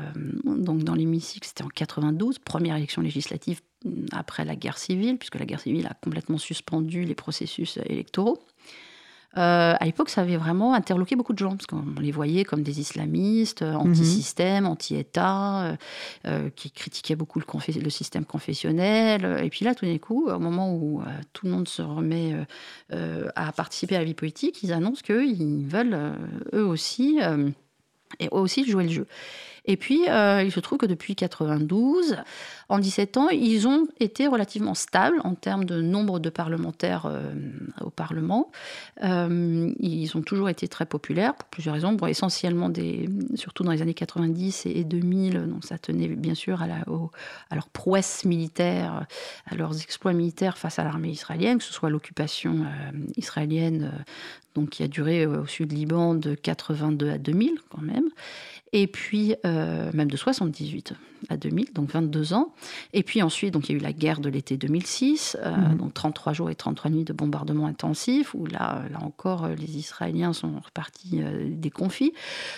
donc 0.45 0.83
dans 0.83 0.95
l'hémicycle, 0.95 1.47
c'était 1.47 1.63
en 1.63 1.69
92, 1.69 2.39
première 2.39 2.75
élection 2.75 3.03
législative 3.03 3.61
après 4.11 4.45
la 4.45 4.55
guerre 4.55 4.77
civile, 4.77 5.17
puisque 5.17 5.35
la 5.35 5.45
guerre 5.45 5.61
civile 5.61 5.87
a 5.87 5.93
complètement 5.93 6.37
suspendu 6.37 7.03
les 7.03 7.15
processus 7.15 7.77
électoraux. 7.85 8.39
Euh, 9.37 9.75
à 9.79 9.85
l'époque, 9.85 10.09
ça 10.09 10.21
avait 10.21 10.37
vraiment 10.37 10.73
interloqué 10.73 11.15
beaucoup 11.15 11.33
de 11.33 11.37
gens, 11.37 11.51
parce 11.51 11.67
qu'on 11.67 11.83
les 11.99 12.11
voyait 12.11 12.43
comme 12.43 12.63
des 12.63 12.79
islamistes, 12.79 13.61
euh, 13.61 13.73
anti-système, 13.73 14.65
anti-État, 14.65 15.77
euh, 16.25 16.49
qui 16.55 16.71
critiquaient 16.71 17.15
beaucoup 17.15 17.39
le, 17.39 17.45
le, 17.81 17.89
système 17.89 18.25
confessionnel. 18.25 19.39
Et 19.43 19.49
puis 19.49 19.65
là, 19.65 19.75
tout 19.75 19.85
d'un 19.85 19.97
coup, 19.99 20.29
au 20.29 20.39
moment 20.39 20.73
où 20.73 21.03
tout 21.33 21.45
le 21.45 21.51
monde 21.51 21.67
se 21.67 21.81
remet 21.81 22.35
à 22.91 23.51
participer 23.51 23.95
à 23.95 23.99
la 23.99 24.05
vie 24.05 24.15
politique, 24.15 24.63
ils 24.63 24.73
annoncent 24.73 25.01
qu'ils 25.03 25.65
veulent, 25.67 26.15
eux 26.53 26.65
aussi, 26.65 27.19
et 28.19 28.25
eux 28.25 28.39
aussi 28.39 28.69
jouer 28.69 28.85
le 28.85 28.89
jeu. 28.89 29.07
Et 29.69 29.77
puis, 29.77 30.01
il 30.07 30.51
se 30.51 30.59
trouve 30.59 30.79
que 30.79 30.87
depuis 30.87 31.15
92, 31.15 32.17
en 32.69 32.77
17 32.77 33.17
ans, 33.17 33.29
ils 33.29 33.67
ont 33.67 33.87
été 33.99 34.27
relativement 34.27 34.75
stables 34.75 35.19
en 35.23 35.33
termes 35.33 35.65
de 35.65 35.81
nombre 35.81 36.19
de 36.19 36.29
parlementaires 36.29 37.07
euh, 37.07 37.33
au 37.81 37.89
Parlement. 37.89 38.51
Euh, 39.03 39.73
ils 39.79 40.15
ont 40.15 40.21
toujours 40.21 40.49
été 40.49 40.67
très 40.67 40.85
populaires 40.85 41.33
pour 41.33 41.49
plusieurs 41.49 41.73
raisons. 41.73 41.97
essentiellement, 42.07 42.69
des, 42.69 43.09
surtout 43.33 43.63
dans 43.63 43.71
les 43.71 43.81
années 43.81 43.95
90 43.95 44.67
et 44.67 44.83
2000, 44.83 45.47
donc 45.47 45.65
ça 45.65 45.79
tenait 45.79 46.07
bien 46.09 46.35
sûr 46.35 46.61
à, 46.61 46.67
la, 46.67 46.85
à 47.49 47.55
leur 47.55 47.69
prouesse 47.69 48.23
militaire, 48.23 49.07
à 49.47 49.55
leurs 49.55 49.81
exploits 49.81 50.13
militaires 50.13 50.59
face 50.59 50.77
à 50.77 50.83
l'armée 50.83 51.09
israélienne, 51.09 51.57
que 51.57 51.63
ce 51.63 51.73
soit 51.73 51.89
l'occupation 51.89 52.65
euh, 52.65 52.91
israélienne 53.17 53.91
donc 54.59 54.69
qui 54.69 54.83
a 54.83 54.87
duré 54.87 55.25
au 55.25 55.45
sud 55.45 55.71
Liban 55.71 56.13
de 56.13 56.35
82 56.35 57.09
à 57.09 57.17
2000 57.17 57.55
quand 57.69 57.81
même, 57.81 58.09
et 58.73 58.87
puis 58.87 59.35
même 59.43 60.11
de 60.11 60.17
78 60.17 60.93
à 61.27 61.37
2000, 61.37 61.73
donc 61.73 61.91
22 61.91 62.33
ans. 62.33 62.53
Et 62.93 63.03
puis 63.03 63.21
ensuite, 63.21 63.53
donc, 63.53 63.67
il 63.67 63.73
y 63.73 63.75
a 63.75 63.79
eu 63.79 63.83
la 63.83 63.91
guerre 63.91 64.19
de 64.19 64.29
l'été 64.29 64.55
2006, 64.57 65.37
euh, 65.43 65.55
mhm. 65.55 65.77
donc 65.77 65.93
33 65.93 66.33
jours 66.33 66.49
et 66.49 66.55
33 66.55 66.91
nuits 66.91 67.03
de 67.03 67.13
bombardements 67.13 67.67
intensifs, 67.67 68.33
où 68.33 68.45
là, 68.45 68.83
là 68.91 68.99
encore, 69.01 69.45
euh, 69.45 69.55
les 69.55 69.77
Israéliens 69.77 70.33
sont 70.33 70.53
repartis 70.63 71.21
euh, 71.21 71.49
des 71.49 71.71
conflits. 71.71 72.13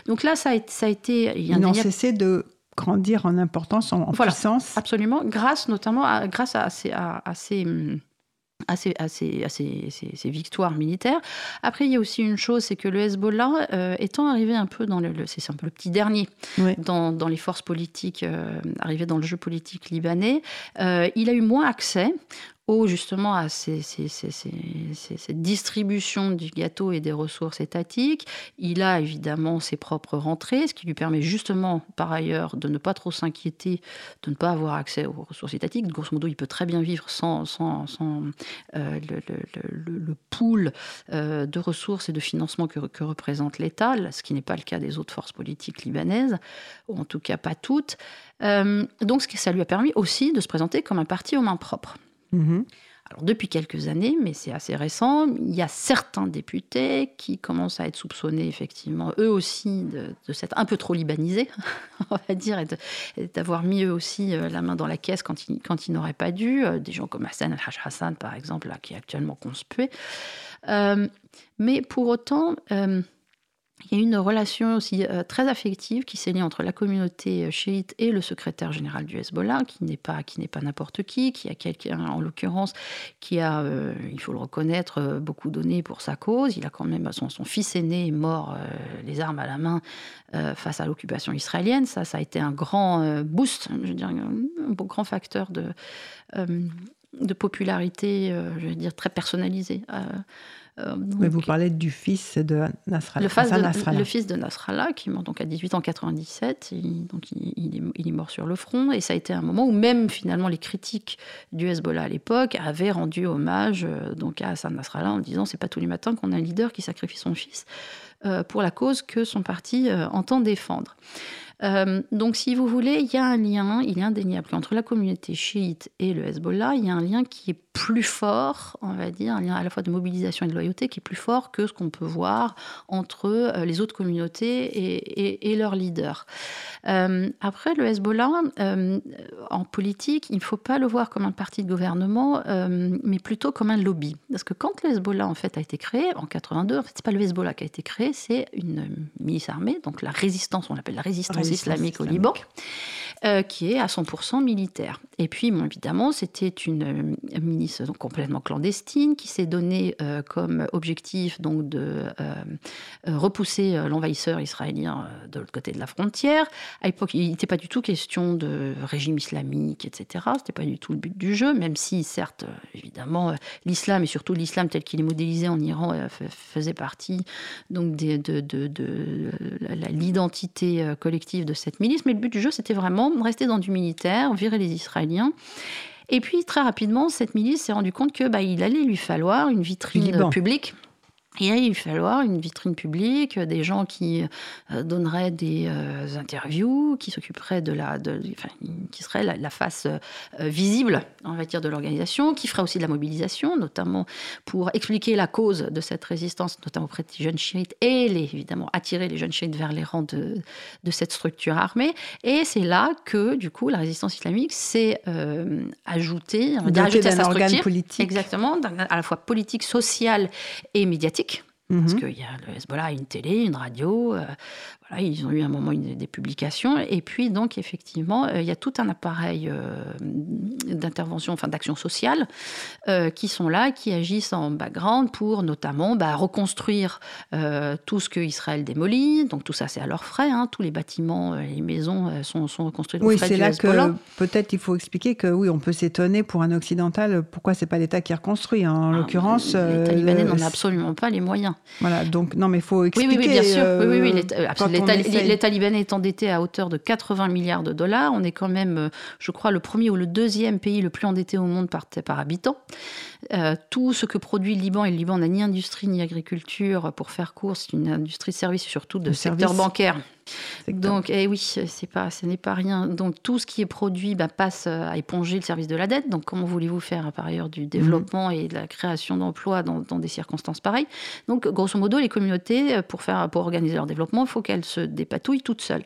Donc 0.05 0.23
là, 0.23 0.35
ça 0.35 0.51
a, 0.51 0.59
ça 0.67 0.85
a 0.85 0.89
été... 0.89 1.39
Ils 1.39 1.57
n'ont 1.57 1.73
cessé 1.73 2.13
de 2.13 2.45
grandir 2.77 3.25
en 3.25 3.37
importance, 3.37 3.91
en, 3.93 4.11
puissance. 4.11 4.77
Absolument, 4.77 5.23
grâce 5.25 5.67
notamment 5.67 6.03
à, 6.03 6.27
grâce 6.27 6.55
à 6.55 6.69
ces... 6.69 6.91
À, 6.91 7.21
à 8.67 8.75
ces 8.75 8.93
à 8.99 9.07
ces, 9.07 10.29
victoires 10.29 10.75
militaires. 10.75 11.19
Après, 11.63 11.85
il 11.85 11.91
y 11.91 11.95
a 11.95 11.99
aussi 11.99 12.21
une 12.21 12.37
chose, 12.37 12.63
c'est 12.63 12.75
que 12.75 12.87
le 12.87 12.99
Hezbollah, 12.99 13.67
euh, 13.73 13.95
étant 13.99 14.27
arrivé 14.27 14.55
un 14.55 14.65
peu 14.65 14.85
dans 14.85 14.99
le, 14.99 15.13
c'est 15.25 15.49
un 15.49 15.55
peu 15.55 15.67
le 15.67 15.71
petit 15.71 15.89
dernier 15.89 16.27
dans, 16.77 17.11
dans, 17.11 17.27
les 17.27 17.37
forces 17.37 17.61
politiques, 17.61 18.23
euh, 18.23 18.59
arrivé 18.79 19.05
dans 19.05 19.17
le 19.17 19.23
jeu 19.23 19.37
politique 19.37 19.89
libanais, 19.89 20.41
euh, 20.79 21.09
il 21.15 21.29
a 21.29 21.33
eu 21.33 21.41
moins 21.41 21.67
accès 21.67 22.13
justement 22.87 23.35
à 23.35 23.49
cette 23.49 25.41
distribution 25.41 26.31
du 26.31 26.49
gâteau 26.49 26.91
et 26.91 26.99
des 26.99 27.11
ressources 27.11 27.59
étatiques. 27.59 28.27
Il 28.57 28.81
a 28.81 28.99
évidemment 28.99 29.59
ses 29.59 29.77
propres 29.77 30.17
rentrées, 30.17 30.67
ce 30.67 30.73
qui 30.73 30.85
lui 30.85 30.93
permet 30.93 31.21
justement 31.21 31.81
par 31.95 32.11
ailleurs 32.11 32.55
de 32.55 32.67
ne 32.67 32.77
pas 32.77 32.93
trop 32.93 33.11
s'inquiéter, 33.11 33.81
de 34.23 34.31
ne 34.31 34.35
pas 34.35 34.51
avoir 34.51 34.75
accès 34.75 35.05
aux 35.05 35.25
ressources 35.27 35.53
étatiques. 35.53 35.87
Grosso 35.87 36.09
modo, 36.13 36.27
il 36.27 36.35
peut 36.35 36.47
très 36.47 36.65
bien 36.65 36.81
vivre 36.81 37.09
sans, 37.09 37.45
sans, 37.45 37.85
euh, 38.75 38.99
le, 39.09 40.15
pool 40.29 40.71
euh, 41.11 41.45
de 41.45 41.59
ressources 41.59 42.09
et 42.09 42.13
de 42.13 42.19
financement 42.19 42.67
que, 42.67 43.03
représente 43.03 43.59
l'État, 43.59 43.95
ce 44.11 44.23
qui 44.23 44.33
n'est 44.33 44.41
pas 44.41 44.55
le 44.55 44.63
cas 44.63 44.79
des 44.79 44.97
autres 44.97 45.13
forces 45.13 45.31
politiques 45.31 45.83
libanaises, 45.83 46.37
ou 46.87 46.99
en 46.99 47.05
tout 47.05 47.19
cas 47.19 47.37
pas 47.37 47.55
toutes. 47.55 47.97
Euh, 48.41 48.85
donc 49.01 49.21
ça 49.21 49.51
lui 49.51 49.61
a 49.61 49.65
permis 49.65 49.91
aussi 49.95 50.31
de 50.31 50.41
se 50.41 50.47
présenter 50.47 50.81
comme 50.81 50.99
un 50.99 51.05
parti 51.05 51.35
aux 51.35 51.41
mains 51.41 51.57
propres. 51.57 51.97
Mhm. 52.31 52.65
Alors 53.11 53.23
depuis 53.23 53.49
quelques 53.49 53.89
années, 53.89 54.15
mais 54.21 54.31
c'est 54.31 54.53
assez 54.53 54.73
récent, 54.73 55.27
il 55.27 55.53
y 55.53 55.61
a 55.61 55.67
certains 55.67 56.27
députés 56.27 57.13
qui 57.17 57.37
commencent 57.37 57.81
à 57.81 57.87
être 57.87 57.97
soupçonnés 57.97 58.47
effectivement, 58.47 59.11
eux 59.17 59.29
aussi, 59.29 59.83
de, 59.83 60.15
s'être 60.31 60.57
un 60.57 60.63
peu 60.63 60.77
trop 60.77 60.93
libanisés, 60.93 61.49
on 62.09 62.15
va 62.15 62.35
dire, 62.35 62.57
et 63.17 63.27
d'avoir 63.33 63.63
mis 63.63 63.83
eux 63.83 63.91
aussi 63.91 64.33
euh, 64.33 64.47
la 64.47 64.61
main 64.61 64.77
dans 64.77 64.87
la 64.87 64.95
caisse 64.95 65.23
quand 65.23 65.49
ils, 65.49 65.59
quand 65.61 65.87
ils 65.87 65.91
n'auraient 65.91 66.13
pas 66.13 66.31
dû. 66.31 66.63
Euh, 66.63 66.79
des 66.79 66.93
gens 66.93 67.05
comme 67.05 67.25
Hassan 67.25 67.51
al-Hajj 67.51 67.79
Hassan, 67.83 68.15
par 68.15 68.33
exemple, 68.33 68.69
là, 68.69 68.77
qui 68.81 68.93
est 68.93 68.97
actuellement 68.97 69.35
conspué. 69.35 69.89
Euh, 70.69 71.09
mais 71.59 71.81
pour 71.81 72.07
autant, 72.07 72.55
il 73.89 73.97
y 73.97 74.01
a 74.01 74.03
une 74.03 74.17
relation 74.17 74.75
aussi 74.75 75.05
euh, 75.05 75.23
très 75.23 75.47
affective 75.47 76.03
qui 76.03 76.17
s'est 76.17 76.31
liée 76.31 76.41
entre 76.41 76.63
la 76.63 76.71
communauté 76.71 77.45
euh, 77.45 77.51
chiite 77.51 77.95
et 77.97 78.11
le 78.11 78.21
secrétaire 78.21 78.71
général 78.71 79.05
du 79.05 79.17
Hezbollah, 79.17 79.63
qui 79.65 79.83
n'est 79.83 79.97
pas 79.97 80.23
qui 80.23 80.39
n'est 80.39 80.47
pas 80.47 80.61
n'importe 80.61 81.03
qui, 81.03 81.31
qui 81.31 81.49
a 81.49 81.55
quelqu'un 81.55 81.99
en 81.99 82.21
l'occurrence 82.21 82.73
qui 83.19 83.39
a, 83.39 83.61
euh, 83.61 83.93
il 84.11 84.19
faut 84.19 84.33
le 84.33 84.39
reconnaître, 84.39 85.19
beaucoup 85.19 85.49
donné 85.49 85.83
pour 85.83 86.01
sa 86.01 86.15
cause. 86.15 86.57
Il 86.57 86.65
a 86.65 86.69
quand 86.69 86.85
même 86.85 87.11
son, 87.11 87.29
son 87.29 87.43
fils 87.43 87.75
aîné 87.75 88.07
est 88.07 88.11
mort 88.11 88.55
les 89.05 89.21
armes 89.21 89.39
à 89.39 89.47
la 89.47 89.57
main 89.57 89.81
face 90.55 90.79
à 90.79 90.85
l'occupation 90.85 91.33
israélienne. 91.33 91.85
Ça, 91.85 92.05
ça 92.05 92.17
a 92.17 92.21
été 92.21 92.39
un 92.39 92.51
grand 92.51 93.21
boost, 93.23 93.69
je 93.83 93.87
veux 93.87 93.93
dire, 93.93 94.07
un, 94.07 94.73
grand 94.73 95.03
facteur 95.03 95.51
de 95.51 95.73
de 97.19 97.33
popularité, 97.33 98.33
je 98.59 98.67
veux 98.67 98.75
dire 98.75 98.93
très 98.93 99.09
personnalisé. 99.09 99.81
Euh, 100.79 100.95
Mais 101.19 101.27
vous 101.27 101.41
parlez 101.41 101.69
du 101.69 101.91
fils 101.91 102.37
de 102.37 102.63
Nasrallah. 102.87 103.27
Le, 103.91 104.03
fils 104.03 104.25
de 104.25 104.35
Nasrallah, 104.35 104.93
qui 104.93 105.09
est 105.09 105.11
mort 105.11 105.23
donc 105.23 105.41
à 105.41 105.45
18 105.45 105.73
ans 105.73 105.81
97, 105.81 106.69
il, 106.71 107.07
donc 107.07 107.31
il, 107.31 107.75
est, 107.75 107.81
il, 107.95 108.07
est, 108.07 108.11
mort 108.11 108.29
sur 108.29 108.45
le 108.45 108.55
front, 108.55 108.91
et 108.91 109.01
ça 109.01 109.13
a 109.13 109.17
été 109.17 109.33
un 109.33 109.41
moment 109.41 109.65
où 109.65 109.71
même 109.71 110.09
finalement 110.09 110.47
les 110.47 110.57
critiques 110.57 111.17
du 111.51 111.67
Hezbollah 111.67 112.03
à 112.03 112.07
l'époque 112.07 112.55
avaient 112.55 112.91
rendu 112.91 113.25
hommage 113.25 113.85
euh, 113.85 114.15
donc 114.15 114.41
à 114.41 114.49
Hassan 114.49 114.75
Nasrallah 114.75 115.11
en 115.11 115.19
disant 115.19 115.45
c'est 115.45 115.57
pas 115.57 115.67
tous 115.67 115.81
les 115.81 115.87
matins 115.87 116.15
qu'on 116.15 116.31
a 116.31 116.37
un 116.37 116.41
leader 116.41 116.71
qui 116.71 116.81
sacrifie 116.81 117.17
son 117.17 117.35
fils 117.35 117.65
euh, 118.25 118.43
pour 118.43 118.61
la 118.61 118.71
cause 118.71 119.01
que 119.01 119.25
son 119.25 119.43
parti 119.43 119.89
entend 119.91 120.39
défendre. 120.39 120.95
Euh, 121.63 122.01
donc, 122.11 122.35
si 122.35 122.55
vous 122.55 122.67
voulez, 122.67 122.99
il 123.01 123.13
y 123.13 123.17
a 123.17 123.25
un 123.25 123.37
lien, 123.37 123.81
il 123.81 123.99
est 123.99 124.03
indéniable 124.03 124.49
entre 124.53 124.75
la 124.75 124.81
communauté 124.81 125.35
chiite 125.35 125.91
et 125.99 126.13
le 126.13 126.25
Hezbollah. 126.25 126.73
Il 126.75 126.85
y 126.85 126.89
a 126.89 126.93
un 126.93 127.01
lien 127.01 127.23
qui 127.23 127.51
est 127.51 127.57
plus 127.73 128.03
fort, 128.03 128.77
on 128.81 128.93
va 128.93 129.11
dire, 129.11 129.35
un 129.35 129.41
lien 129.41 129.55
à 129.55 129.63
la 129.63 129.69
fois 129.69 129.83
de 129.83 129.91
mobilisation 129.91 130.45
et 130.45 130.49
de 130.49 130.53
loyauté 130.53 130.89
qui 130.89 130.99
est 130.99 131.03
plus 131.03 131.15
fort 131.15 131.51
que 131.51 131.67
ce 131.67 131.73
qu'on 131.73 131.89
peut 131.89 132.05
voir 132.05 132.55
entre 132.87 133.29
euh, 133.29 133.65
les 133.65 133.79
autres 133.79 133.95
communautés 133.95 135.01
et, 135.41 135.55
leurs 135.55 135.75
leaders. 135.75 136.25
Euh, 136.87 137.29
après, 137.39 137.75
le 137.75 137.85
Hezbollah, 137.85 138.29
en 139.49 139.63
politique, 139.65 140.27
il 140.29 140.37
ne 140.37 140.41
faut 140.41 140.57
pas 140.57 140.79
le 140.79 140.87
voir 140.87 141.09
comme 141.09 141.25
un 141.25 141.31
parti 141.31 141.63
de 141.63 141.69
gouvernement, 141.69 142.41
mais 143.03 143.19
plutôt 143.19 143.51
comme 143.51 143.69
un 143.69 143.77
lobby. 143.77 144.15
Parce 144.31 144.43
que 144.43 144.53
quand 144.53 144.81
le 144.83 144.91
Hezbollah, 144.91 145.31
a 145.31 145.59
été 145.59 145.77
créé, 145.77 146.15
en 146.15 146.25
82, 146.25 146.77
en 146.79 146.83
fait, 146.83 146.91
c'est 146.95 147.05
pas 147.05 147.11
le 147.11 147.21
Hezbollah 147.21 147.53
qui 147.53 147.63
a 147.63 147.67
été 147.67 147.83
créé, 147.83 148.13
c'est 148.13 148.47
une 148.53 149.07
milice 149.19 149.49
armée, 149.49 149.79
donc 149.83 150.01
la 150.01 150.11
résistance, 150.11 150.69
on 150.69 150.75
l'appelle 150.75 150.95
la 150.95 151.01
résistance 151.01 151.50
islamique 151.51 151.99
au 152.01 152.05
Liban, 152.05 152.33
euh, 153.23 153.43
qui 153.43 153.71
est 153.71 153.77
à 153.77 153.85
100% 153.85 154.43
militaire. 154.43 154.99
Et 155.19 155.27
puis, 155.27 155.49
évidemment, 155.49 156.11
c'était 156.11 156.47
une 156.47 157.15
euh, 157.29 157.85
donc, 157.85 157.99
complètement 157.99 158.41
clandestine 158.41 159.15
qui 159.15 159.27
s'est 159.27 159.45
donnée 159.45 159.93
euh, 160.01 160.23
comme 160.23 160.67
objectif 160.73 161.39
donc, 161.39 161.69
de 161.69 162.05
repousser 163.05 163.73
l'envahisseur 163.87 164.39
israélien 164.39 165.07
de 165.31 165.39
l'autre 165.39 165.51
côté 165.51 165.71
de 165.71 165.77
la 165.77 165.85
frontière. 165.85 166.47
À 166.81 166.87
l'époque, 166.87 167.13
il 167.13 167.29
n'était 167.29 167.45
pas 167.45 167.57
du 167.57 167.67
tout 167.67 167.83
question 167.83 168.33
de 168.33 168.73
régime 168.83 169.19
islamique, 169.19 169.85
etc. 169.85 170.25
Ce 170.25 170.39
n'était 170.39 170.53
pas 170.53 170.65
du 170.65 170.79
tout 170.79 170.93
le 170.93 170.97
but 170.97 171.15
du 171.15 171.35
jeu, 171.35 171.53
même 171.53 171.75
si, 171.75 172.03
certes, 172.03 172.45
évidemment, 172.73 173.35
l'islam, 173.65 174.01
et 174.01 174.07
surtout 174.07 174.33
l'islam 174.33 174.67
tel 174.67 174.83
qu'il 174.83 174.99
est 174.99 175.03
modélisé 175.03 175.47
en 175.47 175.59
Iran, 175.59 176.07
faisait 176.09 176.73
partie 176.73 177.23
donc, 177.69 177.95
de 177.95 179.31
l'identité 179.89 180.93
collective 180.99 181.45
de 181.45 181.53
cette 181.53 181.79
milice. 181.79 182.03
Mais 182.05 182.13
le 182.13 182.19
but 182.19 182.31
du 182.31 182.41
jeu, 182.41 182.49
c'était 182.49 182.73
vraiment 182.73 183.10
rester 183.21 183.45
dans 183.45 183.59
du 183.59 183.71
militaire, 183.71 184.33
virer 184.33 184.57
les 184.57 184.73
Israéliens. 184.73 185.33
Et 186.09 186.19
puis 186.19 186.43
très 186.43 186.61
rapidement, 186.61 187.09
cette 187.09 187.35
milice 187.35 187.63
s'est 187.63 187.73
rendue 187.73 187.93
compte 187.93 188.11
que 188.11 188.27
bah, 188.27 188.41
il 188.41 188.63
allait 188.63 188.83
lui 188.83 188.97
falloir 188.97 189.49
une 189.49 189.61
vitrine 189.61 190.29
publique 190.29 190.75
il 191.39 191.63
il 191.63 191.75
falloir 191.75 192.21
une 192.21 192.39
vitrine 192.41 192.75
publique, 192.75 193.39
des 193.39 193.63
gens 193.63 193.85
qui 193.85 194.25
euh, 194.71 194.83
donneraient 194.83 195.31
des 195.31 195.67
euh, 195.67 196.19
interviews, 196.19 196.97
qui 196.99 197.09
s'occuperaient 197.09 197.61
de 197.61 197.71
la, 197.71 197.97
de, 197.97 198.21
enfin, 198.37 198.49
qui 198.91 199.01
seraient 199.01 199.23
la, 199.23 199.49
face 199.49 199.85
euh, 199.85 199.97
visible, 200.39 201.01
en 201.23 201.33
matière 201.33 201.61
de 201.61 201.69
l'organisation, 201.69 202.33
qui 202.33 202.47
ferait 202.47 202.63
aussi 202.63 202.79
de 202.79 202.83
la 202.83 202.89
mobilisation, 202.89 203.55
notamment 203.55 204.05
pour 204.43 204.71
expliquer 204.73 205.15
la 205.15 205.27
cause 205.27 205.67
de 205.71 205.81
cette 205.81 206.03
résistance, 206.03 206.57
notamment 206.65 206.85
auprès 206.85 207.03
des 207.03 207.23
jeunes 207.23 207.37
chiites, 207.37 207.75
et 207.79 208.09
les, 208.09 208.23
évidemment 208.23 208.69
attirer 208.73 209.07
les 209.07 209.17
jeunes 209.17 209.31
chiites 209.31 209.55
vers 209.55 209.71
les 209.71 209.83
rangs 209.83 210.01
de, 210.03 210.35
de 210.83 210.91
cette 210.91 211.13
structure 211.13 211.57
armée. 211.57 211.93
Et 212.23 212.43
c'est 212.43 212.59
là 212.59 212.91
que, 213.05 213.35
du 213.35 213.51
coup, 213.51 213.69
la 213.69 213.77
résistance 213.77 214.15
islamique 214.15 214.51
s'est 214.51 215.01
ajoutée, 215.85 216.57
on 216.59 216.69
va 216.69 216.83
ajoutée 216.83 217.07
à 217.07 217.15
sa 217.15 217.23
structure, 217.23 217.61
politique. 217.61 218.01
exactement, 218.01 218.57
à 218.61 218.95
la 218.95 219.03
fois 219.03 219.17
politique, 219.17 219.63
sociale 219.63 220.29
et 220.73 220.85
médiatique 220.85 221.21
parce 221.79 221.93
mhm. 221.93 221.99
qu'il 221.99 222.19
y 222.19 222.23
a 222.23 222.37
le 222.47 222.55
Hezbollah 222.55 222.91
une 222.91 223.05
télé, 223.05 223.45
une 223.45 223.55
radio, 223.55 224.13
euh, 224.13 224.25
ils 224.99 225.25
ont 225.25 225.31
eu 225.31 225.41
un 225.41 225.47
moment 225.47 225.71
des 225.73 226.07
publications. 226.07 226.77
Et 226.77 227.01
puis, 227.01 227.29
donc, 227.29 227.57
effectivement, 227.57 228.25
euh, 228.25 228.41
il 228.41 228.45
y 228.45 228.51
a 228.51 228.55
tout 228.55 228.73
un 228.77 228.89
appareil 228.89 229.49
euh, 229.49 229.83
d'intervention, 230.01 231.33
enfin 231.33 231.47
d'action 231.47 231.75
sociale, 231.75 232.27
euh, 232.87 233.09
qui 233.09 233.27
sont 233.27 233.47
là, 233.47 233.71
qui 233.71 233.93
agissent 233.93 234.33
en 234.33 234.51
background 234.51 235.11
pour 235.11 235.43
notamment 235.43 235.95
bah, 235.95 236.15
reconstruire 236.15 236.99
tout 237.85 237.99
ce 237.99 238.09
que 238.09 238.19
Israël 238.19 238.63
démolit. 238.63 239.25
Donc, 239.25 239.43
tout 239.43 239.53
ça, 239.53 239.67
c'est 239.67 239.79
à 239.79 239.87
leurs 239.87 240.03
frais. 240.03 240.29
Hein. 240.29 240.47
Tous 240.51 240.61
les 240.61 240.71
bâtiments, 240.71 241.35
les 241.35 241.61
maisons 241.61 242.23
sont, 242.23 242.47
sont 242.47 242.65
reconstruits. 242.65 242.99
Oui, 243.01 243.17
c'est 243.17 243.37
là 243.37 243.51
que 243.51 243.93
peut-être 244.17 244.53
il 244.53 244.59
faut 244.59 244.75
expliquer 244.75 245.15
que 245.15 245.27
oui, 245.27 245.49
on 245.49 245.59
peut 245.59 245.71
s'étonner 245.71 246.23
pour 246.23 246.41
un 246.41 246.51
occidental 246.51 247.23
pourquoi 247.23 247.53
c'est 247.53 247.65
pas 247.65 247.77
l'État 247.77 248.01
qui 248.01 248.13
reconstruit. 248.13 248.65
Hein. 248.65 248.73
En 248.73 248.93
ah, 248.93 248.97
l'occurrence, 248.97 249.55
les 249.55 249.83
Talibanais 249.83 250.23
n'en 250.23 250.35
ont 250.35 250.45
absolument 250.45 250.93
pas 250.93 251.09
les 251.09 251.21
moyens. 251.21 251.55
Voilà. 251.79 252.03
Donc, 252.03 252.35
non, 252.35 252.47
mais 252.47 252.57
il 252.57 252.63
faut 252.63 252.83
expliquer. 252.83 253.17
Oui, 253.17 253.17
oui, 253.19 253.29
bien 253.29 253.43
sûr. 253.43 253.63
oui, 253.79 253.99
oui, 254.01 254.11
oui 254.13 254.23
les, 254.85 255.37
Talibans 255.37 255.75
est 255.75 255.93
endetté 255.93 256.31
à 256.31 256.41
hauteur 256.41 256.69
de 256.69 256.77
80 256.77 257.27
milliards 257.27 257.63
de 257.63 257.73
dollars. 257.73 258.11
On 258.13 258.23
est 258.23 258.31
quand 258.31 258.47
même, 258.47 258.77
euh, 258.77 258.89
je 259.19 259.31
crois, 259.31 259.51
le 259.51 259.59
premier 259.59 259.89
ou 259.89 259.95
le 259.95 260.07
deuxième 260.07 260.59
pays 260.59 260.81
le 260.81 260.89
plus 260.89 261.07
endetté 261.07 261.37
au 261.37 261.45
monde 261.45 261.69
par, 261.69 261.85
par 261.85 262.19
habitant. 262.19 262.57
Euh, 263.33 263.55
tout 263.69 263.93
ce 263.93 264.05
que 264.05 264.17
produit 264.17 264.55
le 264.55 264.61
Liban, 264.61 264.85
et 264.85 264.91
le 264.91 264.97
Liban 264.97 265.17
n'a 265.17 265.27
ni 265.27 265.43
industrie 265.43 265.87
ni 265.87 266.01
agriculture, 266.01 266.91
pour 266.93 267.11
faire 267.11 267.33
court, 267.33 267.55
c'est 267.55 267.73
une 267.73 267.87
industrie 267.89 268.31
de 268.31 268.37
services, 268.37 268.63
surtout 268.63 268.99
de 268.99 269.11
secteur 269.11 269.53
bancaire. 269.53 269.97
Donc, 270.67 271.09
eh 271.09 271.27
oui, 271.27 271.37
c'est 271.37 271.89
pas, 271.89 272.09
ce 272.09 272.25
n'est 272.25 272.37
pas 272.37 272.53
rien. 272.53 272.87
Donc, 272.87 273.15
tout 273.23 273.39
ce 273.39 273.45
qui 273.45 273.61
est 273.61 273.65
produit 273.65 274.15
bah, 274.15 274.27
passe 274.27 274.67
à 274.67 274.95
éponger 274.97 275.35
le 275.35 275.41
service 275.41 275.67
de 275.67 275.75
la 275.75 275.87
dette. 275.87 276.09
Donc, 276.09 276.25
comment 276.25 276.45
voulez-vous 276.45 276.79
faire 276.79 277.11
par 277.11 277.25
ailleurs 277.25 277.49
du 277.49 277.65
développement 277.65 278.29
mhm. 278.29 278.35
et 278.35 278.47
de 278.47 278.53
la 278.53 278.67
création 278.67 279.17
d'emplois 279.17 279.63
dans, 279.63 279.81
des 279.81 280.07
circonstances 280.07 280.59
pareilles? 280.59 280.87
Donc, 281.27 281.47
grosso 281.47 281.77
modo, 281.77 281.99
les 281.99 282.09
communautés, 282.09 282.75
euh, 282.75 282.81
pour, 282.81 283.01
faire, 283.01 283.29
pour 283.29 283.41
organiser 283.41 283.75
leur 283.75 283.85
développement, 283.85 284.23
il 284.23 284.29
faut 284.29 284.41
qu'elles 284.41 284.65
se 284.65 284.81
dépatouillent 284.81 285.41
toutes 285.41 285.61
seules. 285.61 285.83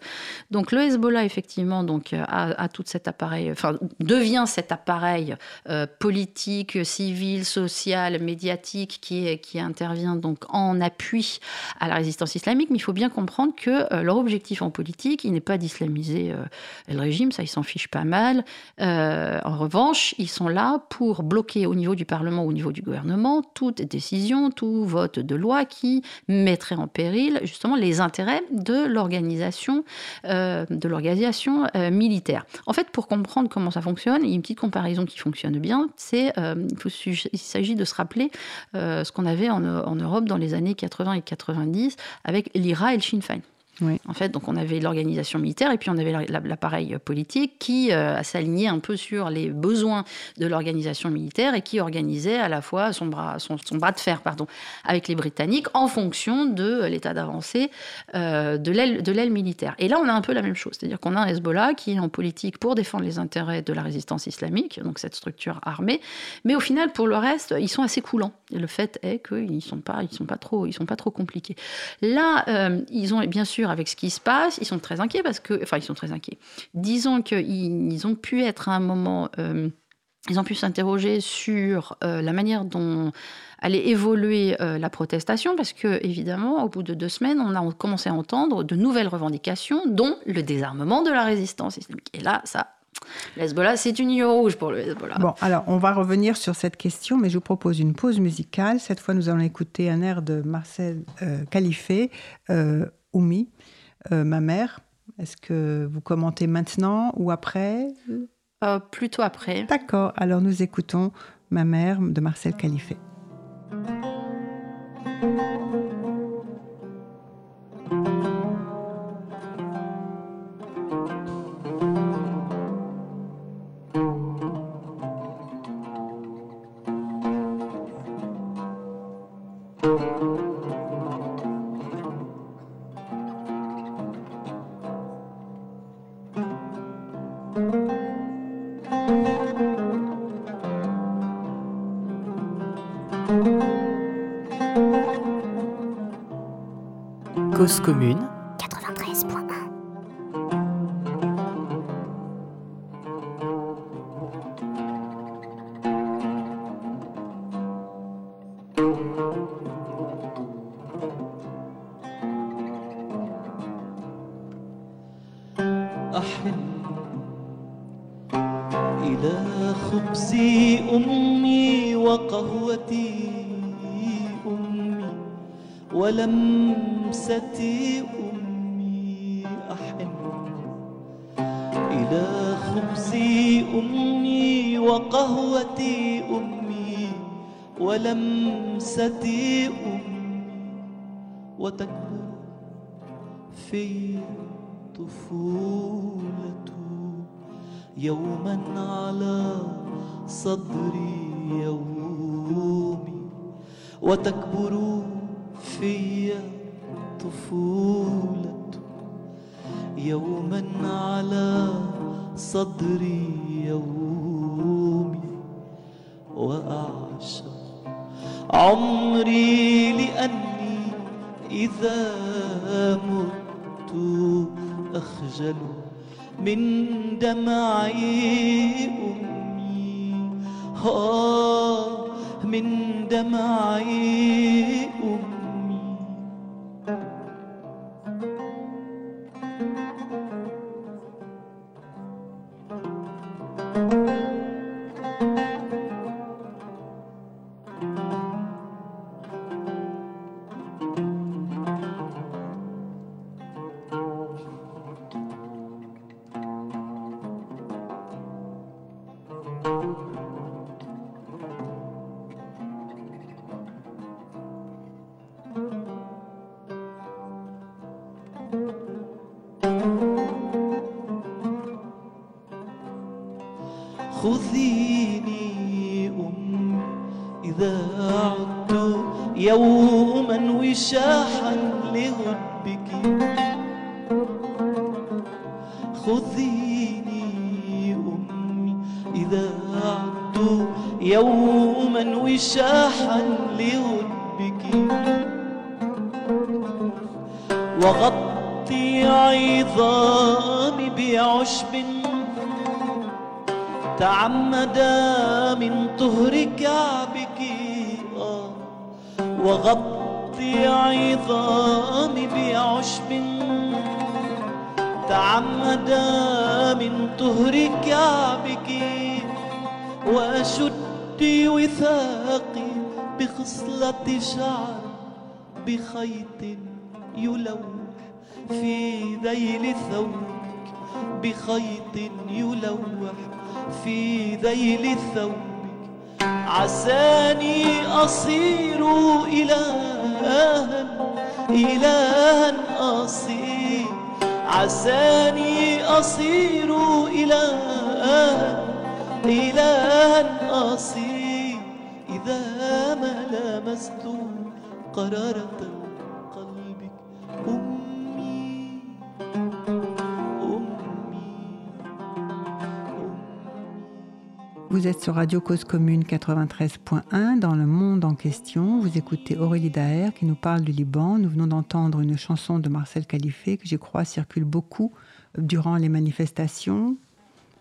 Donc, 0.52 0.72
le 0.72 0.82
Hezbollah, 0.82 1.24
effectivement, 1.24 1.84
donc, 1.84 2.14
euh, 2.14 2.24
a, 2.28 2.68
tout 2.70 2.84
cet 2.86 3.08
appareil, 3.08 3.52
enfin, 3.52 3.78
devient 4.00 4.44
cet 4.48 4.72
appareil 4.72 5.36
euh, 5.70 5.88
politique, 6.00 6.86
civil, 6.86 7.25
social, 7.44 8.22
médiatique 8.22 9.00
qui, 9.02 9.38
qui 9.40 9.60
intervient 9.60 10.16
donc 10.16 10.44
en 10.50 10.82
appui 10.82 11.40
à 11.80 11.88
la 11.88 11.96
résistance 11.96 12.36
islamique. 12.36 12.70
Mais 12.70 12.78
il 12.78 12.82
faut 12.82 12.94
bien 12.94 13.10
comprendre 13.10 13.54
que 13.56 14.02
leur 14.02 14.18
objectif 14.18 14.62
en 14.62 14.70
politique, 14.70 15.24
il 15.24 15.32
n'est 15.32 15.40
pas 15.40 15.58
d'islamiser 15.58 16.32
euh, 16.32 16.44
le 16.88 17.00
régime, 17.00 17.32
ça 17.32 17.44
ils 17.44 17.48
s'en 17.48 17.64
fichent 17.64 17.88
pas 17.88 18.04
mal. 18.04 18.46
Euh, 18.82 19.40
en 19.44 19.58
revanche, 19.58 20.16
ils 20.18 20.30
sont 20.30 20.48
là 20.48 20.84
pour 20.90 21.24
bloquer 21.24 21.66
au 21.66 21.76
niveau 21.76 21.96
du 21.96 22.06
Parlement, 22.06 22.44
au 22.44 22.54
niveau 22.54 22.72
du 22.72 22.82
gouvernement, 22.82 23.42
toute 23.42 23.82
décision, 23.82 24.52
tout 24.52 24.86
vote 24.86 25.20
de 25.20 25.36
loi 25.36 25.66
qui 25.66 26.04
mettrait 26.28 26.76
en 26.76 26.88
péril 26.88 27.40
justement 27.44 27.76
les 27.76 28.00
intérêts 28.00 28.44
de 28.52 28.86
l'organisation, 28.86 29.84
euh, 30.26 30.66
de 30.70 30.88
l'organisation 30.88 31.66
militaire. 31.92 32.46
En 32.66 32.74
fait, 32.74 32.90
pour 32.90 33.08
comprendre 33.08 33.50
comment 33.50 33.72
ça 33.72 33.82
fonctionne, 33.82 34.22
il 34.24 34.30
y 34.30 34.32
a 34.32 34.36
une 34.36 34.42
petite 34.42 34.60
comparaison 34.60 35.06
qui 35.06 35.18
fonctionne 35.18 35.58
bien. 35.60 35.90
C'est, 35.96 36.34
il, 36.38 37.15
s'agit 37.34 37.76
de 37.76 37.86
se 37.86 37.96
rappeler 37.96 38.32
ce 38.74 39.12
qu'on 39.12 39.26
avait 39.26 39.50
en, 39.50 39.64
en 39.66 39.96
Europe 39.96 40.26
dans 40.26 40.38
les 40.38 40.54
années 40.54 40.76
80 40.76 41.14
et 41.14 41.22
90 41.22 41.96
avec 42.24 42.50
l'IRA 42.56 42.94
et 42.94 42.98
le 42.98 43.02
Sinn 43.02 43.22
Féin. 43.22 43.42
En 43.82 44.14
fait, 44.14 44.30
donc 44.30 44.48
on 44.48 44.56
avait 44.56 44.80
l'organisation 44.80 45.38
militaire 45.38 45.72
et 45.72 45.78
puis 45.78 45.90
on 45.90 45.98
avait 45.98 46.14
l'appareil 46.30 46.98
politique 47.04 47.60
qui 47.60 47.92
euh, 47.92 48.24
s'alignait 48.24 48.68
un 48.68 48.80
peu 48.80 48.96
sur 48.96 49.30
les 49.30 49.50
besoins 49.50 50.06
de 50.38 50.48
l'organisation 50.48 51.10
militaire 51.10 51.56
et 51.56 51.62
qui 51.62 51.82
organisait 51.82 52.38
à 52.38 52.48
la 52.48 52.62
fois 52.62 52.94
son 52.94 53.08
bras, 53.08 53.38
son, 53.40 53.58
bras 53.74 53.92
de 53.92 54.00
fer 54.00 54.22
pardon, 54.22 54.48
avec 54.86 55.10
les 55.10 55.16
Britanniques 55.16 55.68
en 55.74 55.88
fonction 55.88 56.46
de 56.46 56.86
l'état 56.86 57.14
d'avancée 57.14 57.70
euh, 58.14 58.58
de 58.58 58.72
l'aile 58.72 59.32
militaire. 59.32 59.76
Et 59.78 59.90
là, 59.90 60.00
on 60.02 60.08
a 60.08 60.14
un 60.14 60.22
peu 60.22 60.32
la 60.32 60.42
même 60.42 60.56
chose, 60.56 60.74
c'est-à-dire 60.80 61.00
qu'on 61.00 61.16
a 61.16 61.20
un 61.20 61.28
Hezbollah 61.28 61.74
qui 61.74 61.94
est 61.94 62.00
en 62.00 62.08
politique 62.08 62.58
pour 62.58 62.76
défendre 62.76 63.04
les 63.04 63.20
intérêts 63.20 63.62
de 63.62 63.74
la 63.74 63.82
résistance 63.82 64.26
islamique, 64.28 64.80
donc 64.82 65.00
cette 65.00 65.16
structure 65.16 65.60
armée, 65.64 66.00
mais 66.46 66.56
au 66.56 66.62
final, 66.62 66.92
pour 66.94 67.08
le 67.08 67.18
reste, 67.18 67.54
ils 67.60 67.70
sont 67.70 67.84
assez 67.84 68.02
coulants. 68.02 68.32
Et 68.54 68.60
le 68.60 68.68
fait 68.68 69.00
est 69.02 69.26
qu'ils 69.28 69.56
ne 69.56 69.60
sont, 69.60 69.80
pas, 69.80 70.02
ils 70.02 70.16
sont, 70.16 70.26
trop, 70.40 70.72
sont 70.72 70.86
pas 70.86 70.96
trop 70.96 71.12
compliqués. 71.12 71.56
Là, 72.02 72.46
euh, 72.48 72.82
ils 72.90 73.14
ont 73.14 73.20
bien 73.26 73.44
sûr 73.44 73.65
avec 73.70 73.88
ce 73.88 73.96
qui 73.96 74.10
se 74.10 74.20
passe, 74.20 74.58
ils 74.60 74.66
sont 74.66 74.80
très 74.80 75.00
inquiets 75.00 75.24
parce 75.24 75.40
que, 75.40 75.62
enfin, 75.64 75.78
ils 75.78 75.84
sont 75.84 75.94
très 75.94 76.12
inquiets. 76.12 76.38
Disons 76.74 77.22
qu'ils 77.22 77.92
ils 77.92 78.08
ont 78.08 78.16
pu 78.16 78.44
être 78.44 78.70
à 78.70 78.74
un 78.74 78.80
moment, 78.80 79.30
euh, 79.40 79.70
ils 80.30 80.40
ont 80.40 80.44
pu 80.44 80.56
s'interroger 80.56 81.22
sur 81.22 81.98
euh, 82.04 82.22
la 82.22 82.34
manière 82.34 82.66
dont 82.66 83.12
allait 83.60 83.88
évoluer 83.88 84.56
euh, 84.62 84.78
la 84.78 84.90
protestation, 84.90 85.56
parce 85.56 85.74
que 85.74 86.04
évidemment, 86.06 86.64
au 86.64 86.70
bout 86.70 86.84
de 86.84 86.94
deux 86.94 87.10
semaines, 87.10 87.40
on 87.40 87.56
a 87.56 87.74
commencé 87.74 88.10
à 88.10 88.14
entendre 88.14 88.64
de 88.64 88.76
nouvelles 88.76 89.08
revendications, 89.08 89.82
dont 89.88 90.18
le 90.26 90.44
désarmement 90.44 91.02
de 91.02 91.10
la 91.10 91.24
résistance 91.24 91.78
islamique. 91.78 92.10
Et 92.14 92.22
là, 92.22 92.42
ça 92.44 92.68
L'Hezbollah, 93.38 93.76
c'est 93.76 94.00
une 94.00 94.08
ligne 94.10 94.24
rouge 94.24 94.56
pour 94.56 94.72
le 94.72 94.80
Hezbollah. 94.80 95.18
Bon, 95.20 95.34
alors 95.42 95.64
on 95.68 95.78
va 95.78 95.94
revenir 95.94 96.38
sur 96.38 96.56
cette 96.56 96.78
question, 96.78 97.18
mais 97.18 97.30
je 97.30 97.36
vous 97.36 97.42
propose 97.42 97.80
une 97.80 97.94
pause 97.94 98.20
musicale. 98.20 98.80
Cette 98.80 99.00
fois, 99.00 99.14
nous 99.14 99.30
allons 99.30 99.42
écouter 99.42 99.90
un 99.90 100.02
air 100.02 100.22
de 100.22 100.42
Marcel 100.42 101.04
euh, 101.22 101.44
Califé, 101.52 102.10
Oumi. 103.16 103.50
Euh, 104.12 104.24
ma 104.24 104.42
mère. 104.42 104.82
Est-ce 105.18 105.38
que 105.38 105.88
vous 105.92 106.02
commentez 106.02 106.46
maintenant 106.48 107.14
ou 107.16 107.32
après? 107.32 107.88
Euh, 108.64 108.80
Plutôt 108.80 109.22
après. 109.22 109.64
D'accord, 109.66 110.14
alors 110.16 110.42
nous 110.42 110.62
écoutons 110.62 111.12
Ma 111.52 111.64
mère 111.64 112.00
de 112.02 112.22
Marcel 112.22 112.56
Califé. 147.66 147.82
commune 147.82 148.25
يوما 198.46 198.80
على 198.80 199.58
صدري 200.28 201.34
يومي 201.50 203.12
وتكبر 204.02 205.02
في 205.62 206.32
طفولة 207.20 208.72
يوما 209.98 210.64
على 210.84 211.68
صدري 212.36 213.32
يومي 213.66 215.20
وأعشق 216.36 217.56
عمري 218.54 219.92
لأني 219.92 220.78
إذا 221.52 222.16
مت 222.96 223.92
أخجل 224.96 225.56
من 226.40 227.20
دمعي 227.20 228.86
أمي. 228.86 230.32
آه 230.86 232.06
من 232.44 232.66
دمعي 233.12 234.86
أمي. 235.04 235.35
وغطي 309.66 310.68
عظامي 310.68 312.28
بعشب 312.28 313.10
تعمدا 315.10 316.74
من 316.74 317.10
طهر 317.20 317.70
كعبك 317.86 318.70
وأشد 320.08 321.22
وثاقي 321.48 322.72
بخصلة 323.20 324.20
شعر 324.20 324.82
بخيط 325.68 326.58
يلوح 327.18 327.96
في 328.50 329.00
ذيل 329.16 329.76
ثوبك 329.92 330.66
بخيط 331.24 332.12
يلوح 332.30 333.12
في 333.84 334.36
ذيل 334.36 334.98
ثوبك 335.16 335.45
عساني 336.46 337.86
أصير 337.88 338.82
إلها 339.28 340.86
إلها 341.50 342.54
أصير. 342.80 343.86
عساني 344.48 345.84
أصير 345.84 346.70
إلها 347.08 348.64
إلها 349.26 350.74
أصير. 350.74 351.58
إذا 352.10 352.42
ما 352.96 353.16
لمست 353.32 354.04
قرارة 354.94 355.62
قلبك 356.36 356.96
أمي 357.48 357.75
Vous 364.76 364.88
êtes 364.88 365.02
sur 365.02 365.16
Radio 365.16 365.40
Cause 365.40 365.64
Commune 365.64 366.04
93.1 366.04 367.40
dans 367.40 367.56
le 367.56 367.66
monde 367.66 368.04
en 368.04 368.14
question. 368.14 368.82
Vous 368.82 368.98
écoutez 368.98 369.38
Aurélie 369.38 369.70
Daher 369.70 370.10
qui 370.14 370.26
nous 370.26 370.36
parle 370.36 370.64
du 370.64 370.74
Liban. 370.74 371.18
Nous 371.18 371.30
venons 371.30 371.48
d'entendre 371.48 372.02
une 372.02 372.18
chanson 372.18 372.60
de 372.60 372.68
Marcel 372.68 373.06
Califé 373.06 373.56
que 373.56 373.70
je 373.70 373.78
crois 373.78 374.04
circule 374.04 374.44
beaucoup 374.44 374.92
durant 375.38 375.78
les 375.78 375.88
manifestations 375.88 376.98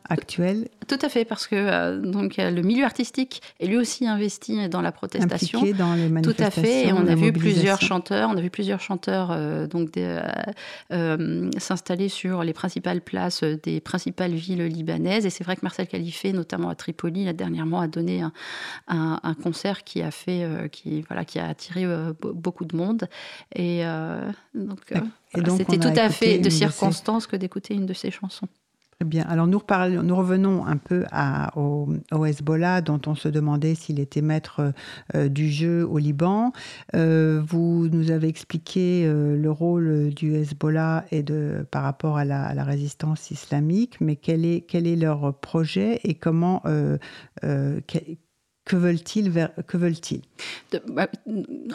actuelle. 0.08 0.68
Tout 0.86 0.98
à 1.00 1.08
fait, 1.08 1.24
parce 1.24 1.46
que 1.46 1.54
euh, 1.56 1.98
donc 1.98 2.36
le 2.36 2.62
milieu 2.62 2.84
artistique 2.84 3.40
est 3.58 3.66
lui 3.66 3.78
aussi 3.78 4.06
investi 4.06 4.68
dans 4.68 4.82
la 4.82 4.92
protestation. 4.92 5.60
Impliqué 5.60 5.78
dans 5.78 5.94
les 5.94 6.08
manifestations. 6.08 6.52
Tout 6.52 6.58
à 6.58 6.62
fait, 6.62 6.88
et 6.88 6.92
on 6.92 7.06
a 7.06 7.14
vu 7.14 7.32
plusieurs 7.32 7.80
chanteurs, 7.80 8.28
on 8.30 8.36
a 8.36 8.40
vu 8.40 8.50
plusieurs 8.50 8.80
chanteurs 8.80 9.30
euh, 9.30 9.66
donc 9.66 9.96
euh, 9.96 11.50
s'installer 11.58 12.08
sur 12.08 12.44
les 12.44 12.52
principales 12.52 13.00
places 13.00 13.42
des 13.42 13.80
principales 13.80 14.34
villes 14.34 14.66
libanaises. 14.66 15.24
Et 15.24 15.30
c'est 15.30 15.44
vrai 15.44 15.56
que 15.56 15.62
Marcel 15.62 15.86
Califé, 15.86 16.32
notamment 16.32 16.68
à 16.68 16.74
Tripoli, 16.74 17.32
dernièrement, 17.32 17.80
a 17.80 17.88
donné 17.88 18.22
un, 18.88 19.34
concert 19.42 19.84
qui 19.84 20.02
a 20.02 20.10
fait, 20.10 20.46
qui 20.70 21.02
voilà, 21.02 21.24
qui 21.24 21.38
a 21.38 21.48
attiré 21.48 21.86
beaucoup 22.20 22.64
de 22.64 22.76
monde. 22.76 23.08
Et 23.54 23.84
donc, 24.54 24.80
c'était 25.56 25.78
tout 25.78 25.88
à 25.96 26.10
fait 26.10 26.38
de 26.38 26.50
circonstance 26.50 27.26
que 27.26 27.36
d'écouter 27.36 27.74
une 27.74 27.86
de 27.86 27.94
ses 27.94 28.10
chansons. 28.10 28.48
Bien. 29.04 29.24
Alors 29.28 29.46
nous, 29.46 29.60
nous 30.02 30.16
revenons 30.16 30.66
un 30.66 30.76
peu 30.76 31.04
à, 31.12 31.56
au, 31.58 31.88
Hezbollah, 32.24 32.80
dont 32.80 33.00
on 33.06 33.14
se 33.14 33.28
demandait 33.28 33.74
s'il 33.74 34.00
était 34.00 34.22
maître 34.22 34.72
euh, 35.14 35.28
du 35.28 35.50
jeu 35.50 35.86
au 35.86 35.98
Liban. 35.98 36.52
Euh, 36.94 37.42
vous 37.46 37.88
nous 37.88 38.10
avez 38.10 38.28
expliqué 38.28 39.04
euh, 39.04 39.36
le 39.36 39.50
rôle 39.50 40.10
du 40.14 40.34
Hezbollah 40.34 41.04
et 41.10 41.24
par 41.70 41.82
rapport 41.82 42.16
à 42.16 42.24
la, 42.24 42.64
résistance 42.64 43.30
islamique, 43.30 44.00
mais 44.00 44.16
quel 44.16 44.46
est, 44.46 44.96
leur 44.96 45.34
projet 45.34 46.00
et 46.04 46.14
comment, 46.14 46.62
Que 48.64 48.76
veulent-ils 48.76 49.30
bah, 49.30 51.08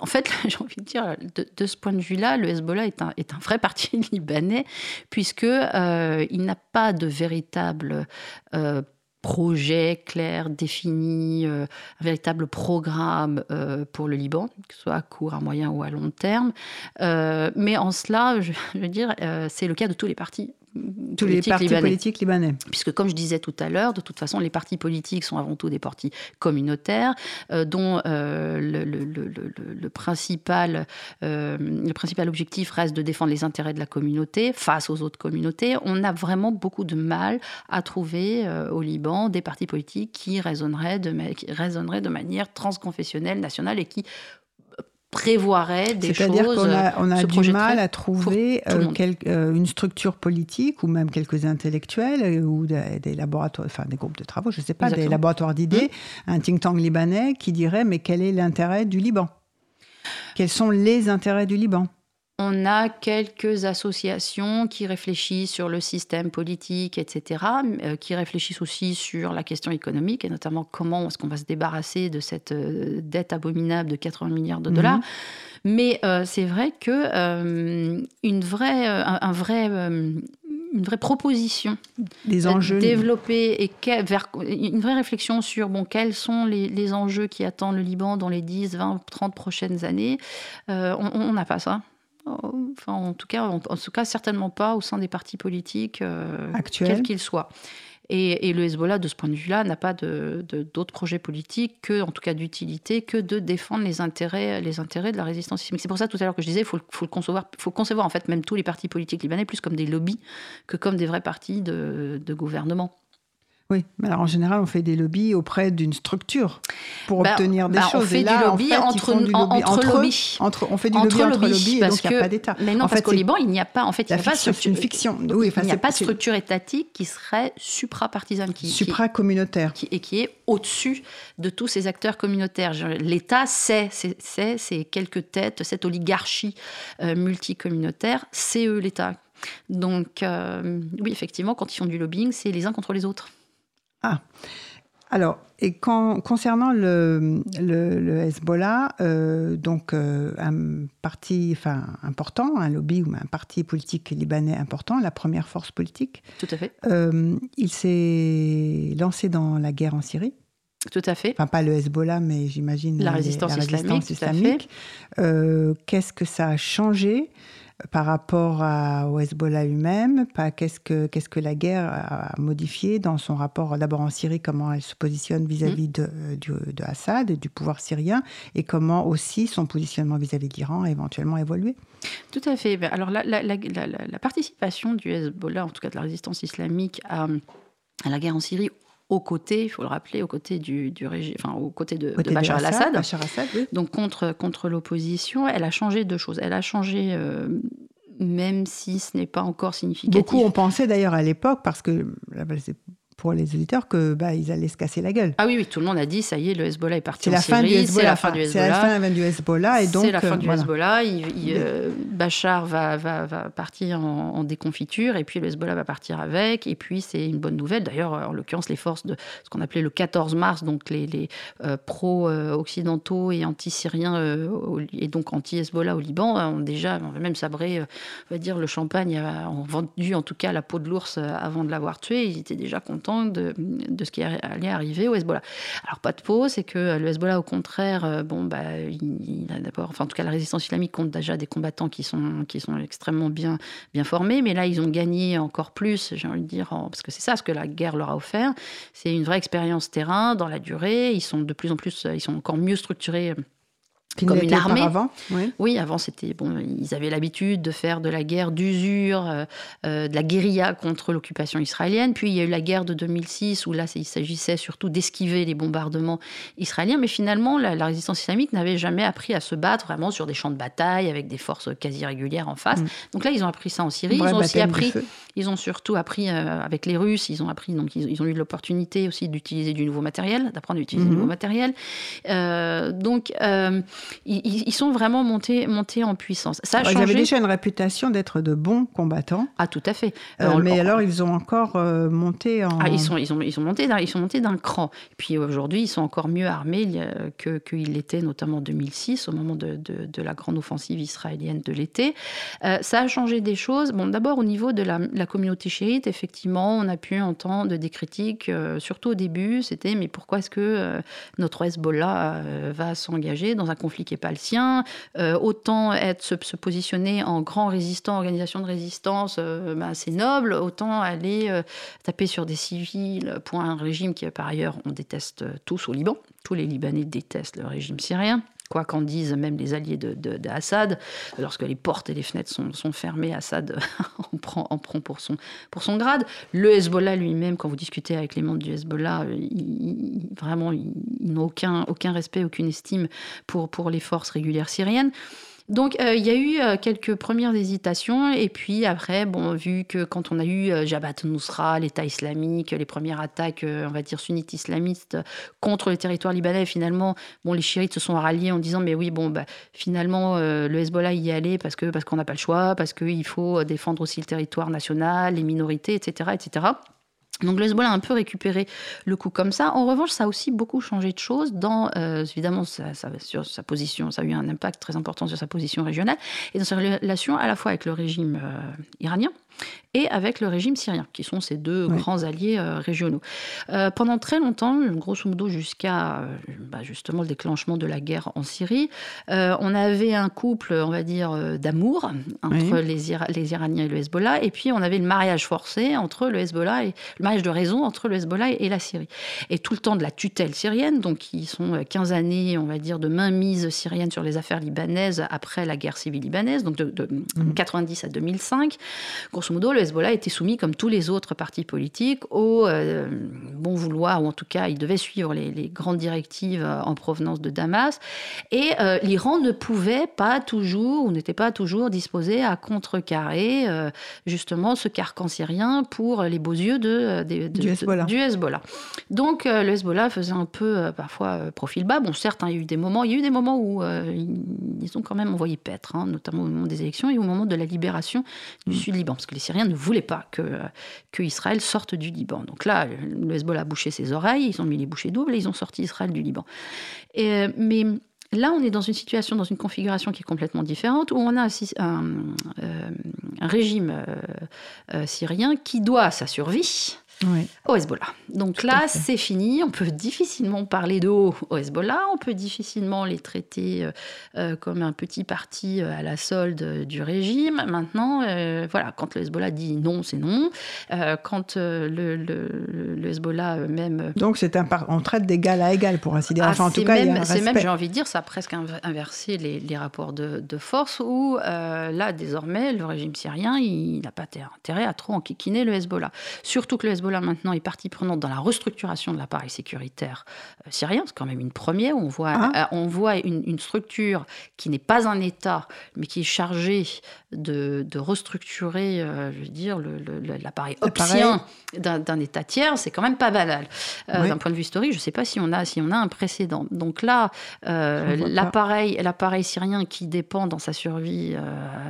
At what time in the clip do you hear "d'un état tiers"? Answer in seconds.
501.77-502.77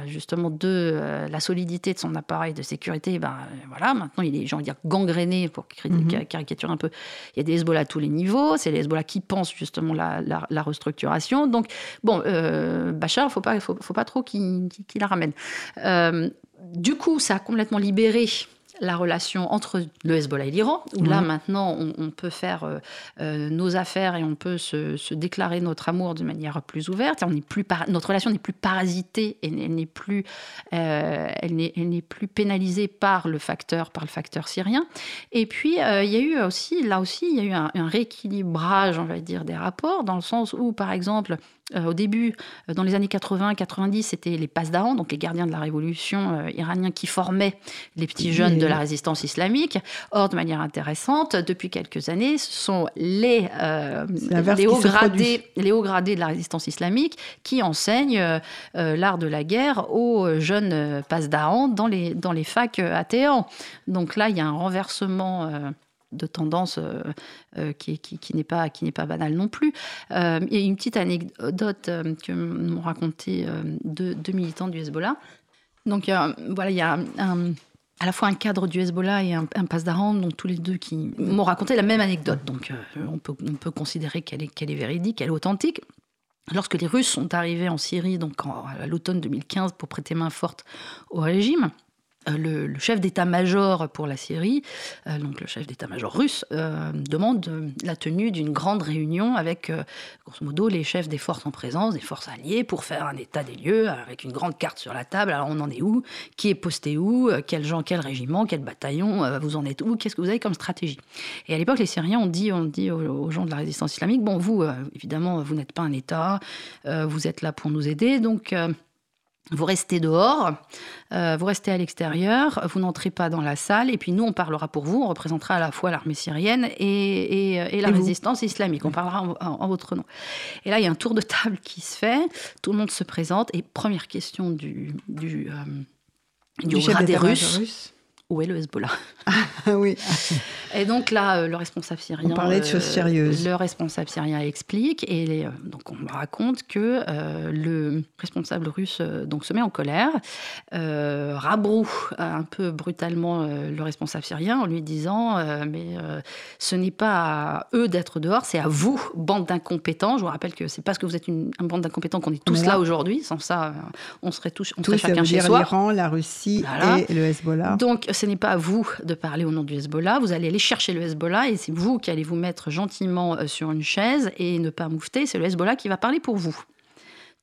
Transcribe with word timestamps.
justement 0.07 0.49
de 0.49 1.27
la 1.29 1.39
solidité 1.39 1.93
de 1.93 1.99
son 1.99 2.15
appareil 2.15 2.53
de 2.53 2.63
sécurité, 2.63 3.19
ben, 3.19 3.35
voilà, 3.67 3.93
maintenant 3.93 4.23
il 4.23 4.35
est, 4.35 4.47
j'ai 4.47 4.55
envie 4.55 4.63
de 4.63 4.71
dire, 4.71 4.75
gangréné, 5.09 5.49
pour 5.49 5.65
mhm. 5.85 6.25
caricaturer 6.25 6.71
un 6.71 6.77
peu. 6.77 6.89
Il 7.35 7.37
y 7.37 7.41
a 7.41 7.43
des 7.43 7.53
Hezbollah 7.53 7.81
à 7.81 7.85
tous 7.85 7.99
les 7.99 8.09
niveaux, 8.09 8.57
c'est 8.57 8.71
les 8.71 8.79
Hezbollah 8.79 9.03
qui 9.03 9.21
pensent 9.21 9.53
justement 9.53 9.93
la, 9.93 10.21
la, 10.21 10.61
restructuration. 10.61 11.47
Donc, 11.47 11.67
bon, 12.03 12.21
euh, 12.25 12.91
Bachar, 12.91 13.25
il 13.25 13.27
ne 13.27 13.31
faut 13.31 13.41
pas, 13.41 13.59
faut, 13.59 13.93
pas 13.93 14.05
trop 14.05 14.23
qu'il, 14.23 14.69
la 14.95 15.07
ramène. 15.07 15.31
Euh, 15.77 16.29
du 16.73 16.95
coup, 16.95 17.19
ça 17.19 17.35
a 17.35 17.39
complètement 17.39 17.77
libéré 17.77 18.27
la 18.81 18.95
relation 18.95 19.51
entre 19.51 19.85
le 20.03 20.15
Hezbollah 20.15 20.45
et 20.45 20.51
l'Iran, 20.51 20.83
où 20.97 21.03
là 21.03 21.21
maintenant 21.21 21.77
on, 21.97 22.09
peut 22.11 22.29
faire 22.29 22.63
euh, 22.63 22.79
euh, 23.19 23.49
nos 23.49 23.75
affaires 23.75 24.15
et 24.15 24.23
on 24.23 24.35
peut 24.35 24.57
se, 24.57 25.13
déclarer 25.13 25.61
notre 25.61 25.89
amour 25.89 26.15
de 26.15 26.23
manière 26.23 26.61
plus 26.61 26.89
ouverte. 26.89 27.23
On 27.23 27.39
plus 27.41 27.65
notre 27.87 28.07
relation 28.07 28.31
n'est 28.31 28.37
plus 28.37 28.53
parasitée 28.53 29.37
et 29.41 29.47
elle 29.47 29.75
n'est 29.75 29.85
plus, 29.85 30.23
euh, 30.73 31.27
elle 31.41 31.55
n'est 31.55 32.01
plus 32.01 32.27
pénalisée 32.27 32.87
par 32.87 33.27
le 33.27 33.37
facteur, 33.37 33.91
par 33.91 34.03
le 34.03 34.09
facteur 34.09 34.47
syrien. 34.47 34.85
Et 35.31 35.45
puis 35.45 35.77
il 35.77 36.09
y 36.09 36.15
a 36.15 36.19
eu 36.19 36.39
aussi, 36.41 36.83
là 36.83 36.99
aussi, 36.99 37.27
il 37.29 37.37
y 37.37 37.39
a 37.41 37.43
eu 37.43 37.53
un, 37.53 37.71
un 37.73 37.87
rééquilibrage, 37.87 38.97
on 38.97 39.05
va 39.05 39.19
dire, 39.19 39.45
des 39.45 39.55
rapports, 39.55 40.03
dans 40.03 40.15
le 40.15 40.21
sens 40.21 40.53
où, 40.53 40.71
par 40.71 40.91
exemple, 40.91 41.37
au 41.75 41.93
début, 41.93 42.35
euh, 42.69 42.73
dans 42.73 42.83
les 42.83 42.95
années 42.95 43.07
80-90, 43.07 44.03
c'était 44.03 44.31
les 44.31 44.47
Pasdaran, 44.47 44.95
donc 44.95 45.11
les 45.11 45.17
gardiens 45.17 45.45
de 45.45 45.51
la 45.51 45.59
révolution 45.59 46.39
euh, 46.39 46.51
iraniens 46.51 46.91
qui 46.91 47.07
formaient 47.07 47.57
les 47.95 48.07
petits 48.07 48.33
jeunes 48.33 48.57
de 48.57 48.65
la 48.65 48.77
résistance 48.77 49.23
islamique. 49.23 49.77
Or, 50.11 50.29
de 50.29 50.35
manière 50.35 50.61
intéressante, 50.61 51.35
depuis 51.35 51.69
quelques 51.69 52.09
années, 52.09 52.37
ce 52.37 52.51
sont 52.51 52.87
les, 52.95 53.49
les 54.57 54.67
hauts, 54.67 54.79
gradés, 54.79 55.45
les 55.55 55.71
hauts 55.71 55.81
gradés 55.81 56.15
de 56.15 56.19
la 56.19 56.27
résistance 56.27 56.67
islamique 56.67 57.17
qui 57.43 57.61
enseignent 57.61 58.39
l'art 58.73 59.17
de 59.17 59.27
la 59.27 59.43
guerre 59.43 59.91
aux 59.91 60.39
jeunes 60.39 61.03
Pasdaran 61.07 61.67
dans 61.67 61.87
les, 61.87 62.13
dans 62.13 62.31
les 62.31 62.43
facs 62.43 62.79
athéans. 62.79 63.47
Donc 63.87 64.15
là, 64.15 64.29
il 64.29 64.37
y 64.37 64.41
a 64.41 64.45
un 64.45 64.51
renversement 64.51 65.49
de 66.11 66.25
tendance 66.25 66.77
euh, 66.77 67.01
euh, 67.57 67.73
qui, 67.73 67.99
n'est 68.33 68.43
pas, 68.43 68.69
banale 69.05 69.33
non 69.33 69.47
plus. 69.47 69.73
Euh, 70.11 70.39
a 70.39 70.57
une 70.57 70.75
petite 70.75 70.97
anecdote 70.97 71.89
que 72.23 72.31
m'ont 72.31 72.81
raconté 72.81 73.45
deux, 73.83 74.15
militants 74.33 74.67
du 74.67 74.79
Hezbollah. 74.79 75.15
Donc 75.85 76.11
voilà, 76.49 76.71
il 76.71 76.77
y 76.77 76.81
a 76.81 76.99
à 78.01 78.05
la 78.05 78.11
fois 78.11 78.27
un 78.27 78.33
cadre 78.33 78.67
du 78.67 78.79
Hezbollah 78.79 79.23
et 79.23 79.33
un, 79.33 79.47
un 79.55 79.65
pasdaran, 79.65 80.13
donc 80.13 80.37
tous 80.37 80.47
les 80.47 80.57
deux 80.57 80.77
qui 80.77 81.13
m'ont 81.17 81.43
raconté 81.43 81.75
la 81.75 81.81
même 81.81 82.01
anecdote. 82.01 82.39
Donc 82.45 82.71
on, 83.07 83.17
peut, 83.17 83.35
on 83.47 83.53
peut 83.53 83.71
considérer 83.71 84.21
qu'elle 84.21 84.43
est, 84.43 84.47
qu'elle 84.47 84.71
est 84.71 84.75
véridique, 84.75 85.17
qu'elle 85.17 85.27
est 85.27 85.31
authentique. 85.31 85.81
Lorsque 86.53 86.75
les 86.75 86.87
Russes 86.87 87.07
sont 87.07 87.33
arrivés 87.33 87.69
en 87.69 87.77
Syrie, 87.77 88.17
donc 88.17 88.33
à 88.45 88.87
l'automne 88.87 89.21
2015, 89.21 89.73
pour 89.77 89.87
prêter 89.87 90.15
main 90.15 90.29
forte 90.29 90.65
au 91.11 91.19
régime, 91.19 91.69
euh, 92.27 92.67
le, 92.67 92.79
chef 92.79 92.99
d'état-major 92.99 93.87
pour 93.87 94.05
la 94.05 94.17
Syrie, 94.17 94.61
euh, 95.07 95.17
donc 95.19 95.39
le 95.39 95.47
chef 95.47 95.65
d'état-major 95.65 96.13
russe, 96.13 96.43
euh, 96.51 96.91
demande 96.93 97.71
la 97.83 97.95
tenue 97.95 98.29
d'une 98.31 98.51
grande 98.51 98.81
réunion 98.81 99.35
avec, 99.35 99.71
grosso 100.25 100.43
modo, 100.43 100.67
les 100.67 100.83
chefs 100.83 101.07
des 101.07 101.17
forces 101.17 101.45
en 101.45 101.51
présence, 101.51 101.93
des 101.93 102.01
forces 102.01 102.27
alliées, 102.27 102.65
pour 102.65 102.83
faire 102.83 103.05
un 103.05 103.15
état 103.15 103.43
des 103.43 103.55
lieux, 103.55 103.87
avec 103.87 104.25
une 104.25 104.33
grande 104.33 104.57
carte 104.57 104.79
sur 104.79 104.93
la 104.93 105.05
table. 105.05 105.31
Alors 105.31 105.47
on 105.49 105.61
en 105.61 105.69
est 105.69 105.81
où? 105.81 106.03
Qui 106.35 106.49
est 106.49 106.55
posté 106.55 106.97
où? 106.97 107.29
Quel 107.47 107.63
gens, 107.63 107.83
quel 107.83 108.01
régiment, 108.01 108.45
quel 108.45 108.61
bataillon 108.61 109.39
Vous 109.39 109.55
en 109.55 109.63
êtes 109.63 109.81
où? 109.81 109.95
Qu'est-ce 109.95 110.15
que 110.15 110.21
vous 110.21 110.29
avez 110.29 110.39
comme 110.39 110.53
stratégie? 110.53 110.99
Et 111.47 111.55
à 111.55 111.57
l'époque, 111.57 111.79
les 111.79 111.85
Syriens 111.85 112.19
ont 112.19 112.27
dit, 112.27 112.51
dit 112.67 112.91
aux, 112.91 113.31
gens 113.31 113.45
de 113.45 113.51
la 113.51 113.57
résistance 113.57 113.93
islamique, 113.93 114.23
bon, 114.23 114.37
vous, 114.37 114.63
évidemment, 114.93 115.41
vous 115.41 115.55
n'êtes 115.55 115.71
pas 115.71 115.83
un 115.83 115.93
État, 115.93 116.39
vous 116.85 117.27
êtes 117.27 117.41
là 117.41 117.53
pour 117.53 117.71
nous 117.71 117.87
aider, 117.87 118.19
donc... 118.19 118.53
Vous 119.51 119.65
restez 119.65 119.99
dehors, 119.99 120.51
euh, 121.11 121.35
vous 121.37 121.45
restez 121.45 121.71
à 121.71 121.77
l'extérieur, 121.77 122.67
vous 122.71 122.79
n'entrez 122.79 123.09
pas 123.09 123.29
dans 123.29 123.41
la 123.41 123.55
salle, 123.55 123.89
et 123.89 123.97
puis 123.97 124.11
nous, 124.11 124.23
on 124.23 124.33
parlera 124.33 124.67
pour 124.67 124.83
vous, 124.83 125.01
on 125.01 125.07
représentera 125.07 125.55
à 125.55 125.59
la 125.59 125.71
fois 125.71 125.89
l'armée 125.89 126.13
syrienne 126.13 126.69
et, 126.77 127.81
la 127.81 127.89
résistance 127.89 128.41
islamique, 128.43 128.85
on 128.85 128.91
parlera 128.91 129.35
en, 129.41 129.67
votre 129.67 129.95
nom. 129.95 130.05
Et 130.65 130.69
là, 130.69 130.79
il 130.79 130.83
y 130.83 130.87
a 130.87 130.91
un 130.91 130.95
tour 130.95 131.13
de 131.13 131.21
table 131.21 131.57
qui 131.63 131.81
se 131.81 131.97
fait, 131.97 132.21
tout 132.61 132.71
le 132.71 132.77
monde 132.77 132.91
se 132.91 133.03
présente, 133.03 133.49
et 133.53 133.61
première 133.61 134.07
question 134.07 134.51
du, 134.51 134.93
du, 135.07 135.49
euh, 135.49 136.67
du, 136.67 137.05
des 137.05 137.17
Russes 137.17 137.93
où 138.29 138.41
est 138.41 138.45
le 138.45 138.57
Hezbollah 138.57 138.91
ah, 139.25 139.75
oui. 139.75 139.97
Et 140.75 140.85
donc 140.85 141.11
là, 141.11 141.37
euh, 141.37 141.47
le 141.47 141.55
responsable 141.55 141.99
syrien. 141.99 142.29
On 142.31 142.33
parlait 142.33 142.59
de 142.59 142.65
choses 142.65 142.87
euh, 142.87 142.93
sérieuses. 142.93 143.45
Le 143.45 143.55
responsable 143.55 144.09
syrien 144.09 144.39
explique 144.39 145.03
et 145.07 145.45
euh, 145.45 145.49
donc 145.63 145.91
on 145.91 145.95
me 145.95 146.09
raconte 146.09 146.63
que 146.63 147.03
le 147.51 148.03
responsable 148.17 148.69
russe 148.69 149.01
donc 149.01 149.45
se 149.45 149.53
met 149.53 149.61
en 149.61 149.69
colère, 149.69 150.09
rabroue 150.71 151.89
un 152.17 152.43
peu 152.43 152.71
brutalement 152.71 153.45
le 153.45 153.81
responsable 153.81 154.23
syrien 154.23 154.59
en 154.59 154.65
lui 154.65 154.81
disant 154.81 155.37
mais 155.65 155.87
ce 156.59 156.75
n'est 156.75 156.91
pas 156.91 157.09
à 157.09 157.67
eux 157.73 157.87
d'être 157.87 158.19
dehors, 158.19 158.45
c'est 158.45 158.59
à 158.59 158.67
vous, 158.67 159.01
bande 159.15 159.45
d'incompétents. 159.45 160.17
Je 160.17 160.23
vous 160.23 160.29
rappelle 160.29 160.53
que 160.53 160.67
c'est 160.67 160.81
parce 160.81 160.97
que 160.97 161.05
vous 161.05 161.15
êtes 161.15 161.27
une, 161.27 161.51
bande 161.59 161.81
d'incompétents 161.81 162.19
qu'on 162.19 162.33
est 162.33 162.43
tous 162.43 162.63
là, 162.65 162.79
aujourd'hui. 162.79 163.21
Sans 163.23 163.39
ça, 163.39 163.73
on 164.21 164.31
serait 164.31 164.51
tous, 164.51 164.73
on 164.77 164.83
serait 164.83 164.97
chacun 164.97 165.23
chez 165.23 165.41
soi. 165.41 165.59
L'Iran, 165.59 165.91
la 165.91 166.09
Russie 166.09 166.63
et 167.09 167.13
le 167.13 167.25
Hezbollah. 167.25 167.75
Donc 167.77 168.05
ce 168.19 168.25
n'est 168.25 168.35
pas 168.35 168.49
à 168.49 168.57
vous 168.57 168.85
de 169.03 169.13
parler 169.13 169.45
au 169.45 169.51
nom 169.51 169.63
du 169.63 169.75
Hezbollah. 169.75 170.19
Vous 170.19 170.33
allez 170.33 170.49
aller 170.49 170.59
chercher 170.59 170.91
le 170.91 171.01
Hezbollah 171.01 171.47
et 171.47 171.55
c'est 171.55 171.71
vous 171.71 171.99
qui 171.99 172.11
allez 172.11 172.23
vous 172.23 172.35
mettre 172.35 172.69
gentiment 172.69 173.35
euh, 173.35 173.47
sur 173.47 173.71
une 173.71 173.81
chaise 173.81 174.29
et 174.37 174.59
ne 174.59 174.69
pas 174.69 174.89
moufter. 174.89 175.25
C'est 175.25 175.37
le 175.37 175.45
Hezbollah 175.45 175.77
qui 175.77 175.87
va 175.87 175.95
parler 175.95 176.19
pour 176.19 176.35
vous. 176.35 176.57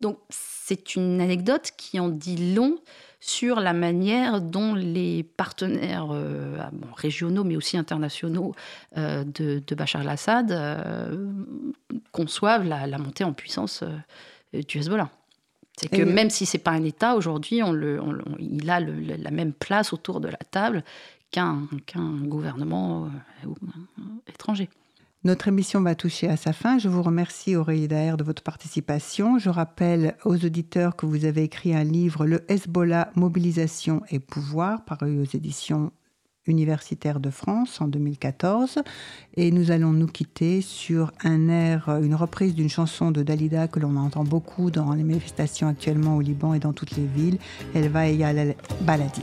Donc 0.02 0.18
c'est 0.28 0.94
une 0.94 1.22
anecdote 1.22 1.72
qui 1.78 1.98
en 1.98 2.10
dit 2.10 2.54
long 2.54 2.76
sur 3.20 3.60
la 3.60 3.72
manière 3.72 4.42
dont 4.42 4.74
les 4.74 5.22
partenaires 5.22 6.08
euh, 6.12 6.58
ah 6.60 6.70
régionaux 6.94 7.42
mais 7.42 7.56
aussi 7.56 7.78
internationaux 7.78 8.54
euh, 8.98 9.24
de, 9.24 9.74
Bachar 9.74 10.02
al-Assad 10.02 10.52
conçoivent 12.12 12.64
la, 12.64 12.98
montée 12.98 13.24
en 13.24 13.32
puissance 13.32 13.82
du 14.52 14.78
Hezbollah. 14.78 15.08
C'est 15.76 15.88
que 15.88 16.02
même 16.02 16.30
si 16.30 16.46
c'est 16.46 16.58
pas 16.58 16.70
un 16.70 16.84
État, 16.84 17.16
aujourd'hui, 17.16 17.62
on 17.62 17.72
le, 17.72 18.00
il 18.38 18.70
a 18.70 18.80
la 18.80 19.30
même 19.30 19.52
place 19.52 19.92
autour 19.92 20.20
de 20.20 20.28
la 20.28 20.38
table 20.50 20.82
qu'un 21.30 21.68
gouvernement 22.22 23.10
euh, 23.44 23.48
étranger. 24.26 24.70
Notre 25.24 25.48
émission 25.48 25.82
va 25.82 25.94
toucher 25.94 26.28
à 26.28 26.36
sa 26.36 26.52
fin. 26.52 26.78
Je 26.78 26.88
vous 26.88 27.02
remercie, 27.02 27.56
Aurélie 27.56 27.88
Daher, 27.88 28.16
de 28.16 28.24
votre 28.24 28.42
participation. 28.42 29.38
Je 29.38 29.50
rappelle 29.50 30.14
aux 30.24 30.36
auditeurs 30.36 30.94
que 30.94 31.04
vous 31.04 31.24
avez 31.24 31.42
écrit 31.42 31.74
un 31.74 31.84
livre, 31.84 32.26
Le 32.26 32.44
Hezbollah, 32.50 33.10
Mobilisation 33.16 34.02
et 34.08 34.20
Pouvoir, 34.20 34.84
paru 34.84 35.20
aux 35.20 35.36
éditions 35.36 35.90
universitaire 36.46 37.20
de 37.20 37.30
France 37.30 37.80
en 37.80 37.88
2014. 37.88 38.78
Et 39.36 39.50
nous 39.50 39.70
allons 39.70 39.92
nous 39.92 40.06
quitter 40.06 40.60
sur 40.60 41.12
un 41.24 41.48
air, 41.48 41.88
une 42.02 42.14
reprise 42.14 42.54
d'une 42.54 42.68
chanson 42.68 43.10
de 43.10 43.22
Dalida 43.22 43.68
que 43.68 43.80
l'on 43.80 43.96
entend 43.96 44.24
beaucoup 44.24 44.70
dans 44.70 44.92
les 44.94 45.04
manifestations 45.04 45.68
actuellement 45.68 46.16
au 46.16 46.20
Liban 46.20 46.54
et 46.54 46.58
dans 46.58 46.72
toutes 46.72 46.96
les 46.96 47.06
villes. 47.06 47.38
Elle 47.74 47.88
va 47.88 48.06
baladi. 48.82 49.22